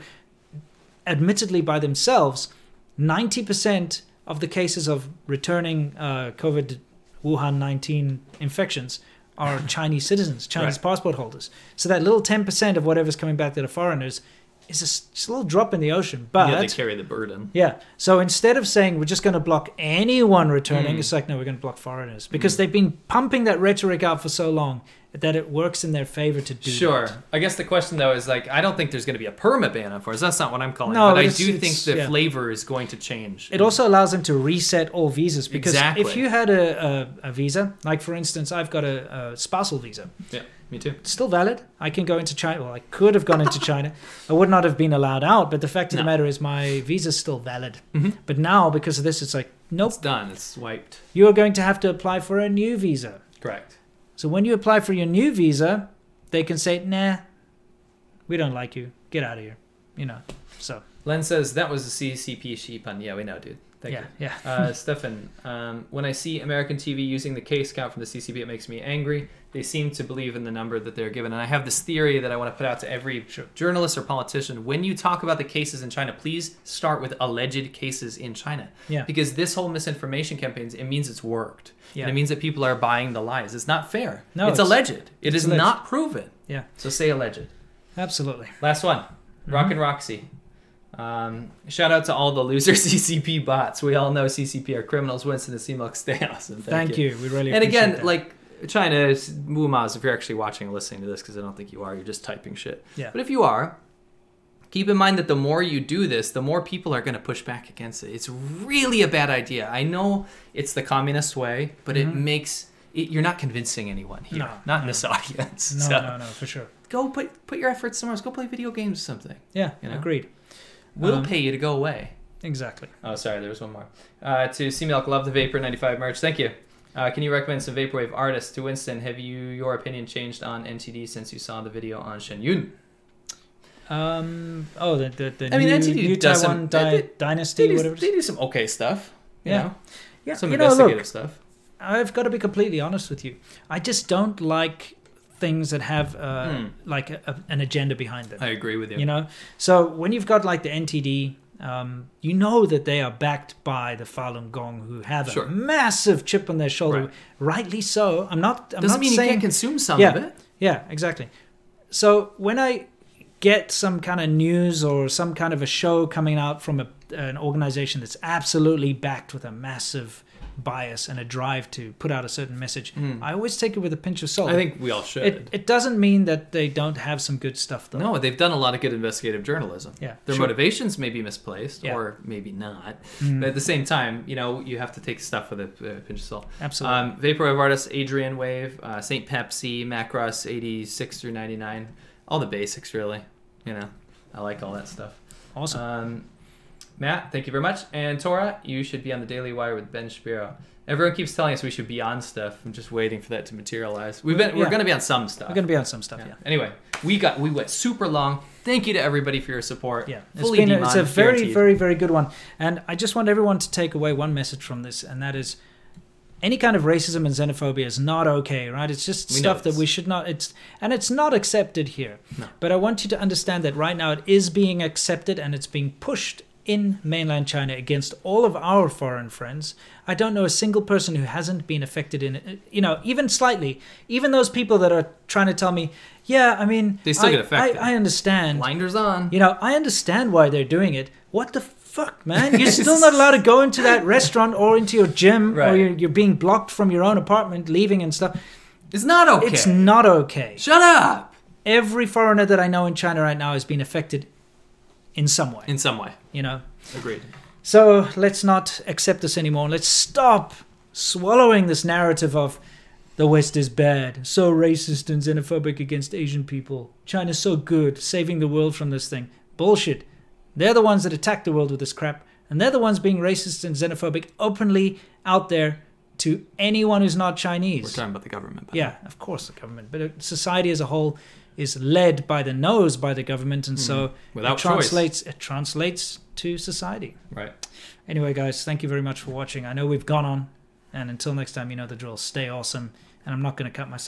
[1.08, 2.50] admittedly, by themselves,
[2.98, 6.80] ninety percent of the cases of returning uh, COVID
[7.24, 9.00] Wuhan nineteen infections
[9.38, 10.82] are Chinese citizens, Chinese Right.
[10.84, 11.50] passport holders.
[11.76, 14.22] So that little ten percent of whatever's coming back that are foreigners
[14.68, 16.28] is a, just a little drop in the ocean.
[16.32, 17.52] But yeah, they carry the burden.
[17.54, 17.76] yeah.
[17.98, 21.00] So instead of saying we're just going to block anyone returning, Mm.
[21.00, 24.22] it's like no, we're going to block foreigners because they've been pumping that rhetoric out
[24.22, 24.82] for so long
[25.22, 26.72] that it works in their favor to do.
[26.72, 27.08] Sure.
[27.08, 27.18] that.
[27.34, 29.32] I guess the question though is like, I don't think there's going to be a
[29.32, 30.22] perma ban on foreigners.
[30.22, 31.14] That's not what I'm calling No, it.
[31.16, 32.08] But I do think the yeah.
[32.08, 33.50] flavor is going to change.
[33.52, 36.02] It also allows them to reset all visas because Exactly.
[36.04, 36.86] if you had a,
[37.24, 40.10] a, a visa, like for instance, I've got a, a spousal visa.
[40.32, 40.90] Yeah, me too.
[41.00, 41.62] It's still valid.
[41.80, 42.64] I can go into China.
[42.64, 43.94] Well, I could have gone into China.
[44.30, 45.52] I would not have been allowed out.
[45.52, 47.80] But the fact of the matter is, my visa is still valid.
[47.94, 48.18] Mhm.
[48.26, 50.32] But now, because of this, it's like, nope, It's done.
[50.32, 51.00] It's wiped.
[51.14, 53.22] you are going to have to apply for a new visa.
[53.40, 53.78] Correct.
[54.16, 55.90] So when you apply for your new visa,
[56.32, 57.18] they can say, "Nah,
[58.28, 58.92] we don't like you.
[59.10, 59.58] Get out of here."
[59.96, 60.22] You know.
[60.60, 63.02] So Len says that was a CCP sheep on.
[63.02, 63.58] Yeah, we know, dude.
[63.86, 64.30] Thank Yeah, you.
[64.46, 64.52] yeah.
[64.52, 68.38] Uh, Stefan, um, when I see American TV using the case count from the CCP,
[68.38, 69.30] it makes me angry.
[69.52, 71.32] They seem to believe in the number that they're given.
[71.32, 74.02] And I have this theory that I want to put out to every journalist or
[74.02, 74.66] politician.
[74.66, 78.70] When you talk about the cases in China, please start with alleged cases in China.
[78.90, 79.04] Yeah.
[79.06, 81.72] Because this whole misinformation campaigns, it means it's worked.
[81.94, 82.04] Yeah.
[82.04, 83.56] And it means that people are buying the lies.
[83.56, 84.26] It's not fair.
[84.36, 84.90] No, it's, it's- alleged.
[84.92, 85.58] It it's is alleged.
[85.60, 86.32] not proven.
[86.48, 87.48] yeah, So say alleged.
[87.98, 88.50] absolutely.
[88.62, 88.98] Last one.
[89.00, 89.54] Mm-hmm.
[89.54, 90.26] Rock and Roxy.
[90.98, 93.84] Um, shout out to all the loser CCP bots.
[93.84, 95.26] We all know CCP are criminals.
[95.26, 96.62] Winston and C-Milk, stay awesome.
[96.62, 97.18] Thank, Thank you.
[97.22, 98.06] We really And again, that.
[98.06, 98.34] like
[98.68, 101.84] China, Wumaz, if you're actually watching and listening to this, because I don't think you
[101.84, 102.84] are, you're just typing shit.
[102.96, 103.10] Yeah.
[103.12, 103.78] But if you are,
[104.72, 107.20] keep in mind that the more you do this, the more people are going to
[107.20, 108.12] push back against it.
[108.12, 109.70] It's really a bad idea.
[109.70, 114.40] I know it's the communist way, but it makes it, you're not convincing anyone here.
[114.44, 114.68] Mm-hmm.
[114.68, 115.74] No, not in this audience.
[115.74, 116.68] no, So no, no, for sure.
[116.88, 118.22] Go put put your efforts somewhere else.
[118.22, 119.36] Go play video games or something.
[119.54, 119.96] Yeah, You know?
[119.98, 120.30] agreed.
[120.96, 122.12] We'll Um, pay you to go away.
[122.44, 122.88] Exactly.
[123.04, 123.86] Oh, sorry, there was one more.
[124.22, 126.20] Uh, to C Milk, love the Vapor 95 merch.
[126.20, 126.52] Thank you.
[126.96, 128.52] Uh, can you recommend some Vaporwave artists?
[128.54, 132.20] To Winston, have you your opinion changed on NTD since you saw the video on
[132.20, 132.72] Shen Yun?
[133.90, 134.68] Um.
[134.80, 137.10] Oh, the the, the I mean, new, NTD new does Taiwan some- di- they- They
[137.18, 137.96] dynasty, do, whatever.
[137.96, 139.12] they do some okay stuff.
[139.44, 139.62] You Yeah.
[139.64, 139.76] know?
[140.26, 141.40] Yeah, Some you know, investigative look, stuff.
[141.80, 143.36] I've got to be completely honest with you.
[143.70, 144.96] I just don't like
[145.46, 146.66] things that have uh, Hmm.
[146.96, 148.40] like a, a- an agenda behind them.
[148.48, 148.98] I agree with you.
[149.02, 149.22] You know,
[149.58, 151.10] so when you've got like the NTD,
[151.72, 151.90] um,
[152.28, 155.46] you know that they are backed by the Falun Gong, who have Sure.
[155.46, 157.02] a massive chip on their shoulder.
[157.02, 157.14] Right.
[157.56, 158.06] Rightly so.
[158.32, 158.58] I'm not.
[158.76, 160.32] I'm Doesn't not mean you can't consume some yeah, of it.
[160.60, 161.28] Yeah, exactly.
[161.90, 162.88] So when I
[163.40, 166.88] get some kind of news or some kind of a show coming out from a,
[167.28, 170.24] an organization that's absolutely backed with a massive
[170.58, 173.92] bias and a drive to put out a certain message, I always take it with
[173.94, 174.50] a pinch of salt.
[174.50, 175.24] I think we all should.
[175.24, 178.00] it, it doesn't mean that they don't have some good stuff though.
[178.00, 179.94] no, they've done a lot of good investigative journalism.
[180.00, 180.44] Yeah, Their sure.
[180.44, 181.96] motivations may be misplaced Yeah.
[181.96, 183.02] or maybe not.
[183.20, 183.42] Mm.
[183.42, 186.20] But at the same time, you know, you have to take stuff with a pinch
[186.20, 186.46] of salt.
[186.62, 186.98] Absolutely.
[186.98, 189.26] Um, Vaporwave artists, Adrian Wave, uh, St.
[189.28, 191.88] Pepsi, Macross 86 through 99.
[192.28, 193.22] All the basics, really.
[193.66, 193.90] You know,
[194.34, 195.14] I like all that stuff.
[195.56, 195.82] Awesome.
[195.82, 196.26] Um,
[196.98, 197.82] Matt, thank you very much.
[197.94, 200.56] And Tora, you should be on the Daily Wire with Ben Shapiro.
[200.88, 202.60] Everyone keeps telling us we should be on stuff.
[202.64, 204.24] I'm just waiting for that to materialize.
[204.24, 204.70] We've been, we're Yeah.
[204.70, 205.50] going to be on some stuff.
[205.50, 206.36] We're going to be on some stuff, yeah.
[206.46, 206.72] Anyway,
[207.04, 208.44] we got we went super long.
[208.64, 210.08] Thank you to everybody for your support.
[210.08, 211.54] Yeah, it's fully been a, it's a very, guaranteed.
[211.54, 212.30] very, very good one.
[212.60, 215.58] And I just want everyone to take away one message from this, and that is
[216.44, 218.90] any kind of racism and xenophobia is not okay, right?
[218.92, 220.30] It's just We stuff that we should not.
[220.30, 222.20] It's and it's not accepted here.
[222.38, 222.46] No.
[222.60, 225.68] But I want you to understand that right now it is being accepted and it's
[225.68, 229.76] being pushed in mainland China against all of our foreign friends.
[230.08, 233.30] I don't know a single person who hasn't been affected in it, you know, even
[233.30, 233.80] slightly.
[234.08, 235.92] Even those people that are trying to tell me,
[236.26, 237.78] yeah, I mean, They still I, get affected.
[237.78, 238.60] I, I understand.
[238.60, 239.30] Blinders on.
[239.32, 241.12] You know, I understand why they're doing it.
[241.32, 242.60] What the fuck, man?
[242.60, 245.90] You're still not allowed to go into that restaurant or into your gym, or you're,
[245.90, 248.42] you're being blocked from your own apartment, leaving and stuff.
[248.92, 249.48] It's not okay.
[249.48, 250.56] It's not okay.
[250.58, 251.36] Shut up.
[251.66, 254.28] Every foreigner that I know in China right now has been affected
[255.16, 255.64] in some way.
[255.68, 256.14] In some way.
[256.32, 256.62] You know.
[256.96, 257.22] Agreed.
[257.64, 259.68] So let's not accept this anymore.
[259.70, 260.54] Let's stop
[260.94, 262.60] swallowing this narrative of
[263.16, 266.94] the West is bad, so racist and xenophobic against Asian people.
[267.06, 269.30] China's so good, saving the world from this thing.
[269.58, 270.04] Bullshit.
[270.56, 273.20] They're the ones that attack the world with this crap, and they're the ones being
[273.20, 275.82] racist and xenophobic openly out there
[276.20, 277.84] to anyone who's not Chinese.
[277.84, 278.70] We're talking about the government.
[278.74, 279.90] Yeah, of course, the government.
[279.92, 281.18] But uh, society as a whole
[281.58, 284.12] is led by the nose by the government, and so Mhm.
[284.34, 284.62] Without it choice.
[284.90, 287.16] translates it translates to society.
[287.32, 287.54] Right.
[288.08, 289.66] Anyway, guys, thank you very much for watching.
[289.66, 290.50] I know we've gone on,
[290.94, 292.18] and until next time, you know the drill.
[292.18, 292.92] Stay awesome,
[293.26, 294.04] and I'm not going to cut myself.